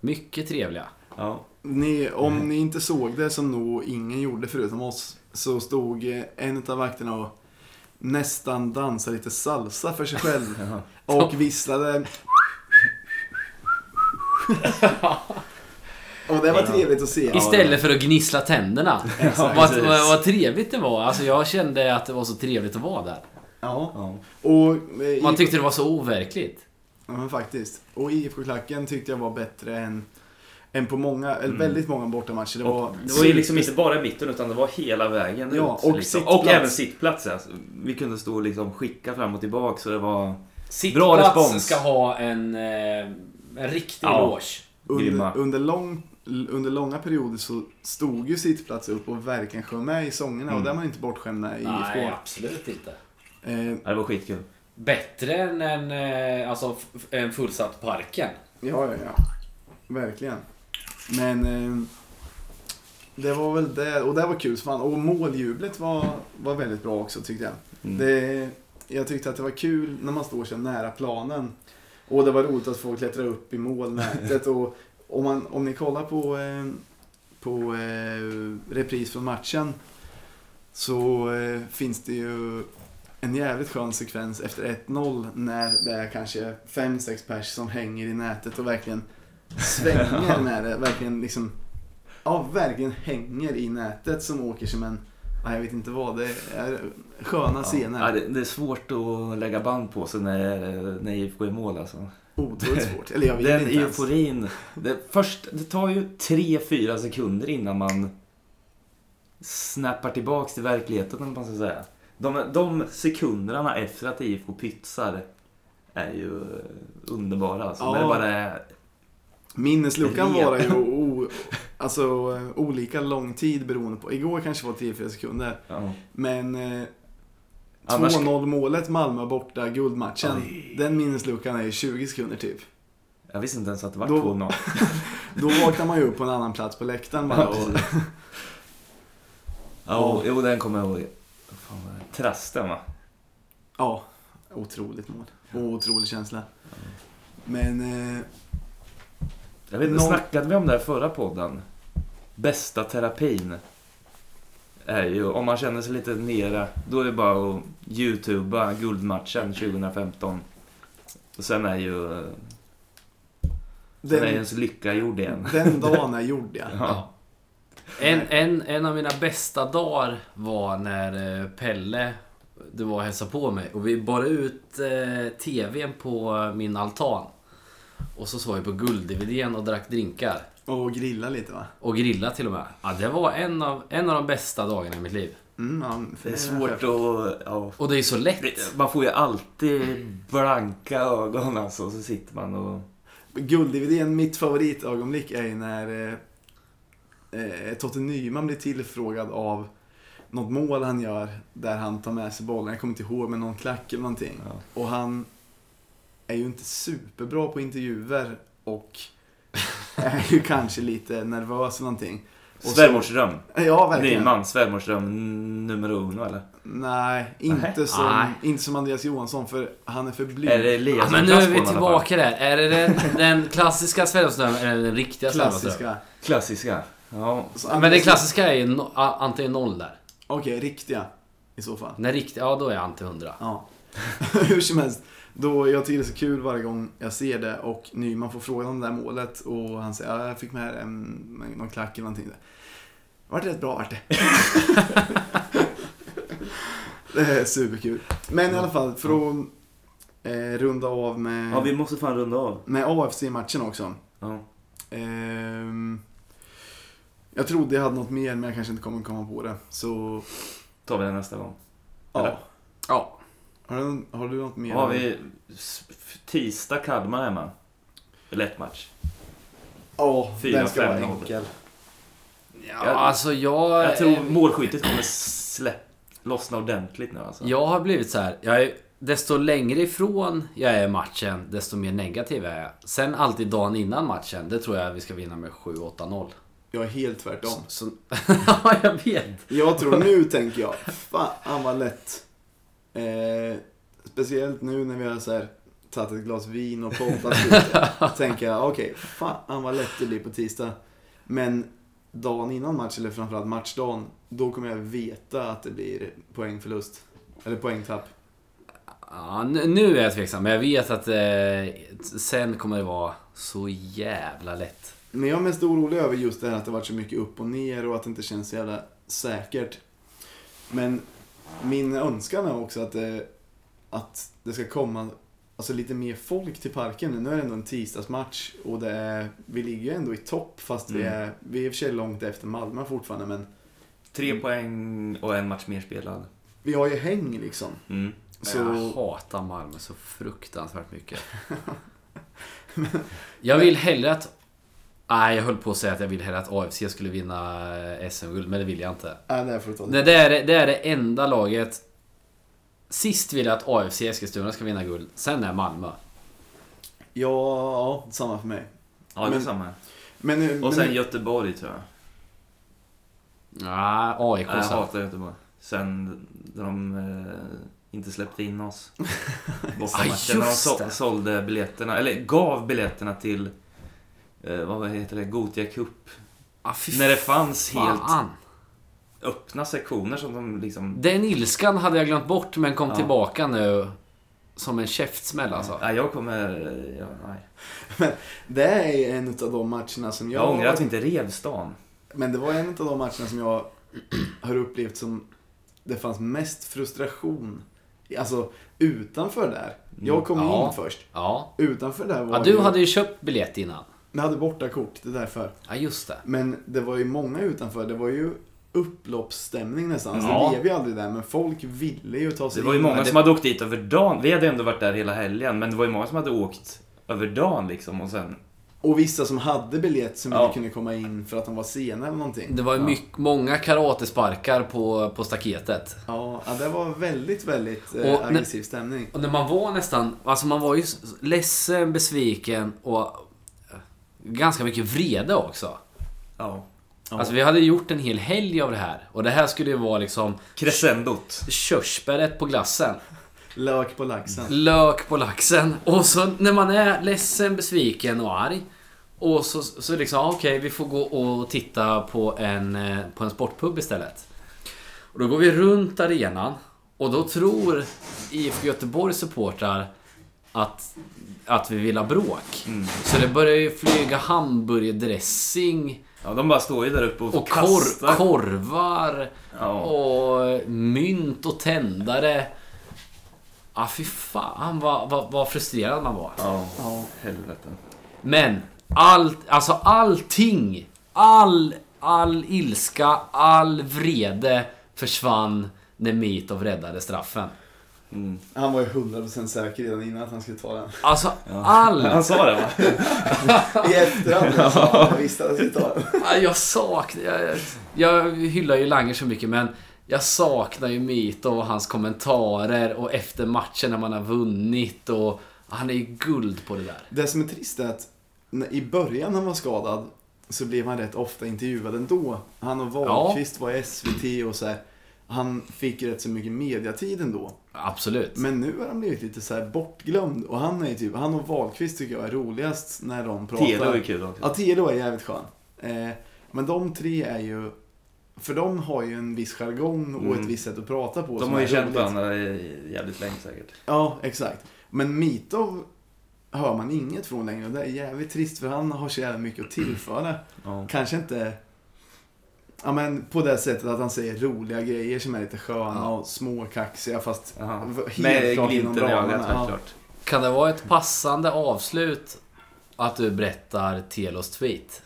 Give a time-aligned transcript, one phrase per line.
[0.05, 0.87] Mycket trevliga.
[1.17, 1.45] Ja.
[1.63, 2.49] Ni, om Mm.
[2.49, 6.79] ni inte såg det, som nog ingen gjorde förutom oss, så stod eh, en av
[6.79, 7.39] vakterna och
[7.99, 10.81] nästan dansade lite salsa för sig själv.
[11.07, 12.05] Och visslade.
[16.29, 17.37] Och det var trevligt att se.
[17.37, 19.03] Istället för att gnissla tänderna.
[19.21, 21.03] Exakt, vad, vad, vad trevligt det var.
[21.03, 23.19] Alltså jag kände att det var så trevligt att vara där.
[23.61, 24.15] Ja.
[24.43, 24.73] Och,
[25.03, 26.61] eh, Man tyckte det var så overkligt.
[27.07, 27.83] Ja, men faktiskt.
[27.95, 30.05] Och IFK-klacken tyckte jag var bättre än,
[30.73, 31.59] än på många, eller Mm.
[31.59, 32.59] väldigt många bortamatcher.
[32.59, 35.09] Det var, Och det var ju liksom inte bara i mitten utan det var hela
[35.09, 35.85] vägen Ja, ut.
[35.85, 36.21] och liksom.
[36.21, 36.43] sittplats.
[36.45, 37.27] och även sittplats.
[37.27, 37.49] Alltså.
[37.85, 40.35] Vi kunde stå och liksom skicka fram och tillbaka så det var...
[40.69, 41.67] Sittplats Bra respons.
[41.67, 43.07] ska ha en, eh,
[43.57, 44.19] en riktig Ja.
[44.27, 44.63] eloge.
[44.87, 46.03] under, under, lång,
[46.49, 50.51] under långa perioder så stod ju sittplats upp och verkligen sjöng med i sångerna.
[50.51, 50.55] Mm.
[50.57, 51.75] Och det är man inte bortskämd med i Nej,
[52.05, 52.15] IFK.
[52.21, 52.91] absolut inte.
[53.43, 54.39] Eh, det var skitkul.
[54.85, 55.91] Bättre än en,
[56.43, 58.31] eh, alltså, f- en fullsatt Parken.
[58.61, 59.25] ja, ja, ja.
[59.89, 60.37] Verkligen.
[61.19, 61.83] Men eh,
[63.15, 64.03] det var väl det.
[64.03, 64.81] Och det var kul som fan.
[64.81, 66.07] Och måljublet var,
[66.43, 67.53] var väldigt bra också tyckte jag.
[67.85, 67.99] Mm.
[67.99, 68.49] Det,
[68.89, 71.53] jag tyckte att det var kul när man står så nära planen.
[72.09, 74.47] Och det var roligt att få klättra upp i målnätet.
[74.47, 74.77] och
[75.09, 76.67] om, man, om ni kollar på, eh,
[77.41, 79.75] på eh, repris från matchen
[80.73, 82.63] så eh, finns det ju
[83.25, 88.15] en jävligt skön sekvens efter 1-0 när det är kanske 5-6 pers som hänger i
[88.15, 89.03] nätet och verkligen
[89.59, 90.77] svänger med det.
[90.77, 91.53] Verkligen liksom,
[92.25, 94.99] ja, verkligen hänger i nätet som åker som en,
[95.45, 96.25] ja, jag vet inte vad, det
[96.57, 96.81] är
[97.21, 98.01] sköna scener.
[98.01, 100.59] Ja, det, det är svårt att lägga band på sig när,
[101.03, 102.11] när IFK är i mål alltså.
[102.35, 103.11] Otroligt svårt.
[103.11, 103.99] Eller jag vill Den inte ens.
[103.99, 104.49] euforin.
[104.75, 108.11] Det, först, det tar ju 3-4 sekunder innan man
[109.41, 111.85] snappar tillbaks till verkligheten, om man ska säga.
[112.23, 115.23] De, de sekunderna efter att IFK pytsar
[115.95, 116.41] är ju
[117.09, 117.65] underbara.
[117.65, 117.85] Alltså.
[117.85, 117.93] Ja.
[117.93, 118.63] När det bara är...
[119.55, 120.45] Minnesluckan Rep.
[120.47, 121.29] var ju o,
[121.79, 122.03] alltså,
[122.37, 124.13] eh, olika lång tid beroende på.
[124.13, 125.61] Igår kanske var 3-4 sekunder.
[125.69, 125.93] Ja.
[126.13, 126.83] Men eh,
[127.87, 130.37] Annars- 2-0 målet Malmö borta, guldmatchen.
[130.37, 130.75] Oj.
[130.79, 132.59] Den minnesluckan är ju 20 sekunder typ.
[133.33, 134.53] Jag visste inte ens att det var Då- 2-0.
[135.35, 137.49] Då vaknar man ju upp på en annan plats på läktaren bara.
[137.49, 137.57] Och.
[139.85, 141.07] Ja, och- jo, den kommer jag ihåg.
[142.17, 142.31] Vad fan var det?
[142.33, 142.79] Trasten va?
[143.79, 144.03] ja,
[144.55, 145.25] otroligt mål.
[145.53, 146.43] Och otrolig känsla.
[147.45, 148.21] Men eh,
[149.71, 151.63] Jag vet inte, Någon- snackade vi om det här förra podden?
[152.35, 153.55] Bästa terapin
[154.87, 159.53] är ju, om man känner sig lite nere, då är det bara att youtuba guldmatchen
[159.55, 160.41] 2015.
[161.39, 162.09] Och sen är ju,
[164.03, 165.49] sen är den, ens lycka gjord igen.
[165.53, 166.67] den dagen är gjord ja.
[166.79, 167.11] Ja.
[168.01, 172.15] En, en, en av mina bästa dagar var när eh, Pelle,
[172.73, 177.27] du var och hälsade på mig och vi bar ut eh, TVn på min altan.
[178.17, 180.39] Och så såg vi på guld-DVDn och drack drinkar.
[180.65, 181.65] Och grilla lite va?
[181.81, 182.65] Och grilla till och med.
[182.83, 185.35] Ja, det var en av, en av de bästa dagarna i mitt liv.
[185.59, 187.73] Mm, ja, för Det är svårt att, ja.
[187.77, 188.43] Och det är så lätt.
[188.43, 192.81] Det- Man får ju alltid blanka ögon alltså, så sitter man och...
[193.35, 196.19] Guld-DVDn, mitt favoritögonblick är ju när
[197.33, 199.69] eh, Totte Nyman blir tillfrågad av
[200.31, 202.73] något mål han gör där han tar med sig bollen.
[202.73, 204.41] Jag kommer inte ihåg, men någon klack eller någonting.
[204.45, 204.81] Ja.
[204.81, 205.25] Och han
[206.27, 208.99] är ju inte superbra på intervjuer och
[209.97, 212.23] är ju kanske lite nervös eller någonting.
[212.59, 213.31] Svärmorsdröm.
[213.55, 214.19] Ja, verkligen.
[214.19, 216.43] Nyman, svärmorsdröm nummer uno eller?
[216.63, 217.87] Nej, inte Nej.
[217.87, 218.29] som, Nej.
[218.43, 220.51] inte som Andreas Johansson för han är för blyg.
[220.51, 222.33] Är det Ja, men nu är vi tillbaka där.
[222.33, 225.71] Är det den, den klassiska Sverigedemokraterna eller den riktiga Sverigedemokraterna?
[225.71, 225.97] Klassiska.
[226.25, 226.83] Klassiska.
[227.15, 227.47] Ja.
[227.55, 229.97] Så Men den Andreas- klassiska är ju no, antingen noll där.
[230.27, 231.07] Okej, riktiga
[231.57, 231.93] i så fall.
[231.97, 233.35] Den riktiga, ja då är anti 100.
[233.41, 233.69] Ja.
[234.49, 235.03] Hur som helst.
[235.35, 238.41] Då, jag tycker det är så kul varje gång jag ser det och Nyman får
[238.41, 241.01] frågan om det där målet och han säger ja, jag fick med en,
[241.57, 242.31] någon klack eller någonting.
[243.29, 244.01] Vart det rätt bra vart det.
[247.15, 248.01] det är superkul.
[248.31, 249.35] Men i alla fall, för att
[250.23, 252.61] eh, runda av med, ja, vi måste fan runda av.
[252.65, 253.95] med AFC-matchen också.
[254.21, 254.39] Ja.
[254.91, 256.01] Ehm,
[257.35, 259.55] jag trodde jag hade något mer men jag kanske inte kommer komma på det.
[259.71, 260.23] Så,
[260.85, 261.55] Tar vi det nästa gång.
[262.13, 262.21] ja.
[262.21, 262.39] Eller?
[262.89, 263.19] Ja.
[263.67, 264.75] Har du, har du något mer?
[264.75, 265.17] Har vi
[266.27, 267.51] tisdag Kalmar hemma.
[268.31, 268.89] Lätt match.
[269.97, 271.43] Ja, den ska vara enkel.
[272.69, 273.85] Ja, Jag- alltså jag...
[273.85, 275.89] Jag tror målskyttet kommer släpp,
[276.23, 277.45] lossna ordentligt nu alltså.
[277.45, 278.39] Jag har blivit så här.
[278.41, 282.71] Jag är, desto längre ifrån jag är i matchen, desto mer negativ är jag.
[282.85, 286.31] Sen alltid dagen innan matchen, det tror jag vi ska vinna med 7-8-0.
[286.75, 287.63] Jag är helt tvärtom.
[287.69, 287.91] Så,
[288.47, 289.25] ja, jag vet.
[289.49, 292.27] Jag tror nu tänker jag, fan vad lätt.
[292.95, 293.57] Eh,
[294.05, 295.49] speciellt nu när vi har så här
[295.91, 297.91] tagit ett glas vin och poddat lite.
[298.17, 300.71] tänker jag, okej, fan vad lätt det blir på tisdag.
[301.25, 301.65] Men
[302.13, 307.03] dagen innan match, eller framförallt matchdagen, då kommer jag veta att det blir poängförlust.
[307.45, 308.09] Eller poängtapp.
[309.11, 311.75] Ja, nu är jag tveksam, men jag vet att eh,
[312.19, 314.95] sen kommer det vara så jävla lätt.
[315.15, 317.41] Men jag är mest orolig över just det här att det varit så mycket upp
[317.41, 319.79] och ner och att det inte känns så jävla säkert.
[320.71, 321.01] Men
[321.63, 323.27] min önskan är också att det,
[323.91, 325.09] att det ska komma
[325.57, 327.31] alltså lite mer folk till parken nu.
[327.31, 330.91] Är det ändå en tisdagsmatch och det är, vi ligger ju ändå i topp fast
[330.91, 331.13] vi Mm.
[331.13, 333.47] är, vi är i och för sig långt efter Malmö fortfarande men
[334.13, 336.25] Tre poäng och en match mer spelad.
[336.63, 337.69] vi har ju häng liksom.
[337.89, 338.13] Mm.
[338.41, 341.21] Så, Jag hatar Malmö så fruktansvärt mycket.
[343.41, 344.39] jag vill hellre att...
[345.13, 348.11] Nej, jag höll på att säga att jag vill hellre att AFC skulle vinna eh,
[348.11, 349.17] SM-guld, men det vill jag inte.
[349.29, 350.03] nej, ta det.
[350.03, 351.89] Det, är, det är det enda laget...
[352.89, 355.91] Sist vill jag att AFC Eskilstuna ska vinna guld, sen är Malmö.
[357.13, 357.31] Ja,
[357.73, 358.65] ja, samma för mig.
[359.15, 359.69] Ja, det är samma.
[360.19, 361.81] Men, nu- Och men, sen Göteborg tror jag.
[363.51, 364.79] Nej, AIK Nej, jag sen.
[364.79, 365.35] hatar Göteborg.
[365.61, 366.21] Sen
[366.55, 368.93] när de eh, inte släppte in oss.
[368.99, 370.39] Ah, Bortamatchen.
[370.39, 373.51] när de så, sålde biljetterna, eller gav biljetterna till,
[374.43, 376.11] eh, vad heter det, Gotia Cup.
[376.63, 378.31] Ah, När det fanns helt fan.
[379.23, 380.95] öppna sektioner som de liksom...
[381.01, 382.97] Den ilskan hade jag glömt bort, men kom Ja.
[382.97, 383.89] tillbaka nu
[384.57, 385.79] som en käftsmäll alltså.
[385.81, 386.49] Nej, jag kommer...
[387.01, 388.13] Ja, nej.
[388.47, 390.43] det är en av de matcherna som jag...
[390.43, 391.75] Jag ångrar att vi inte rev stan.
[392.15, 393.65] Men det var en av de matcherna som jag
[394.41, 395.27] har upplevt som
[395.85, 397.63] det fanns mest frustration.
[398.19, 399.77] Alltså utanför där.
[400.01, 400.51] Jag kom Mm.
[400.51, 400.67] Ja.
[400.69, 400.99] in först.
[401.13, 401.55] Ja.
[401.59, 403.85] Utanför där var ja, du ju- hade ju köpt biljett innan.
[404.13, 405.51] Jag hade bortakort, det är därför.
[405.69, 406.17] Ja, just det.
[406.25, 407.87] Men det var ju många utanför.
[407.87, 408.31] Det var ju
[408.73, 410.15] upploppsstämning nästan.
[410.15, 410.51] Alltså, Ja.
[410.55, 412.83] Det blev ju aldrig där, men folk ville ju ta sig Det var ju in.
[412.85, 414.23] många som hade åkt dit över dagen.
[414.23, 416.81] Vi hade ändå varit där hela helgen, men det var ju många som hade åkt
[417.09, 418.37] över dagen liksom och sen...
[418.81, 420.43] Och vissa som hade biljett som Ja.
[420.43, 422.57] inte kunde komma in för att de var sena eller någonting.
[422.57, 422.87] Det var ju Ja.
[422.87, 425.97] mycket, många karatesparkar på, på staketet.
[426.07, 429.07] Ja, ja, det var väldigt, väldigt eh, Och när- aggressiv stämning.
[429.13, 430.83] Och när man var nästan, alltså man var ju
[431.21, 433.29] ledsen, besviken och
[434.23, 435.79] ganska mycket vrede också.
[436.39, 436.65] Ja.
[437.11, 437.19] Ja.
[437.19, 439.09] Alltså vi hade gjort en hel helg av det här.
[439.13, 441.41] Och det här skulle ju vara liksom Crescendot.
[441.49, 442.95] körsbäret på glassen.
[443.55, 444.45] Lök på laxen.
[444.49, 445.75] Lök på laxen.
[445.85, 448.61] Och så när man är ledsen, besviken och arg.
[449.19, 453.25] Och så, så liksom, ja, okej, vi får gå och titta på en, eh, på
[453.25, 454.27] en sportpub istället.
[455.13, 456.53] Och då går vi runt arenan.
[456.97, 457.85] Och då tror
[458.31, 459.87] IFK Göteborgs supportrar
[460.53, 460.95] att,
[461.47, 462.65] att vi vill ha bråk.
[462.67, 462.87] Mm.
[463.05, 467.49] Så det börjar ju flyga hamburgerdressing Ja, de bara står ju där uppe och, och
[467.49, 468.15] kastar.
[468.15, 469.31] kor, korvar
[469.61, 469.69] Ja.
[469.81, 472.47] och mynt och tändare.
[473.75, 476.31] Ja, fy fan vad, vad, vad frustrerad man var.
[476.39, 477.05] Ja, Ja.
[477.23, 477.69] helvete.
[478.21, 478.63] Men
[478.95, 484.65] allt, alltså allting, all, all ilska, all vrede
[484.95, 487.49] försvann när Mitov räddade straffen.
[488.13, 488.39] Mm.
[488.55, 490.89] Han var ju 100% säker redan innan att han skulle ta den.
[491.03, 491.65] Alltså Ja.
[491.65, 492.03] all...
[492.07, 492.69] Han sa det va?
[493.91, 496.03] I efterhand han, jag visste att han skulle ta den.
[496.25, 497.23] Ja, Jag saknar...
[497.23, 497.59] Jag,
[497.95, 499.69] jag hyllar ju Langer så mycket men
[500.07, 505.41] jag saknar ju Mitov och hans kommentarer och efter matchen när man har vunnit och
[505.69, 506.99] han är ju guld på det där.
[507.11, 508.09] Det som är trist är att
[508.71, 510.05] i början när han var skadad
[510.49, 512.39] så blev han rätt ofta intervjuad ändå.
[512.61, 514.77] Han och Wahlqvist var i SVT och så här.
[515.33, 517.53] Han fick rätt så mycket mediatid ändå.
[517.73, 518.37] Absolut.
[518.37, 520.45] Men nu har han blivit lite så här bortglömd.
[520.45, 523.67] Och han är typ, han och Wahlqvist tycker jag är roligast när de pratar.
[523.67, 524.43] Telo är kul också.
[524.43, 525.45] Ja, Telo är jävligt skön.
[525.79, 526.09] Eh,
[526.51, 527.71] men de tre är ju...
[528.37, 530.41] För de har ju en viss jargong och Mm.
[530.41, 531.39] ett visst sätt att prata på.
[531.39, 533.73] De har ju känt varandra jävligt länge säkert.
[533.87, 534.65] Ja, exakt.
[534.91, 535.85] Men Mitov
[536.51, 539.39] hör man inget från längre och det är jävligt trist för han har så jävla
[539.39, 540.35] mycket att tillföra.
[540.65, 540.87] Ja.
[540.91, 541.53] Kanske inte...
[542.85, 546.09] Ja men på det sättet att han säger roliga grejer som är lite sköna Ja.
[546.09, 547.79] och småkaxiga fast Jaha.
[547.97, 549.67] helt Med klart inom ramarna.
[549.71, 549.79] Ja.
[550.25, 552.39] Kan det vara ett passande avslut
[552.97, 555.03] att du berättar Telos tweet?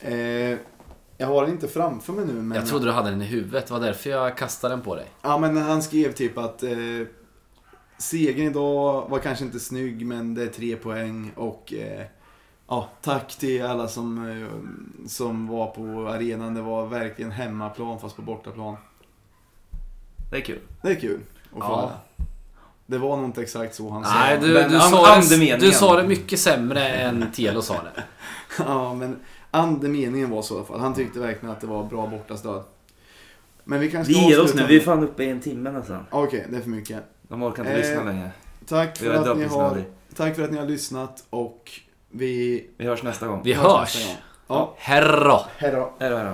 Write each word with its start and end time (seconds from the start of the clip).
Eh, 0.00 0.14
jag 1.20 1.26
har 1.26 1.42
den 1.42 1.50
inte 1.52 1.68
framför 1.68 2.12
mig 2.12 2.24
nu 2.26 2.32
men... 2.32 2.58
Jag 2.58 2.66
trodde 2.68 2.84
du 2.84 2.90
hade 2.92 3.10
den 3.10 3.22
i 3.22 3.24
huvudet, 3.24 3.66
det 3.66 3.72
var 3.72 3.80
därför 3.80 4.10
jag 4.10 4.36
kastade 4.36 4.74
den 4.74 4.82
på 4.82 4.94
dig. 4.94 5.06
Ja 5.22 5.38
men 5.38 5.56
han 5.56 5.82
skrev 5.82 6.12
typ 6.12 6.38
att 6.38 6.62
eh, 6.62 6.70
segern 7.98 8.46
idag 8.46 9.08
var 9.08 9.18
kanske 9.18 9.44
inte 9.44 9.60
snygg 9.60 10.06
men 10.06 10.34
det 10.34 10.42
är 10.42 10.46
tre 10.46 10.76
poäng 10.76 11.32
och 11.36 11.72
eh, 11.74 12.06
ja, 12.68 12.88
tack 13.02 13.34
till 13.34 13.62
alla 13.64 13.88
som, 13.88 14.28
eh, 14.30 15.08
som 15.08 15.46
var 15.46 15.66
på 15.66 16.08
arenan. 16.08 16.54
Det 16.54 16.62
var 16.62 16.86
verkligen 16.86 17.30
hemmaplan 17.30 18.00
fast 18.00 18.16
på 18.16 18.22
bortaplan. 18.22 18.76
Det 20.30 20.36
är 20.36 20.40
kul. 20.40 20.58
Det 20.82 20.88
är 20.90 20.94
kul 20.94 21.20
att 21.52 21.58
få 21.66 21.72
Ja. 21.72 21.90
Det 22.86 22.98
var 22.98 23.16
nog 23.16 23.24
inte 23.24 23.42
exakt 23.42 23.74
så 23.74 23.90
han 23.90 24.02
Nej, 24.02 24.36
sa. 24.40 24.46
du, 24.46 24.54
Men 24.54 24.70
du, 24.70 24.76
an- 24.76 24.90
sa 24.90 25.20
det, 25.36 25.56
du 25.56 25.72
sa 25.72 25.96
det 25.96 26.08
mycket 26.08 26.40
sämre 26.40 26.88
än 26.88 27.32
Telo 27.32 27.62
sa 27.62 27.74
det. 27.74 28.02
ja, 28.58 28.94
men 28.94 29.16
andemeningen 29.50 30.30
var 30.30 30.42
så 30.42 30.54
i 30.54 30.56
alla 30.56 30.66
fall. 30.66 30.80
Han 30.80 30.94
tyckte 30.94 31.20
verkligen 31.20 31.52
att 31.54 31.60
det 31.60 31.66
var 31.66 31.84
bra 31.84 32.06
bortastöd. 32.06 32.62
Men 33.64 33.80
vi 33.80 33.90
kanske 33.90 34.12
Vi 34.12 34.18
ska 34.18 34.28
ger 34.28 34.40
oss 34.40 34.54
nu, 34.54 34.66
vi 34.66 34.76
är 34.76 34.80
fan 34.80 35.04
uppe 35.04 35.24
i 35.24 35.30
en 35.30 35.40
timme 35.40 35.70
nästan. 35.70 36.06
Okej, 36.10 36.46
det 36.50 36.56
är 36.56 36.60
för 36.60 36.68
mycket. 36.70 37.02
De 37.22 37.42
orkar 37.42 37.62
inte 37.62 37.72
Eh, 37.72 37.78
lyssna 37.78 38.04
längre. 38.04 38.30
Tack 38.66 38.96
för, 38.98 39.14
att 39.14 39.38
ni 39.38 39.44
har, 39.44 39.84
tack 40.16 40.36
för 40.36 40.42
att 40.42 40.50
ni 40.52 40.58
har 40.58 40.66
lyssnat 40.66 41.24
och 41.30 41.70
vi 42.10 42.66
Vi 42.76 42.84
hörs 42.86 43.02
nästa 43.02 43.26
gång. 43.26 43.40
Vi 43.44 43.52
hörs 43.52 43.66
hörs. 43.66 43.94
nästa 43.94 44.08
gång. 44.08 44.22
Ja, 44.48 44.74
Herra. 44.78 45.40
då, 45.72 45.90
hej 45.98 46.10
då. 46.10 46.32